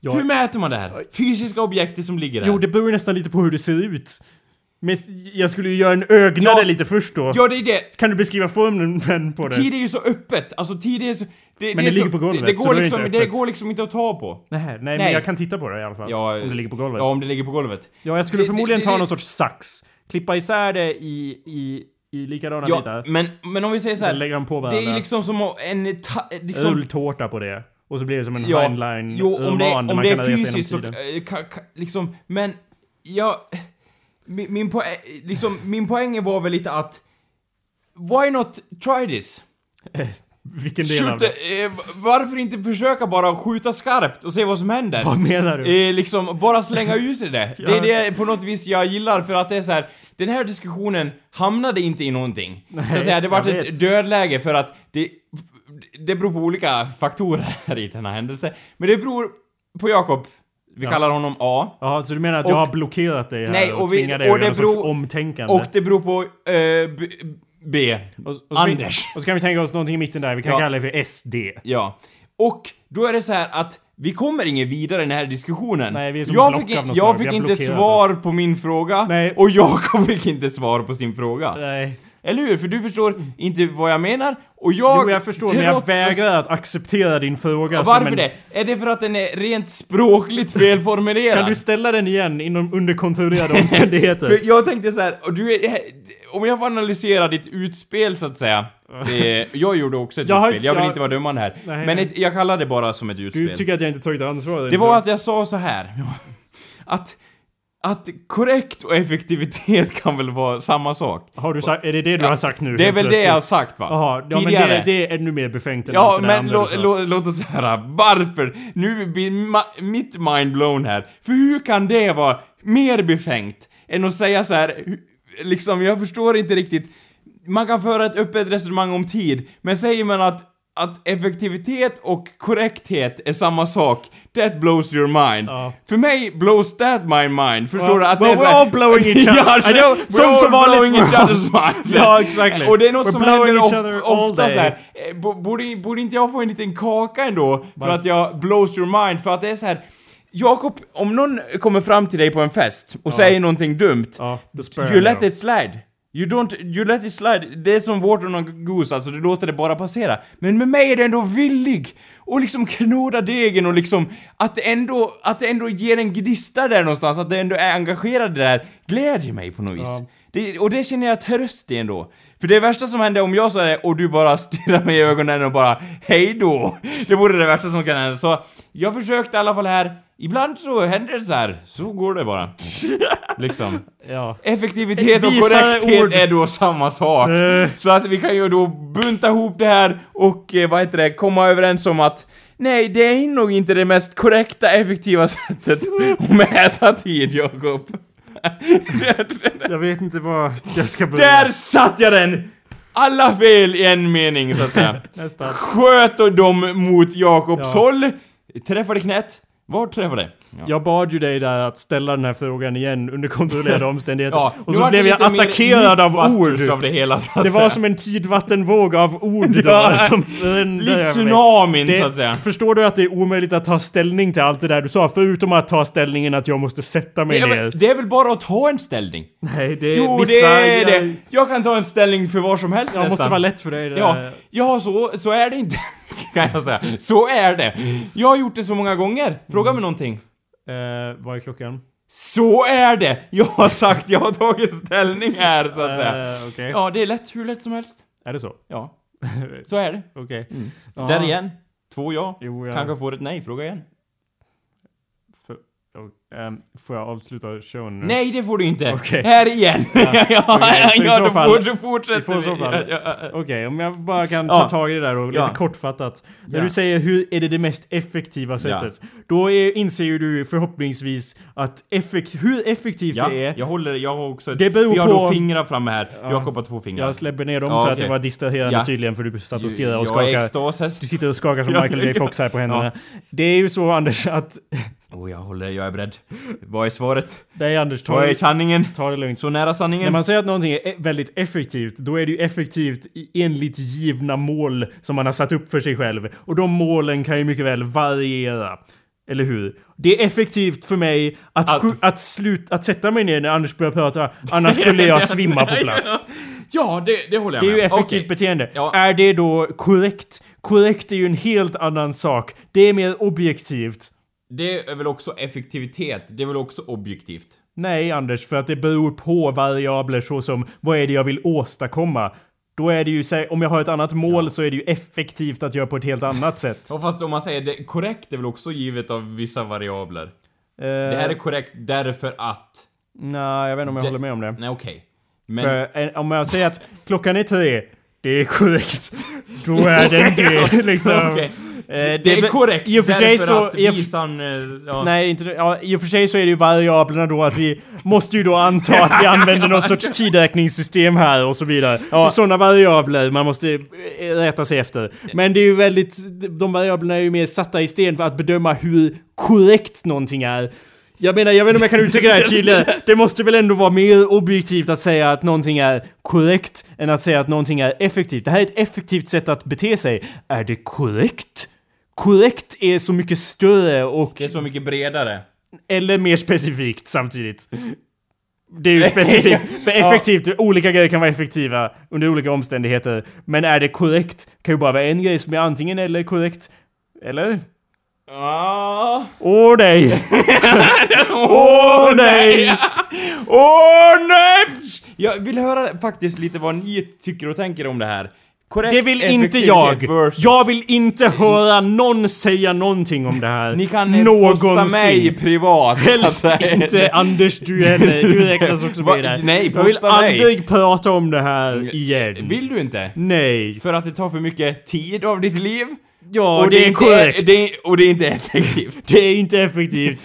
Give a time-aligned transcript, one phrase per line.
[0.00, 0.12] Ja.
[0.12, 1.04] Hur mäter man det här?
[1.12, 2.48] Fysiska objektet som ligger där.
[2.48, 4.20] Jo, det beror nästan lite på hur det ser ut.
[4.80, 4.96] Men
[5.32, 6.62] jag skulle ju göra en ögnade Ja.
[6.66, 7.32] lite först då.
[7.34, 7.96] Ja, det är det.
[7.96, 9.54] Kan du beskriva formen på det?
[9.56, 11.24] Tid är ju så öppet, alltså tid är så...
[11.58, 13.18] Det, Men är det ligger så, på golvet, det, det, så går det liksom, inte
[13.18, 13.32] det öppet.
[13.32, 14.46] går liksom inte att ta på.
[14.50, 15.12] Nej, nej, men Nej.
[15.12, 16.10] jag kan titta på det i alla fall.
[16.10, 16.98] Ja, om det ligger på golvet.
[16.98, 17.80] Ja, om det ligger på golvet.
[18.02, 19.84] Ja, jag skulle Det- förmodligen det- ta det- någon sorts sax.
[20.10, 21.82] Klippa isär det i, i,
[22.12, 23.04] i likadana Ja, bitar.
[23.06, 24.14] men, men om vi säger så Sen här.
[24.14, 24.90] lägger de på Det varandra.
[24.90, 25.40] är liksom som
[25.70, 26.02] en...
[26.02, 27.62] Ta, liksom, Ulltårta på det.
[27.88, 30.20] Och så blir det som en ja, hindline jo, om det, om man det kan
[30.20, 30.76] är fysiskt så...
[30.78, 30.92] eh,
[31.26, 32.52] Ka, ka, liksom, men...
[33.02, 33.36] Jag...
[34.28, 37.00] Min, min, poäng, liksom, min poäng var väl lite att...
[37.98, 39.44] Why not try this?
[40.62, 41.64] Vilken del av Shoot, det?
[41.64, 45.02] eh, varför inte försöka bara skjuta skarpt och se vad som händer?
[45.04, 45.88] Vad menar du?
[45.88, 47.54] Eh, liksom, bara slänga ut sig det.
[47.58, 49.86] Det är det på något vis jag gillar för att det är så här.
[50.16, 52.66] Den här diskussionen hamnade inte i någonting.
[52.74, 53.80] så att säga, det jag ett vet.
[53.80, 55.08] dödläge för att det...
[56.06, 57.46] Det beror på olika faktorer
[57.78, 58.50] i den här händelsen.
[58.76, 59.28] Men det beror
[59.80, 60.26] på Jakob.
[60.76, 60.90] Vi Ja.
[60.90, 61.68] kallar honom A.
[61.80, 63.96] Jaha, så du menar att Och- jag har blockerat dig här Nej, och, och vi-
[63.98, 65.52] tvingat dig och att det sorts beror- omtänkande?
[65.54, 67.06] Och det beror på eh, B.
[67.64, 67.98] B.
[68.50, 69.04] Och- Anders.
[69.14, 70.58] Vi, och så kan vi tänka oss någonting i mitten där, vi kan Ja.
[70.58, 71.34] kalla det för SD.
[71.62, 71.98] Ja.
[72.38, 75.92] Och då är det så här att vi kommer ingen vidare i den här diskussionen.
[75.92, 77.18] Nej, vi är som jag fick, av något jag slag.
[77.18, 79.34] fick inte svar på min fråga Nej.
[79.36, 81.54] och Jakob fick inte svar på sin fråga.
[81.56, 81.98] Nej.
[82.26, 82.56] Eller hur?
[82.56, 85.02] För du förstår inte vad jag menar och jag...
[85.04, 88.16] Jo, jag förstår, men jag vägrar att acceptera din fråga som Varför en...
[88.16, 88.32] det?
[88.50, 91.38] Är det för att den är rent språkligt felformulerad?
[91.38, 94.26] Kan du ställa den igen inom under kontrollerade omständigheter?
[94.28, 95.78] För jag tänkte så här, och du är,
[96.32, 98.66] om jag får analysera ditt utspel så att säga.
[99.10, 101.54] Eh, jag gjorde också ett Jag utspel, jag vill jag- inte vara dömande här.
[101.64, 103.46] Nej, men ett, jag kallar det bara som ett utspel.
[103.46, 104.70] Du tycker att jag inte tagit ansvar?
[104.70, 105.92] Det var att jag sa så här.
[106.88, 107.16] Att,
[107.90, 111.30] att korrekt och effektivitet kan väl vara samma sak?
[111.34, 111.84] Har du sagt...
[111.84, 112.76] Är det det du har sagt nu?
[112.76, 113.48] Det är väl det jag har plötsligt?
[113.48, 113.86] sagt va?
[113.90, 116.66] Jaha, ja, men det, det är ännu mer befängt än Ja, men sa.
[116.76, 118.56] lå, låt oss höra varför.
[118.74, 121.06] Nu blir ma- mitt mind blown här.
[121.26, 124.84] För hur kan det vara mer befängt än att säga så här,
[125.44, 126.90] liksom, jag förstår inte riktigt.
[127.46, 130.44] Man kan föra ett öppet resonemang om tid, men säger man att
[130.76, 134.04] att effektivitet och korrekthet är samma sak,
[134.34, 135.48] that blows your mind.
[135.48, 135.72] Ja.
[135.88, 138.06] För mig blows that my mind, förstår Ja, du?
[138.06, 139.36] Att well, det är så we're all blowing each other.
[139.36, 141.94] Ja, I know, som så vanligt blowing each other's minds.
[141.94, 142.66] Ja, exactly.
[142.66, 143.58] Och det är något We're som händer
[144.12, 144.52] of, ofta day.
[144.52, 144.78] så här.
[145.10, 147.66] Eh, bo- Borde, borde inte jag få en liten kaka ändå?
[147.80, 149.80] För att jag blows your mind, för att det är så här.
[150.30, 154.38] Jakob, om någon kommer fram till dig på en fest och säger någonting dumt, Ja,
[154.78, 155.78] you let it slide.
[156.16, 157.46] You don't, you let it slide.
[157.56, 160.18] Det är som Water on Goose, alltså du låter det bara passera.
[160.38, 161.88] Men med mig är det ändå villig!
[162.18, 166.68] Och liksom knåda degen och liksom att det ändå, att det ändå ger en gnista
[166.68, 169.88] där någonstans, att det ändå är engagerad där, glädjer mig på något vis.
[169.88, 170.06] Ja.
[170.32, 172.10] Det, och det känner jag tröst i ändå.
[172.40, 175.02] För det värsta som händer om jag sa det och du bara stirrar mig i
[175.02, 176.78] ögonen och bara hej då.
[177.08, 178.16] Det vore det värsta som kan hända.
[178.16, 178.42] Så
[178.72, 180.05] jag försökte i alla fall här.
[180.18, 181.62] Ibland så händer det så här.
[181.66, 182.48] Så går det bara.
[183.38, 183.78] liksom.
[184.08, 184.36] Ja.
[184.42, 186.12] Effektivitet och Visare korrekthet ord.
[186.12, 187.28] är då samma sak.
[187.30, 187.68] Eh.
[187.76, 191.14] Så att vi kan ju då bunta ihop det här och eh, vad heter det,
[191.14, 192.26] komma överens om att
[192.58, 195.80] Nej, det är nog inte det mest korrekta, effektiva sättet
[196.18, 197.80] att mäta tid, Jakob.
[199.68, 201.26] Jag vet inte var jag ska börja.
[201.26, 202.50] Där satt jag den!
[202.92, 205.00] Alla fel i en mening, så att säga.
[205.52, 207.80] Sköt dem mot Jakobs Ja.
[207.80, 208.10] håll.
[208.68, 209.38] Träffade knät.
[209.68, 210.28] Var träffade?
[210.50, 210.64] Ja.
[210.66, 214.36] Jag bad ju dig där att ställa den här frågan igen under kontrollerade omständigheter.
[214.38, 216.70] Ja, och så vart blev jag attackerad av ord.
[216.70, 217.70] av det hela, så att Det var säga.
[217.70, 220.24] som en tidvattenvåg av ord då, Ja, som
[220.80, 222.34] Likt tsunamin, Det- så att säga.
[222.34, 225.08] Förstår du att det är omöjligt att ta ställning till allt det där du sa?
[225.08, 227.56] Förutom att ta ställningen att jag måste sätta mig Det ner.
[227.56, 229.24] väl, det är väl bara att ta en ställning?
[229.56, 230.32] Nej, det är Jo, vissa...
[230.32, 231.12] det är jag, det!
[231.30, 233.10] Jag kan ta en ställning för vad som helst Jag nästan.
[233.18, 233.90] måste vara lätt för dig.
[233.90, 234.30] Det Ja, där.
[234.50, 235.76] ja så, så är det inte.
[236.34, 236.80] kan jag säga.
[236.98, 237.76] Så är det.
[238.14, 239.38] Jag har gjort det så många gånger.
[239.48, 240.12] Fråga mig någonting.
[240.68, 241.80] Eh, vad är klockan?
[242.08, 243.18] Så är det!
[243.30, 246.34] Jag har sagt, jag har tagit ställning här så att säga.
[246.36, 246.70] Eh, Okej.
[246.70, 248.04] Ja, det är lätt, hur lätt som helst.
[248.24, 248.52] Är det så?
[248.68, 248.96] Ja,
[249.66, 250.02] så är det.
[250.14, 250.48] Okej.
[250.94, 251.02] Ja.
[251.06, 251.50] Där igen.
[251.94, 252.38] Två ja.
[252.40, 252.72] Jo, ja.
[252.72, 253.82] Kanske får ett nej, fråga igen.
[256.34, 256.56] Ehm,
[256.86, 258.06] får jag avsluta showen nu?
[258.06, 258.92] Nej, det får du inte!
[258.92, 259.22] Okej.
[259.24, 259.84] Här igen!
[259.94, 262.56] Ja, ja, Okej, så i så fall- får- så fortsätter så vi.
[262.56, 263.30] fall- Ja, ja, ja.
[263.40, 264.60] Okej, om jag bara kan Ja.
[264.62, 265.48] ta tag i det där och lite Ja.
[265.54, 266.22] kortfattat.
[266.46, 266.64] När Ja.
[266.64, 269.00] du säger hur är det det mest effektiva sättet?
[269.28, 273.54] Då är, inser ju du förhoppningsvis att effekt, hur effektivt Ja, det är.
[273.56, 276.10] jag håller, jag har också ett, Det beror Vi har på- då fingrar framme här.
[276.22, 276.30] Ja.
[276.30, 277.06] Jakob har två fingrar.
[277.06, 278.84] Jag släpper ner dem Ja, för att det var distraherande Ja.
[278.84, 280.88] tydligen för du satt och stirrade och skakade.
[281.00, 282.18] Du sitter och skakar som Ja, Michael J ja.
[282.18, 282.92] Fox här på händerna.
[283.30, 284.58] Det är ju så Anders att...
[285.12, 286.16] Oh, jag håller, jag är beredd.
[286.62, 287.44] Vad är svaret?
[287.52, 288.84] Nej Anders, ta Vad är det, sanningen?
[288.94, 289.38] ta det lugnt.
[289.38, 290.12] Så nära När sanningen?
[290.12, 294.36] man säger att någonting är e- väldigt effektivt, då är det ju effektivt enligt givna
[294.36, 296.28] mål som man har satt upp för sig själv.
[296.36, 298.78] Och de målen kan ju mycket väl variera.
[299.30, 299.76] Eller hur?
[299.96, 303.76] Det är effektivt för mig att, sju- att, slut, att sätta mig ner när Anders
[303.76, 306.22] börjar prata, annars skulle jag svimma på plats.
[306.70, 307.98] Ja, det, det håller jag Det är med ju om.
[307.98, 308.28] effektivt Okej.
[308.28, 308.70] beteende.
[308.74, 308.94] Ja.
[308.94, 310.44] Är det då korrekt?
[310.60, 312.52] Korrekt är ju en helt annan sak.
[312.72, 314.08] Det är mer objektivt.
[314.50, 316.22] Det är väl också effektivitet?
[316.28, 317.46] Det är väl också objektivt?
[317.74, 322.32] Nej, Anders, för att det beror på variabler såsom vad är det jag vill åstadkomma?
[322.76, 325.62] Då är det ju, om jag har ett annat mål så är det ju effektivt
[325.62, 326.86] att göra på ett helt annat sätt.
[326.90, 330.22] Ja, fast om man säger det, korrekt är väl också givet av vissa variabler?
[330.22, 330.30] Eh,
[330.86, 332.70] Det här är korrekt därför att...
[333.18, 334.52] Nej, jag vet inte om jag Det- håller med om det.
[334.58, 335.04] Nej, okej.
[335.46, 335.64] Men...
[335.64, 337.82] För eh, om jag säger att klockan är tre,
[338.20, 339.12] det är korrekt.
[339.64, 341.30] Då är den det, liksom.
[341.32, 341.50] Okej.
[341.88, 343.64] Eh, Det är be- korrekt I och för sig så...
[343.64, 344.40] att visan...
[344.40, 344.46] eh,
[344.86, 345.02] Ja.
[345.04, 347.80] Nej, inte ja, I och för sig så är det ju variablerna då att vi
[348.02, 352.00] måste ju då anta att vi använder något sorts tidräkningssystem här och så vidare.
[352.10, 352.30] Ja.
[352.30, 353.72] Sådana variabler man måste
[354.18, 355.10] eh, rätta sig efter.
[355.34, 356.16] Men det är ju väldigt...
[356.58, 360.70] De variablerna är ju mer satta i sten för att bedöma hur korrekt någonting är.
[361.18, 362.84] Jag menar, jag vet inte om jag kan uttrycka det här tydligare.
[363.06, 367.22] Det måste väl ändå vara mer objektivt att säga att någonting är korrekt än att
[367.22, 368.44] säga att någonting är effektivt.
[368.44, 370.22] Det här är ett effektivt sätt att bete sig.
[370.48, 371.68] Är det korrekt?
[372.16, 375.40] Korrekt är så mycket större och Det är så mycket bredare.
[375.88, 377.68] eller mer specifikt samtidigt.
[378.78, 379.60] Det är ju specifikt.
[379.84, 383.24] För effektivt, olika grejer kan vara effektiva under olika omständigheter.
[383.44, 386.70] Men är det korrekt kan ju bara vara en grej som är antingen eller korrekt.
[387.22, 387.60] Eller?
[389.38, 390.22] Åh nej!
[391.32, 392.76] Åh nej!
[393.46, 394.66] Åh nej!
[395.16, 398.30] Jag vill höra faktiskt lite vad ni tycker och tänker om det här.
[398.68, 399.94] Korrekt Det vill inte jag!
[400.02, 403.74] versus- Jag vill inte höra någon säga någonting om det här.
[403.76, 405.98] Ni kan eh, posta mig privat.
[405.98, 408.22] Helst inte Anders, du heller.
[408.22, 409.40] Du räknas också med där.
[409.42, 410.32] nej, Jag vill posta mig.
[410.32, 412.36] aldrig prata om det här igen.
[412.48, 413.10] Vill du inte?
[413.14, 413.80] Nej.
[413.80, 415.86] För att det tar för mycket tid av ditt liv?
[416.32, 417.46] Ja, och det, är inte, korrekt.
[417.46, 418.98] Det, är- och det är inte effektivt.
[419.06, 420.20] Det är inte effektivt.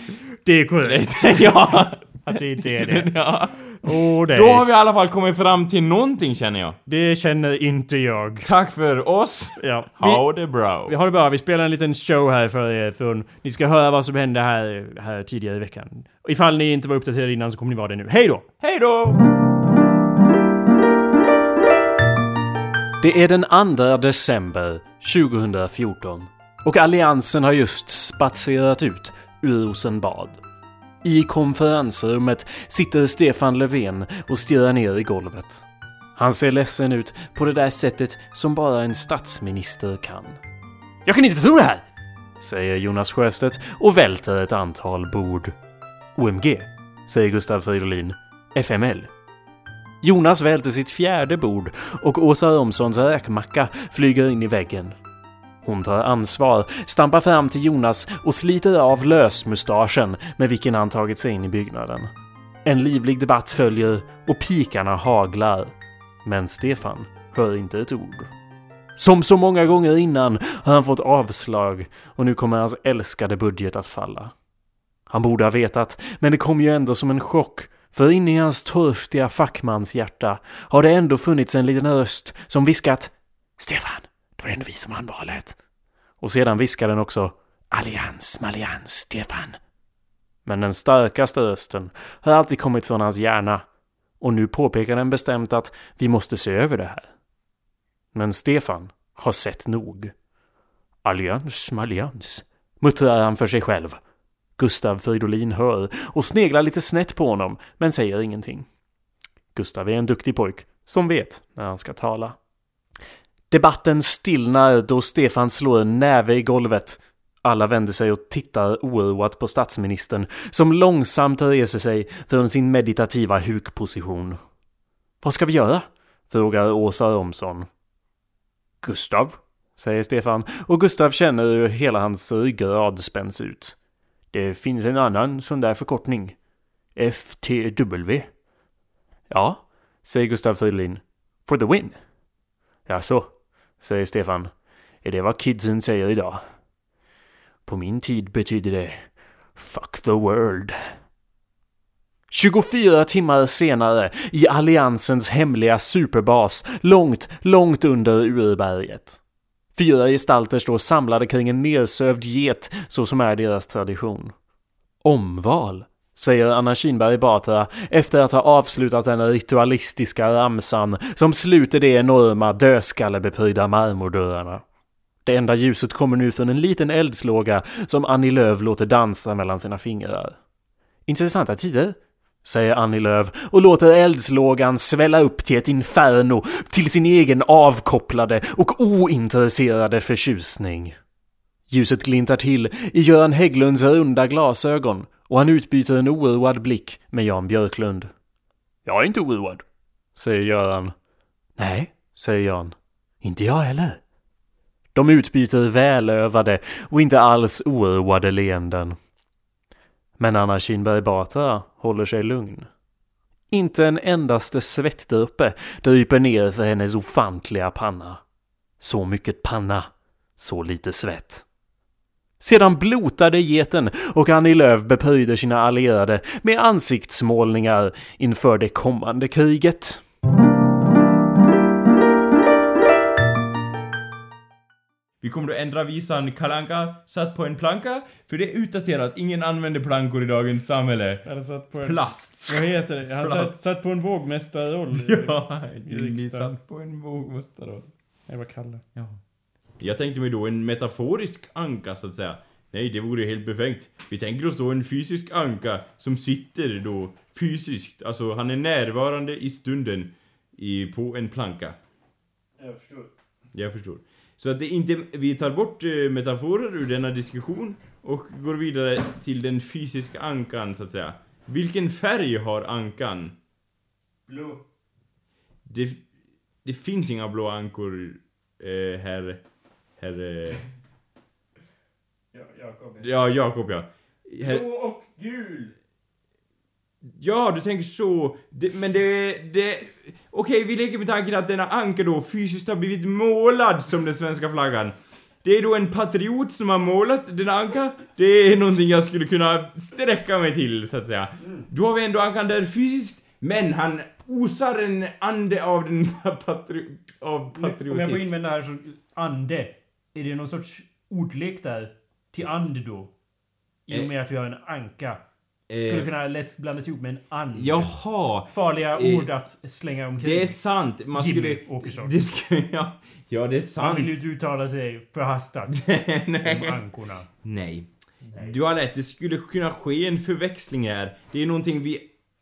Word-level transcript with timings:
Det 0.45 0.53
är 0.61 0.65
korrekt. 0.65 1.13
ja. 1.39 1.85
Att 2.23 2.39
det 2.39 2.51
inte 2.51 2.69
är 2.69 2.85
det. 3.05 3.11
ja. 3.15 3.49
Åh 3.83 4.27
nej. 4.27 4.37
Då 4.37 4.47
har 4.47 4.65
vi 4.65 4.71
i 4.71 4.75
alla 4.75 4.93
fall 4.93 5.07
kommit 5.07 5.37
fram 5.37 5.67
till 5.67 5.83
någonting 5.83 6.35
känner 6.35 6.59
jag. 6.59 6.73
Det 6.85 7.15
känner 7.15 7.63
inte 7.63 7.97
jag. 7.97 8.41
Tack 8.45 8.71
för 8.71 9.09
oss. 9.09 9.51
Ja. 9.63 9.85
Ha 9.99 10.33
det 10.33 10.47
bra. 10.47 10.87
Vi 10.89 10.95
har 10.95 11.05
det 11.05 11.11
bra. 11.11 11.29
Vi 11.29 11.37
spelar 11.37 11.63
en 11.63 11.71
liten 11.71 11.93
show 11.93 12.31
här 12.31 12.47
för 12.47 12.71
er. 12.71 12.91
För 12.91 13.23
ni 13.41 13.51
ska 13.51 13.67
höra 13.67 13.91
vad 13.91 14.05
som 14.05 14.15
hände 14.15 14.41
här, 14.41 14.87
här 15.01 15.23
tidigare 15.23 15.55
i 15.55 15.59
veckan. 15.59 15.87
Ifall 16.29 16.57
ni 16.57 16.71
inte 16.71 16.87
var 16.87 16.95
uppdaterade 16.95 17.33
innan 17.33 17.51
så 17.51 17.57
kommer 17.57 17.69
ni 17.69 17.75
vara 17.75 17.87
det 17.87 17.95
nu. 17.95 18.07
Hej 18.09 18.27
då! 18.27 18.41
Hej 18.61 18.79
då! 18.79 19.15
Det 23.03 23.23
är 23.23 23.27
den 23.27 23.75
2 23.77 23.97
december 23.97 24.79
2014 25.15 26.23
och 26.65 26.77
Alliansen 26.77 27.43
har 27.43 27.51
just 27.51 27.89
spatserat 27.89 28.83
ut 28.83 29.13
ur 29.41 29.67
Rosenbad. 29.67 30.29
I 31.03 31.23
konferensrummet 31.23 32.45
sitter 32.67 33.05
Stefan 33.05 33.57
Löfven 33.57 34.05
och 34.29 34.39
stirrar 34.39 34.73
ner 34.73 34.97
i 34.97 35.03
golvet. 35.03 35.63
Han 36.15 36.33
ser 36.33 36.51
ledsen 36.51 36.91
ut 36.91 37.13
på 37.33 37.45
det 37.45 37.53
där 37.53 37.69
sättet 37.69 38.17
som 38.33 38.55
bara 38.55 38.83
en 38.83 38.95
statsminister 38.95 39.97
kan. 39.97 40.25
Jag 41.05 41.15
kan 41.15 41.25
inte 41.25 41.41
tro 41.41 41.55
det 41.55 41.63
här! 41.63 41.83
Säger 42.41 42.77
Jonas 42.77 43.11
Sjöstedt 43.11 43.59
och 43.79 43.97
välter 43.97 44.43
ett 44.43 44.51
antal 44.51 45.11
bord. 45.11 45.51
OMG, 46.15 46.61
säger 47.09 47.29
Gustav 47.29 47.61
Fridolin. 47.61 48.13
FML. 48.55 49.07
Jonas 50.01 50.41
välter 50.41 50.71
sitt 50.71 50.89
fjärde 50.89 51.37
bord 51.37 51.71
och 52.03 52.17
Åsa 52.17 52.47
Romsons 52.47 52.97
räkmacka 52.97 53.67
flyger 53.91 54.29
in 54.29 54.43
i 54.43 54.47
väggen. 54.47 54.93
Hon 55.65 55.83
tar 55.83 56.03
ansvar, 56.03 56.65
stampar 56.85 57.19
fram 57.19 57.49
till 57.49 57.65
Jonas 57.65 58.07
och 58.25 58.35
sliter 58.35 58.79
av 58.79 59.05
lösmustaschen 59.05 60.17
med 60.37 60.49
vilken 60.49 60.75
han 60.75 60.89
tagit 60.89 61.19
sig 61.19 61.31
in 61.31 61.45
i 61.45 61.49
byggnaden. 61.49 61.99
En 62.63 62.83
livlig 62.83 63.19
debatt 63.19 63.49
följer 63.49 64.01
och 64.27 64.39
pikarna 64.47 64.95
haglar. 64.95 65.67
Men 66.25 66.47
Stefan 66.47 67.05
hör 67.33 67.55
inte 67.55 67.79
ett 67.79 67.93
ord. 67.93 68.25
Som 68.97 69.23
så 69.23 69.37
många 69.37 69.65
gånger 69.65 69.97
innan 69.97 70.39
har 70.63 70.73
han 70.73 70.83
fått 70.83 70.99
avslag 70.99 71.87
och 72.05 72.25
nu 72.25 72.33
kommer 72.33 72.57
hans 72.57 72.75
älskade 72.83 73.37
budget 73.37 73.75
att 73.75 73.85
falla. 73.85 74.29
Han 75.03 75.21
borde 75.21 75.43
ha 75.43 75.51
vetat, 75.51 76.01
men 76.19 76.31
det 76.31 76.37
kom 76.37 76.61
ju 76.61 76.69
ändå 76.75 76.95
som 76.95 77.11
en 77.11 77.19
chock 77.19 77.61
för 77.91 78.11
inne 78.11 78.35
i 78.35 78.37
hans 78.37 78.63
torftiga 78.63 79.29
fackmanshjärta 79.29 80.39
har 80.45 80.83
det 80.83 80.91
ändå 80.91 81.17
funnits 81.17 81.55
en 81.55 81.65
liten 81.65 81.93
röst 81.93 82.33
som 82.47 82.65
viskat 82.65 83.11
Stefan, 83.59 84.01
det 84.41 84.47
var 84.47 84.53
ändå 84.53 84.65
vi 84.67 84.73
som 84.73 84.93
vann 84.93 85.05
valet. 85.05 85.57
Och 86.19 86.31
sedan 86.31 86.57
viskar 86.57 86.87
den 86.87 86.99
också 86.99 87.33
Allians, 87.69 88.41
malians, 88.41 88.91
Stefan. 88.91 89.55
Men 90.43 90.61
den 90.61 90.73
starkaste 90.73 91.39
rösten 91.39 91.89
har 91.97 92.33
alltid 92.33 92.59
kommit 92.59 92.85
från 92.85 93.01
hans 93.01 93.17
hjärna 93.17 93.61
och 94.19 94.33
nu 94.33 94.47
påpekar 94.47 94.95
den 94.95 95.09
bestämt 95.09 95.53
att 95.53 95.71
vi 95.97 96.07
måste 96.07 96.37
se 96.37 96.51
över 96.51 96.77
det 96.77 96.85
här. 96.85 97.05
Men 98.13 98.33
Stefan 98.33 98.91
har 99.13 99.31
sett 99.31 99.67
nog. 99.67 100.11
Allians, 101.01 101.71
malians, 101.71 102.45
muttrar 102.79 103.23
han 103.23 103.35
för 103.35 103.47
sig 103.47 103.61
själv. 103.61 103.89
Gustav 104.57 104.97
Fridolin 104.97 105.51
hör 105.51 105.89
och 106.13 106.25
sneglar 106.25 106.61
lite 106.61 106.81
snett 106.81 107.15
på 107.15 107.29
honom, 107.29 107.57
men 107.77 107.91
säger 107.91 108.21
ingenting. 108.21 108.65
Gustav 109.55 109.89
är 109.89 109.93
en 109.93 110.05
duktig 110.05 110.35
pojk, 110.35 110.65
som 110.83 111.07
vet 111.07 111.41
när 111.53 111.63
han 111.63 111.77
ska 111.77 111.93
tala. 111.93 112.33
Debatten 113.51 114.03
stillnar 114.03 114.81
då 114.81 115.01
Stefan 115.01 115.49
slår 115.49 115.81
en 115.81 115.99
näve 115.99 116.35
i 116.35 116.41
golvet. 116.41 116.99
Alla 117.41 117.67
vänder 117.67 117.93
sig 117.93 118.11
och 118.11 118.29
tittar 118.29 118.77
oroat 118.81 119.39
på 119.39 119.47
statsministern, 119.47 120.25
som 120.51 120.73
långsamt 120.73 121.41
reser 121.41 121.79
sig 121.79 122.07
från 122.27 122.49
sin 122.49 122.71
meditativa 122.71 123.39
hukposition. 123.39 124.35
Vad 125.23 125.33
ska 125.33 125.45
vi 125.45 125.53
göra? 125.53 125.81
frågar 126.31 126.71
Åsa 126.71 127.09
Romson. 127.09 127.65
Gustav, 128.81 129.33
säger 129.75 130.03
Stefan, 130.03 130.43
och 130.67 130.81
Gustav 130.81 131.11
känner 131.11 131.43
hur 131.43 131.67
hela 131.67 131.99
hans 131.99 132.31
ryggrad 132.31 132.99
spänns 132.99 133.41
ut. 133.41 133.77
Det 134.31 134.53
finns 134.53 134.85
en 134.85 134.97
annan 134.97 135.41
sån 135.41 135.61
där 135.61 135.73
förkortning. 135.73 136.35
FTW. 136.95 138.23
Ja, 139.27 139.55
säger 140.03 140.27
Gustav 140.27 140.53
Fridolin. 140.53 140.99
For 141.47 141.57
the 141.57 141.65
win. 141.65 141.93
Ja, 142.87 143.01
så, 143.01 143.25
säger 143.81 144.05
Stefan. 144.05 144.47
Är 145.01 145.11
det 145.11 145.21
vad 145.21 145.37
kidsen 145.37 145.81
säger 145.81 146.09
idag? 146.09 146.39
På 147.65 147.77
min 147.77 148.01
tid 148.01 148.31
betyder 148.31 148.71
det 148.71 148.93
Fuck 149.55 150.01
the 150.01 150.11
world. 150.11 150.71
24 152.31 153.05
timmar 153.05 153.45
senare 153.45 154.11
i 154.31 154.47
Alliansens 154.47 155.29
hemliga 155.29 155.79
superbas 155.79 156.65
långt, 156.81 157.29
långt 157.41 157.85
under 157.85 158.21
urberget. 158.21 159.21
Fyra 159.77 160.07
gestalter 160.07 160.59
står 160.59 160.77
samlade 160.77 161.27
kring 161.27 161.49
en 161.49 161.61
nersövd 161.61 162.23
get 162.23 162.71
så 162.87 163.05
som 163.05 163.21
är 163.21 163.35
deras 163.35 163.67
tradition. 163.67 164.31
Omval, 165.03 165.85
säger 166.21 166.47
Anna 166.51 166.75
Kinberg 166.75 167.17
Batra 167.17 167.67
efter 167.89 168.21
att 168.21 168.31
ha 168.31 168.41
avslutat 168.41 169.05
den 169.05 169.27
ritualistiska 169.27 170.33
ramsan 170.33 170.97
som 171.15 171.33
sluter 171.33 171.79
de 171.79 171.97
enorma 171.97 172.53
dödskallebeprydda 172.53 173.67
marmordörrarna. 173.67 174.61
Det 175.23 175.35
enda 175.35 175.55
ljuset 175.55 175.93
kommer 175.93 176.17
nu 176.17 176.31
från 176.31 176.49
en 176.49 176.61
liten 176.61 176.89
eldslåga 176.89 177.63
som 177.87 178.05
Annie 178.05 178.31
Lööf 178.31 178.61
låter 178.61 178.85
dansa 178.85 179.35
mellan 179.35 179.59
sina 179.59 179.77
fingrar. 179.77 180.33
Intressanta 181.05 181.55
tider, 181.55 181.93
säger 182.45 182.75
Annie 182.75 182.99
Lööf 182.99 183.31
och 183.51 183.61
låter 183.61 183.95
eldslågan 183.95 184.79
svälla 184.79 185.19
upp 185.19 185.43
till 185.43 185.57
ett 185.57 185.69
inferno 185.69 186.43
till 186.71 186.91
sin 186.91 187.05
egen 187.05 187.43
avkopplade 187.47 188.41
och 188.57 188.81
ointresserade 188.81 190.01
förtjusning. 190.01 190.95
Ljuset 191.69 192.03
glintar 192.03 192.35
till 192.35 192.69
i 192.93 193.01
Göran 193.01 193.31
Hägglunds 193.31 193.83
runda 193.83 194.27
glasögon 194.27 195.05
och 195.31 195.37
han 195.37 195.49
utbyter 195.49 195.97
en 195.97 196.09
oroad 196.09 196.61
blick 196.61 196.99
med 197.07 197.25
Jan 197.25 197.47
Björklund. 197.47 198.07
Jag 198.83 199.01
är 199.01 199.05
inte 199.05 199.19
oroad, 199.19 199.61
säger 200.17 200.41
Göran. 200.41 200.91
Nej, 201.55 201.93
säger 202.19 202.47
Jan. 202.47 202.75
Inte 203.19 203.43
jag 203.43 203.57
heller. 203.57 204.01
De 204.93 205.09
utbyter 205.09 205.69
välövade 205.69 206.59
och 206.89 207.01
inte 207.01 207.19
alls 207.19 207.61
oroade 207.65 208.31
leenden. 208.31 208.95
Men 210.17 210.35
Anna 210.35 210.59
Kinberg 210.59 211.01
Batra 211.01 211.61
håller 211.75 212.05
sig 212.05 212.23
lugn. 212.23 212.65
Inte 213.51 213.85
en 213.85 213.99
endaste 213.99 214.61
svettdroppe 214.61 215.53
dryper 215.81 216.19
ner 216.19 216.51
för 216.51 216.63
hennes 216.63 216.95
ofantliga 216.95 217.71
panna. 217.71 218.17
Så 218.79 219.05
mycket 219.05 219.43
panna, 219.43 219.83
så 220.35 220.63
lite 220.63 220.93
svett. 220.93 221.45
Sedan 222.41 222.79
blotade 222.79 223.39
geten 223.39 223.89
och 224.15 224.29
Annie 224.29 224.53
Lööf 224.53 224.83
bepöjde 224.83 225.37
sina 225.37 225.61
allierade 225.61 226.21
med 226.41 226.59
ansiktsmålningar 226.59 227.91
inför 228.17 228.57
det 228.57 228.69
kommande 228.69 229.27
kriget. 229.27 229.99
Vi 235.21 235.29
kommer 235.29 235.51
att 235.51 235.59
ändra 235.59 235.83
visan 235.83 236.31
Kalanka 236.31 236.95
satt 237.05 237.35
på 237.35 237.45
en 237.45 237.55
planka, 237.55 238.01
för 238.29 238.37
det 238.37 238.51
är 238.51 238.57
utdaterat. 238.57 239.13
Ingen 239.17 239.43
använder 239.43 239.79
plankor 239.79 240.23
i 240.23 240.25
dagens 240.25 240.67
samhälle. 240.67 241.41
Satt 241.47 241.71
på 241.71 241.79
en... 241.81 241.87
Plast. 241.87 242.53
Vad 242.53 242.63
heter 242.63 242.95
det? 242.95 243.15
Han 243.15 243.29
satt, 243.29 243.55
satt 243.55 243.83
på 243.83 243.89
en 243.89 244.01
vågmästarroll. 244.01 244.93
Ja, 245.07 245.61
i 245.89 246.29
satt 246.29 246.67
på 246.67 246.79
en 246.79 247.01
vågmästare. 247.01 247.81
Det 248.27 248.37
var 248.37 248.45
Kalle. 248.45 248.79
Ja. 248.93 249.05
Jag 249.81 249.97
tänkte 249.97 250.19
mig 250.19 250.29
då 250.29 250.47
en 250.47 250.65
metaforisk 250.65 251.45
anka 251.53 251.95
så 251.95 252.07
att 252.07 252.15
säga. 252.15 252.37
Nej, 252.71 252.89
det 252.89 252.99
vore 252.99 253.25
helt 253.25 253.45
befängt. 253.45 253.89
Vi 254.09 254.19
tänker 254.19 254.47
oss 254.47 254.57
då 254.57 254.71
en 254.71 254.83
fysisk 254.83 255.31
anka 255.31 255.79
som 255.97 256.17
sitter 256.17 256.79
då 256.79 257.13
fysiskt, 257.39 258.03
alltså 258.03 258.33
han 258.33 258.51
är 258.51 258.55
närvarande 258.55 259.43
i 259.43 259.49
stunden 259.49 260.11
i, 260.57 260.85
på 260.85 261.15
en 261.15 261.29
planka. 261.29 261.73
Jag 262.61 262.79
förstår. 262.79 263.05
Jag 263.51 263.73
förstår. 263.73 263.97
Så 264.35 264.49
att 264.49 264.59
det 264.59 264.67
inte, 264.67 264.95
vi 265.11 265.35
tar 265.35 265.51
bort 265.51 265.83
eh, 265.83 265.89
metaforer 265.89 266.75
ur 266.75 266.85
denna 266.85 267.11
diskussion 267.11 267.75
och 268.01 268.25
går 268.39 268.53
vidare 268.53 268.97
till 269.23 269.41
den 269.41 269.61
fysiska 269.61 270.19
ankan 270.19 270.75
så 270.75 270.83
att 270.83 270.91
säga. 270.91 271.13
Vilken 271.45 271.89
färg 271.89 272.37
har 272.37 272.61
ankan? 272.61 273.31
Blå. 274.27 274.65
Det, 275.63 275.89
det 276.63 276.73
finns 276.73 277.11
inga 277.11 277.27
blå 277.27 277.47
ankor, 277.47 278.13
eh, 278.59 278.99
herr... 278.99 279.41
Herr... 280.01 280.47
Eh, 280.49 280.55
Ja, 282.33 282.39
Jakob. 282.59 282.97
ja, 283.03 283.29
Jakob 283.29 283.71
ja. 283.71 283.83
Herr, 284.43 284.59
Blå 284.59 284.69
och 284.69 285.03
gul. 285.21 285.69
Ja, 287.19 287.51
du 287.55 287.61
tänker 287.61 287.83
så. 287.83 288.37
Det, 288.49 288.75
men 288.75 288.91
det... 288.91 289.33
det 289.53 289.77
Okej, 290.29 290.63
vi 290.63 290.75
leker 290.75 290.97
med 290.97 291.07
tanken 291.07 291.35
att 291.35 291.47
denna 291.47 291.67
anka 291.67 292.03
då 292.03 292.21
fysiskt 292.21 292.67
har 292.67 292.75
blivit 292.75 293.07
målad 293.07 293.83
som 293.83 294.05
den 294.05 294.15
svenska 294.15 294.51
flaggan. 294.51 294.91
Det 295.43 295.51
är 295.51 295.61
då 295.61 295.75
en 295.75 295.91
patriot 295.91 296.51
som 296.51 296.69
har 296.69 296.77
målat 296.79 297.37
denna 297.37 297.51
anka. 297.51 297.91
Det 298.15 298.23
är 298.25 298.57
någonting 298.57 298.87
jag 298.87 299.03
skulle 299.03 299.25
kunna 299.27 299.71
sträcka 299.75 300.37
mig 300.39 300.53
till, 300.53 300.89
så 300.89 300.97
att 300.97 301.07
säga. 301.07 301.27
Då 301.69 301.85
har 301.85 301.93
vi 301.93 302.05
ändå 302.05 302.19
ankan 302.19 302.47
där 302.47 302.65
fysiskt, 302.65 303.23
men 303.39 303.73
han 303.73 304.01
osar 304.27 304.79
en 304.79 305.05
ande 305.19 305.63
av 305.63 305.83
den 305.83 306.05
patri 306.45 306.97
av 307.19 307.41
Om 307.41 307.51
jag 307.55 307.61
får 307.61 307.69
patriotism. 307.69 308.15
invända 308.15 308.49
här 308.49 308.61
så, 308.61 308.77
ande. 309.13 309.67
Är 310.13 310.23
det 310.23 310.35
någon 310.35 310.47
sorts 310.47 310.81
ordlek 311.09 311.63
där? 311.63 311.89
Till 312.31 312.47
and 312.47 312.85
då? 312.85 313.09
I 313.87 313.93
och 313.99 314.03
Eh. 314.03 314.07
med 314.07 314.21
att 314.21 314.31
vi 314.31 314.35
har 314.35 314.45
en 314.45 314.55
anka. 314.67 315.17
Skulle 315.67 315.99
Eh, 315.99 316.05
kunna 316.05 316.27
lätt 316.27 316.57
blandas 316.57 316.87
ihop 316.87 317.01
med 317.01 317.11
en 317.11 317.19
and. 317.29 317.55
jaha. 317.59 318.47
Farliga 318.53 318.99
Eh, 318.99 319.17
ord 319.17 319.29
att 319.29 319.49
slänga 319.71 320.07
omkring. 320.07 320.29
Det 320.29 320.41
är 320.43 320.47
sant. 320.47 321.05
Man 321.07 321.23
Jimmy 321.23 321.55
skulle... 321.55 321.75
Åkesson. 321.77 322.09
Det 322.09 322.21
skulle... 322.21 322.63
Ja, 322.71 322.91
ja 323.27 323.47
det 323.47 323.57
är 323.57 323.61
sant. 323.61 323.99
vill 323.99 324.07
ju 324.07 324.15
inte 324.15 324.27
uttala 324.27 324.67
sig 324.67 325.07
förhastat 325.13 325.67
om 325.67 325.93
Nej. 326.27 326.67
ankorna. 326.67 327.17
Nej. 327.41 327.85
Nej. 328.35 328.51
Du 328.51 328.63
har 328.63 328.75
rätt, 328.75 328.95
det 328.95 329.03
skulle 329.03 329.37
kunna 329.37 329.71
ske 329.71 330.07
en 330.07 330.19
förväxling 330.19 330.89
här. 330.89 331.17
Det 331.31 331.39
är 331.39 331.45
någonting 331.45 331.81
vi 331.81 331.99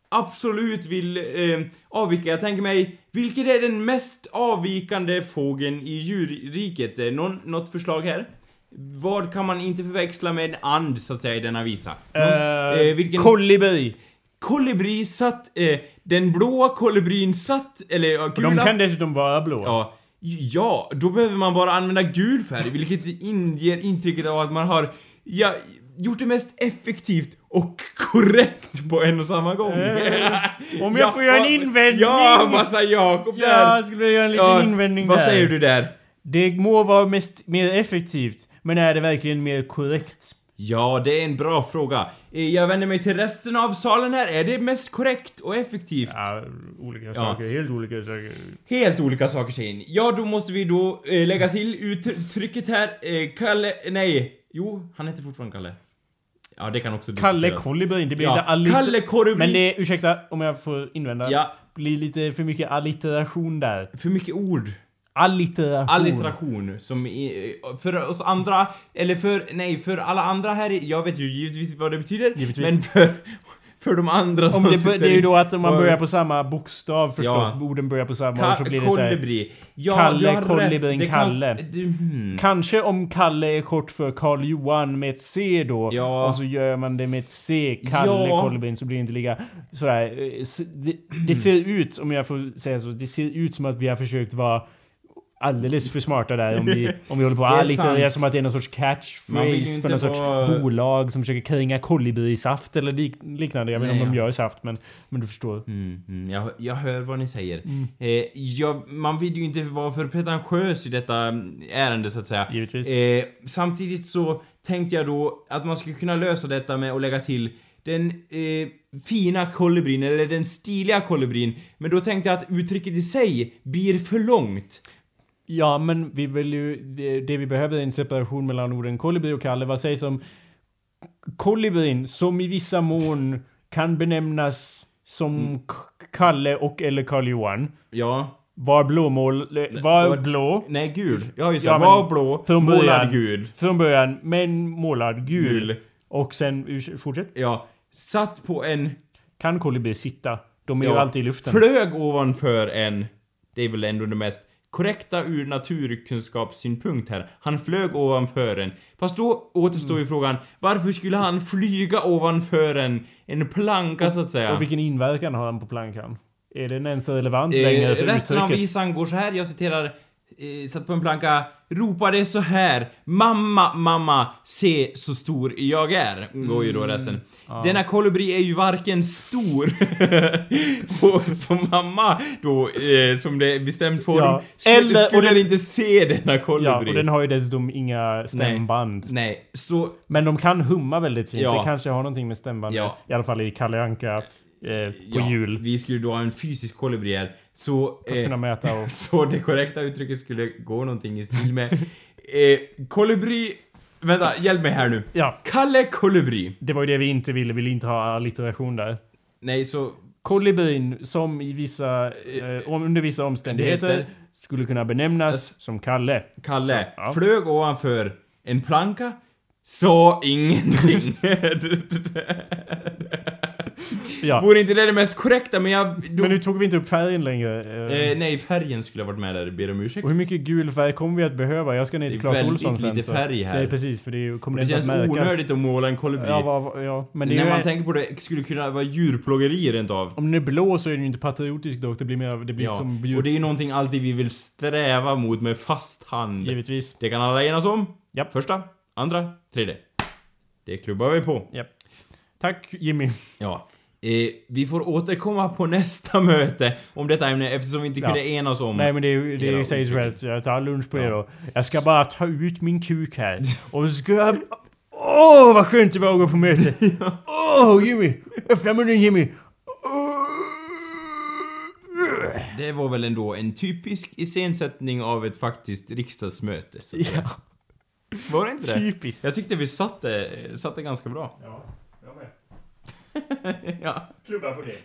absolut 0.08 0.86
vill 0.86 1.16
eh, 1.16 1.60
avvika. 1.88 2.28
Jag 2.30 2.40
tänker 2.40 2.62
mig, 2.62 2.99
vilket 3.12 3.46
är 3.46 3.60
den 3.60 3.84
mest 3.84 4.26
avvikande 4.32 5.22
fågeln 5.22 5.80
i 5.80 5.92
djurriket? 5.92 6.98
Eh, 6.98 7.04
Någon, 7.04 7.40
något 7.44 7.72
förslag 7.72 8.00
här? 8.00 8.28
Vad 8.76 9.32
kan 9.32 9.46
man 9.46 9.60
inte 9.60 9.82
förväxla 9.82 10.32
med 10.32 10.44
en 10.44 10.56
and, 10.60 11.02
så 11.02 11.14
att 11.14 11.20
säga, 11.20 11.34
i 11.34 11.40
denna 11.40 11.62
visa? 11.62 11.90
Någon, 12.14 12.22
Uh, 12.22 12.88
eh, 12.88 12.94
vilken... 12.94 13.22
Kolibri. 13.22 13.96
kolibri 14.38 15.04
satt... 15.04 15.58
Eh, 15.58 15.78
den 16.02 16.32
blåa 16.32 16.68
kolibrin 16.68 17.34
satt, 17.34 17.82
eller 17.88 18.08
ja, 18.08 18.28
gula... 18.28 18.50
de 18.50 18.64
kan 18.64 18.78
dessutom 18.78 19.14
vara 19.14 19.40
blå. 19.40 19.62
Ja, 19.64 19.94
ja, 20.20 20.90
då 20.92 21.10
behöver 21.10 21.36
man 21.36 21.54
bara 21.54 21.72
använda 21.72 22.02
gul 22.02 22.42
färg, 22.42 22.70
vilket 22.70 23.06
inger 23.22 23.84
intrycket 23.84 24.26
av 24.26 24.38
att 24.38 24.52
man 24.52 24.68
har, 24.68 24.92
ja, 25.24 25.54
gjort 25.98 26.18
det 26.18 26.26
mest 26.26 26.48
effektivt 26.56 27.36
och 27.50 27.80
korrekt 28.12 28.88
på 28.90 29.02
en 29.02 29.20
och 29.20 29.26
samma 29.26 29.54
gång. 29.54 29.72
Eh, 29.72 30.32
om 30.82 30.96
jag 30.96 31.12
får 31.14 31.22
göra 31.24 31.36
en 31.36 31.42
vad- 31.42 31.50
invändning. 31.50 32.00
Ja, 32.00 32.48
vad 32.52 32.66
sa 32.66 32.82
Jakob 32.82 33.34
Ja, 33.38 33.46
där? 33.46 33.76
jag 33.76 33.84
skulle 33.84 34.06
göra 34.10 34.24
en 34.24 34.32
liten 34.32 34.62
invändning 34.62 35.06
Vad 35.06 35.18
där. 35.18 35.24
säger 35.26 35.46
du 35.46 35.58
där? 35.58 35.86
Det 36.22 36.50
må 36.56 36.82
vara 36.84 37.06
mest, 37.06 37.46
mer 37.46 37.74
effektivt, 37.74 38.48
men 38.62 38.78
är 38.78 38.94
det 38.94 39.00
verkligen 39.00 39.42
mer 39.42 39.62
korrekt? 39.62 40.32
Ja, 40.56 41.02
det 41.04 41.20
är 41.20 41.24
en 41.24 41.36
bra 41.36 41.68
fråga. 41.72 42.06
Eh, 42.32 42.48
Jag 42.54 42.66
vänder 42.68 42.86
mig 42.86 42.98
till 43.02 43.16
resten 43.16 43.56
av 43.56 43.72
salen 43.72 44.14
här. 44.14 44.32
Är 44.32 44.44
det 44.44 44.58
mest 44.58 44.90
korrekt 44.92 45.40
och 45.40 45.56
effektivt? 45.56 46.10
Ja, 46.14 46.44
olika 46.80 47.14
saker. 47.14 47.44
Helt 47.52 47.70
olika 47.70 48.02
saker. 48.02 48.32
Helt 48.68 49.00
olika 49.00 49.28
saker 49.28 49.58
ni. 49.62 49.84
Ja, 49.88 50.12
då 50.16 50.24
måste 50.24 50.52
vi 50.52 50.64
då 50.64 51.02
eh, 51.10 51.26
lägga 51.26 51.48
till 51.48 51.74
uttrycket 51.80 52.68
här. 52.68 52.88
Eh, 53.02 53.30
Kalle... 53.38 53.72
Nej. 53.90 54.32
Jo, 54.52 54.88
han 54.96 55.08
heter 55.08 55.22
fortfarande 55.22 55.56
Kalle. 55.56 55.72
Ja, 56.60 56.70
det 56.70 56.80
kan 56.80 56.94
också 56.94 57.12
Kalle 57.12 57.38
diskuteras. 57.40 57.62
Kolibrin, 57.64 58.08
det 58.08 58.16
blir 58.16 58.26
Ja, 58.26 58.34
lite 58.34 58.44
allit... 58.44 58.72
Kalle 58.72 59.00
Kolibrin. 59.00 59.38
Men 59.38 59.52
det, 59.52 59.74
ursäkta 59.78 60.14
om 60.30 60.40
jag 60.40 60.62
får 60.62 60.88
invända. 60.94 61.30
Ja, 61.30 61.52
blir 61.74 61.96
lite 61.96 62.32
för 62.32 62.44
mycket 62.44 62.70
allitteration 62.70 63.60
där. 63.60 63.90
för 63.98 64.08
mycket 64.08 64.34
ord. 64.34 64.68
Allitteration. 65.12 65.88
Allitteration. 65.88 66.76
Som 66.80 67.06
i, 67.06 67.54
för 67.82 68.10
oss 68.10 68.20
andra, 68.20 68.66
eller 68.94 69.14
för, 69.16 69.44
nej, 69.52 69.78
för 69.78 69.96
alla 69.96 70.22
andra 70.22 70.54
här 70.54 70.70
i, 70.70 70.88
Jag 70.88 71.02
vet 71.04 71.18
ju 71.18 71.32
givetvis 71.32 71.76
vad 71.76 71.90
det 71.90 71.98
betyder. 71.98 72.32
Givetvis. 72.36 72.70
Men 72.70 72.82
för, 72.82 73.08
för 73.82 73.96
de 73.96 74.08
andra 74.08 74.50
som 74.50 74.64
Om 74.64 74.70
det, 74.72 74.78
sitter 74.78 74.98
det 74.98 75.06
är 75.06 75.10
ju 75.14 75.20
då 75.20 75.36
att 75.36 75.52
om 75.52 75.60
man 75.60 75.72
och- 75.72 75.78
börjar 75.78 75.96
på 75.96 76.06
samma 76.06 76.44
bokstav 76.44 77.08
förstås, 77.08 77.48
Ja. 77.54 77.58
orden 77.60 77.88
börjar 77.88 78.04
på 78.04 78.14
samma 78.14 78.36
Ka- 78.36 78.50
ord 78.52 78.56
så 78.58 78.64
blir 78.64 78.80
det 78.80 78.90
så 78.90 79.00
här. 79.00 79.10
kolibri. 79.10 79.52
Ja, 79.74 79.96
Kalle, 79.96 80.42
kolibrin, 80.48 81.06
Kalle. 81.08 81.56
du, 81.72 81.84
hmm. 81.84 82.36
Kanske 82.40 82.82
om 82.82 83.08
Kalle 83.10 83.46
är 83.58 83.62
kort 83.62 83.90
för 83.90 84.10
Karl 84.10 84.44
Johan 84.44 84.98
med 84.98 85.10
ett 85.10 85.22
C 85.22 85.64
då. 85.68 85.90
Ja. 85.92 86.26
Och 86.28 86.34
så 86.34 86.44
gör 86.44 86.76
man 86.76 86.96
det 86.96 87.06
med 87.06 87.18
ett 87.20 87.30
C, 87.30 87.80
Kalle 87.90 88.28
Ja. 88.28 88.40
Kolibrin, 88.42 88.76
så 88.76 88.84
blir 88.84 88.96
det 88.96 89.00
inte 89.00 89.12
lika 89.12 89.36
sådär. 89.72 90.02
eh, 90.06 90.44
Det, 90.74 90.96
det 91.28 91.34
ser 91.34 91.54
ut, 91.54 91.98
om 91.98 92.12
jag 92.12 92.26
får 92.26 92.58
säga 92.58 92.78
så, 92.78 92.88
det 92.88 93.06
ser 93.06 93.30
ut 93.30 93.54
som 93.54 93.66
att 93.66 93.76
vi 93.78 93.88
har 93.88 93.96
försökt 93.96 94.34
vara 94.34 94.62
alldeles 95.40 95.90
för 95.90 96.00
smarta 96.00 96.36
där 96.36 96.58
om 96.60 96.66
vi, 96.66 96.92
om 97.08 97.18
vi 97.18 97.24
håller 97.24 97.36
på 97.36 97.44
att 97.44 97.60
allitterera 97.60 98.00
sant. 98.00 98.12
som 98.12 98.24
att 98.24 98.32
det 98.32 98.38
är 98.38 98.42
någon 98.42 98.52
sorts 98.52 98.68
catchphrase 98.68 99.82
för 99.82 99.88
någon 99.88 100.00
sorts 100.00 100.18
vara- 100.18 100.58
bolag 100.58 101.12
som 101.12 101.22
försöker 101.22 101.40
kränga 101.40 101.78
kolibri-saft 101.78 102.76
eller 102.76 102.92
lik, 102.92 103.14
liknande. 103.22 103.72
Jag 103.72 103.80
vet 103.80 103.86
inte 103.86 103.92
om 103.92 103.98
Nej, 103.98 104.14
de 104.14 104.18
ja. 104.18 104.24
gör 104.24 104.32
saft 104.32 104.58
men, 104.62 104.76
men 105.08 105.20
du 105.20 105.26
förstår. 105.26 105.62
Mm, 105.66 106.02
mm, 106.08 106.30
jag, 106.30 106.50
jag 106.58 106.74
hör 106.74 107.00
vad 107.00 107.18
ni 107.18 107.28
säger. 107.28 107.62
Mm. 107.64 107.88
Eh, 107.98 108.24
jag, 108.34 108.92
man 108.92 109.18
vill 109.18 109.36
ju 109.36 109.44
inte 109.44 109.62
vara 109.62 109.92
för 109.92 110.08
pretentiös 110.08 110.86
i 110.86 110.88
detta 110.88 111.16
mm, 111.16 111.62
ärende 111.72 112.10
så 112.10 112.18
att 112.18 112.26
säga. 112.26 112.46
Givetvis. 112.52 112.86
Eh, 112.86 113.24
samtidigt 113.46 114.06
så 114.06 114.42
tänkte 114.66 114.96
jag 114.96 115.06
då 115.06 115.46
att 115.50 115.66
man 115.66 115.76
skulle 115.76 115.94
kunna 115.94 116.16
lösa 116.16 116.46
detta 116.46 116.76
med 116.76 116.92
att 116.92 117.00
lägga 117.00 117.18
till 117.18 117.50
den 117.82 118.06
eh, 118.10 118.68
fina 119.04 119.52
kolibrin, 119.52 120.02
eller 120.02 120.26
den 120.26 120.44
stiliga 120.44 121.00
kolibrin. 121.00 121.54
Men 121.78 121.90
då 121.90 122.00
tänkte 122.00 122.28
jag 122.28 122.38
att 122.38 122.46
uttrycket 122.50 122.92
i 122.92 123.02
sig 123.02 123.54
blir 123.62 123.98
för 123.98 124.18
långt. 124.18 124.82
Ja, 125.52 125.78
men 125.78 126.10
vi 126.14 126.26
vill 126.26 126.54
ju... 126.54 126.76
Det, 126.76 127.20
det 127.20 127.36
vi 127.36 127.46
behöver 127.46 127.76
är 127.76 127.82
en 127.82 127.92
separation 127.92 128.46
mellan 128.46 128.72
orden 128.72 128.98
kolibri 128.98 129.32
och 129.32 129.42
Kalle. 129.42 129.64
Vad 129.64 129.80
sägs 129.80 130.02
om 130.02 130.20
kolibrin 131.36 132.06
som 132.06 132.40
i 132.40 132.46
vissa 132.46 132.80
mån 132.80 133.40
kan 133.70 133.98
benämnas 133.98 134.86
som 135.06 135.36
Mm. 135.46 135.60
Kalle 136.12 136.56
och 136.56 136.82
eller 136.82 137.02
Karl 137.02 137.28
Johan. 137.28 137.72
Ja. 137.90 138.36
Var 138.54 138.84
blåmål... 138.84 139.38
Var 139.82 140.08
var- 140.08 140.16
blå. 140.16 140.64
Nej, 140.68 140.92
gul. 140.96 141.20
Ja, 141.36 141.52
just 141.52 141.64
det. 141.66 141.70
Ja, 141.72 141.78
var 141.78 142.08
blå, 142.08 142.44
från 142.46 142.66
början. 142.66 142.82
målad 142.84 143.10
gul. 143.12 143.44
Från 143.46 143.78
början, 143.78 144.18
men 144.22 144.68
målad 144.70 145.26
gul. 145.26 145.66
Gul. 145.66 145.76
Och 146.08 146.34
sen... 146.34 146.80
Fortsätt. 146.98 147.28
Ja. 147.34 147.66
Satt 147.92 148.42
på 148.46 148.64
en... 148.64 148.90
Kan 149.40 149.58
kolibri 149.58 149.94
sitta? 149.94 150.38
De 150.64 150.82
är 150.82 150.86
Ja. 150.86 150.92
ju 150.92 150.98
alltid 150.98 151.22
i 151.22 151.26
luften. 151.26 151.52
Flög 151.52 151.94
ovanför 151.94 152.66
en... 152.68 153.06
Det 153.54 153.62
är 153.62 153.68
väl 153.68 153.84
ändå 153.84 154.06
det 154.06 154.16
mest 154.16 154.42
korrekta 154.70 155.24
ur 155.24 155.46
naturkunskapssynpunkt 155.46 157.08
här. 157.08 157.26
Han 157.40 157.58
flög 157.58 157.96
ovanför 157.96 158.56
en. 158.56 158.70
Fast 159.00 159.16
då 159.16 159.50
återstår 159.54 159.90
Mm. 159.90 160.00
ju 160.02 160.06
frågan, 160.06 160.36
varför 160.60 160.92
skulle 160.92 161.16
han 161.16 161.40
flyga 161.40 162.02
ovanför 162.04 162.74
en, 162.74 163.06
en 163.26 163.48
planka 163.48 164.10
så 164.10 164.20
att 164.20 164.30
säga? 164.30 164.54
Och 164.54 164.60
vilken 164.62 164.78
inverkan 164.78 165.34
har 165.34 165.46
han 165.46 165.60
på 165.60 165.66
plankan? 165.66 166.18
Är 166.54 166.68
den 166.68 166.86
ens 166.86 167.08
relevant 167.08 167.54
Eh, 167.54 167.62
längre 167.62 167.96
för 167.96 168.06
resten 168.06 168.38
av 168.38 168.44
uttrycket? 168.44 168.62
visan 168.62 168.94
går 168.94 169.06
så 169.06 169.16
här, 169.16 169.32
jag 169.32 169.46
citerar 169.46 169.92
eh, 170.40 170.68
satt 170.68 170.86
på 170.86 170.92
en 170.92 171.00
planka, 171.00 171.44
ropade 171.70 172.24
så 172.24 172.40
här 172.40 172.88
Mamma, 173.04 173.74
mamma, 173.74 174.26
se 174.44 174.90
så 174.94 175.14
stor 175.14 175.54
jag 175.56 175.92
är. 175.92 176.46
Går 176.46 176.64
ju 176.64 176.72
då 176.72 176.78
Mm. 176.84 176.90
resten. 176.96 177.20
Denna 177.64 177.84
kolibri 177.84 178.34
är 178.36 178.38
ju 178.38 178.54
varken 178.54 179.02
stor 179.02 179.70
och 181.14 181.22
som 181.22 181.68
mamma 181.70 182.20
då, 182.42 182.68
eh, 182.68 183.16
som 183.18 183.38
det 183.38 183.54
är 183.54 183.60
bestämd 183.60 184.04
form, 184.04 184.16
Ja, 184.16 184.42
skulle, 184.56 184.76
eller- 184.76 185.00
skulle 185.06 185.28
den- 185.28 185.38
inte 185.38 185.56
se 185.58 186.04
denna 186.04 186.38
kolibri. 186.38 186.70
Ja, 186.72 186.78
och 186.78 186.94
den 186.94 187.08
har 187.08 187.20
ju 187.20 187.26
dessutom 187.26 187.70
inga 187.70 188.24
stämband. 188.28 189.06
Nej, 189.08 189.44
så 189.54 189.88
Men 190.06 190.24
de 190.24 190.36
kan 190.36 190.60
humma 190.60 191.00
väldigt 191.00 191.30
fint. 191.30 191.42
Ja. 191.42 191.58
Det 191.58 191.64
kanske 191.64 191.90
har 191.90 192.02
någonting 192.02 192.28
med 192.28 192.36
stämband 192.36 192.74
Ja. 192.74 192.96
I 193.08 193.12
alla 193.12 193.24
fall 193.24 193.40
i 193.40 193.50
Kalle 193.50 193.82
Anka 193.82 194.22
eh, 194.64 194.92
på 194.92 195.18
ja, 195.20 195.30
jul. 195.30 195.58
vi 195.58 195.78
skulle 195.78 195.98
då 195.98 196.12
ha 196.12 196.20
en 196.20 196.32
fysisk 196.32 196.76
kolibri 196.76 197.16
här. 197.16 197.32
Så... 197.52 197.98
Mäta 198.38 198.82
och... 198.82 198.90
Så 198.90 199.24
det 199.24 199.40
korrekta 199.40 199.80
uttrycket 199.80 200.20
skulle 200.20 200.46
gå 200.46 200.84
någonting 200.84 201.20
i 201.20 201.24
stil 201.24 201.52
med 201.52 201.72
eh, 201.72 202.86
kolibri... 202.88 203.52
Vänta, 204.02 204.30
hjälp 204.40 204.62
mig 204.62 204.72
här 204.72 204.88
nu. 204.88 205.02
Ja, 205.12 205.40
Kalle 205.44 205.84
Kolibri. 205.84 206.56
det 206.60 206.72
var 206.72 206.82
ju 206.82 206.86
det 206.86 206.98
vi 206.98 207.06
inte 207.06 207.32
ville. 207.32 207.52
Vi 207.52 207.56
ville 207.62 207.70
inte 207.70 207.86
ha 207.86 208.02
allitteration 208.04 208.76
där. 208.76 208.96
Nej, 209.40 209.64
så... 209.64 209.90
Kolibrin 210.22 210.98
som 211.06 211.40
i 211.40 211.52
vissa, 211.52 212.06
eh, 212.06 212.72
under 212.72 213.00
vissa 213.00 213.24
omständigheter 213.24 213.88
heter- 213.88 214.06
skulle 214.32 214.64
kunna 214.64 214.84
benämnas 214.84 215.34
Ass- 215.34 215.56
som 215.60 215.78
Kalle. 215.78 216.22
Kalle 216.42 216.82
Så, 216.82 216.88
ja. 216.96 217.12
flög 217.12 217.48
ovanför 217.48 218.12
en 218.44 218.60
planka 218.60 219.12
sa 219.62 220.20
ingenting. 220.24 221.14
Ja. 224.22 224.40
Vore 224.44 224.60
inte 224.60 224.74
det 224.74 224.86
det 224.86 224.92
mest 224.92 225.16
korrekta, 225.16 225.60
men 225.60 225.72
jag... 225.72 225.86
Då, 226.10 226.22
Men 226.22 226.30
nu 226.30 226.38
tog 226.38 226.58
vi 226.58 226.64
inte 226.64 226.76
upp 226.76 226.88
färgen 226.88 227.24
längre. 227.24 227.60
eh. 227.60 228.18
nej, 228.18 228.38
färgen 228.38 228.82
skulle 228.82 229.04
ha 229.04 229.06
varit 229.06 229.20
med 229.20 229.34
där, 229.34 229.50
ber 229.50 229.70
om 229.70 229.80
ursäkt. 229.80 230.04
Och 230.04 230.10
hur 230.10 230.16
mycket 230.16 230.40
gul 230.40 230.70
färg 230.70 230.92
kommer 230.92 231.16
vi 231.16 231.22
att 231.24 231.32
behöva? 231.34 231.76
Jag 231.76 231.86
ska 231.86 231.98
ner 231.98 232.08
till 232.10 232.18
Det 232.18 232.28
är 232.28 232.32
Clas 232.32 232.36
väldigt 232.36 232.52
Ohlson 232.52 232.76
sen. 232.76 232.90
lite 232.90 233.02
så- 233.06 233.12
färg 233.12 233.42
här. 233.42 233.54
Nej 233.54 233.66
precis, 233.68 234.02
för 234.02 234.10
det 234.10 234.40
kommer 234.40 234.56
det 234.58 234.62
inte 234.62 234.74
känns 234.74 234.88
att 234.88 234.96
märkas. 234.98 235.10
onödigt 235.26 235.50
att 235.50 235.58
måla 235.58 235.88
en 235.88 235.96
kolibri. 235.96 236.28
Ja, 236.28 236.42
vad- 236.42 236.84
ja, 236.84 237.10
men 237.12 237.28
det 237.28 237.38
är 237.38 237.44
När 237.44 237.50
man 237.50 237.62
tänker 237.62 237.84
på 237.84 237.92
det, 237.92 238.20
skulle 238.20 238.40
det 238.40 238.44
kunna 238.44 238.70
vara 238.70 238.84
djurplågeri 238.84 239.72
rent 239.72 239.90
av. 239.90 240.12
Om 240.16 240.24
den 240.24 240.34
är 240.34 240.40
blå 240.46 240.78
så 240.78 240.88
är 240.88 240.92
den 240.92 241.00
ju 241.00 241.06
inte 241.06 241.18
patriotisk 241.18 241.78
dock. 241.78 241.98
Det 241.98 242.04
blir 242.04 242.16
mer... 242.16 242.36
Det 242.44 242.52
blir 242.52 242.64
Ja, 242.66 242.78
som 242.78 243.00
och 243.00 243.06
djur... 243.06 243.22
det 243.22 243.30
är 243.30 243.32
ju 243.32 243.38
någonting 243.38 243.70
alltid 243.70 244.02
vi 244.02 244.12
vill 244.12 244.30
sträva 244.30 245.14
mot 245.14 245.40
med 245.40 245.56
fast 245.56 246.04
hand. 246.04 246.46
Givetvis. 246.46 246.96
Det 247.00 247.10
kan 247.10 247.20
alla 247.22 247.44
enas 247.44 247.64
om. 247.64 247.86
Japp. 248.16 248.32
Första, 248.32 248.62
andra, 248.96 249.28
tredje. 249.54 249.76
Det 250.66 250.76
klubbar 250.76 251.10
vi 251.10 251.20
på. 251.20 251.48
Japp. 251.52 251.66
Tack 252.40 252.68
Jimmy. 252.70 253.10
Ja. 253.38 253.68
Eh, 254.02 254.28
vi 254.48 254.66
får 254.66 254.88
återkomma 254.88 255.48
på 255.48 255.66
nästa 255.66 256.20
möte 256.20 256.76
om 256.94 257.08
detta 257.08 257.28
ämne 257.28 257.50
eftersom 257.50 257.82
vi 257.82 257.88
inte 257.88 258.00
Ja. 258.00 258.06
kunde 258.06 258.28
enas 258.28 258.60
om... 258.60 258.76
Nej 258.76 258.92
men 258.92 259.02
det, 259.02 259.36
det 259.36 259.64
säger 259.64 259.84
sig 259.84 259.94
självt. 259.94 260.22
Jag 260.22 260.44
tar 260.44 260.60
lunch 260.60 260.90
på 260.90 260.98
Ja. 260.98 261.02
det 261.02 261.10
då. 261.10 261.28
Jag 261.54 261.64
ska 261.64 261.80
bara 261.80 262.04
ta 262.04 262.26
ut 262.26 262.60
min 262.60 262.82
kuk 262.82 263.18
här. 263.18 263.40
Och 263.70 263.88
så 263.88 263.94
ska 263.94 264.12
jag... 264.12 264.38
Åh 264.92 265.54
vad 265.54 265.66
skönt 265.66 265.92
det 265.92 265.98
var 265.98 266.12
att 266.12 266.18
gå 266.18 266.28
på 266.28 266.36
möte. 266.36 266.74
Åh 267.60 267.84
Jimmy! 267.86 268.12
Öppna 268.48 268.72
munnen 268.74 269.00
Jimmy! 269.00 269.28
Det 272.58 272.72
var 272.72 272.88
väl 272.88 273.04
ändå 273.04 273.34
en 273.34 273.52
typisk 273.54 274.12
iscensättning 274.16 275.02
av 275.02 275.26
ett 275.26 275.36
faktiskt 275.36 275.90
riksdagsmöte. 275.90 276.82
Så. 276.82 276.96
Ja, 277.14 277.30
Var 278.32 278.46
det 278.46 278.52
inte 278.52 278.66
det? 278.66 278.78
typiskt. 278.92 279.24
Jag 279.24 279.34
tyckte 279.34 279.56
vi 279.56 279.66
satte, 279.66 280.30
satte 280.56 280.82
ganska 280.82 281.08
bra. 281.08 281.38
Ja. 281.44 281.62
ja. 283.82 284.08
Klubba 284.26 284.54
på 284.54 284.62
det. 284.62 284.74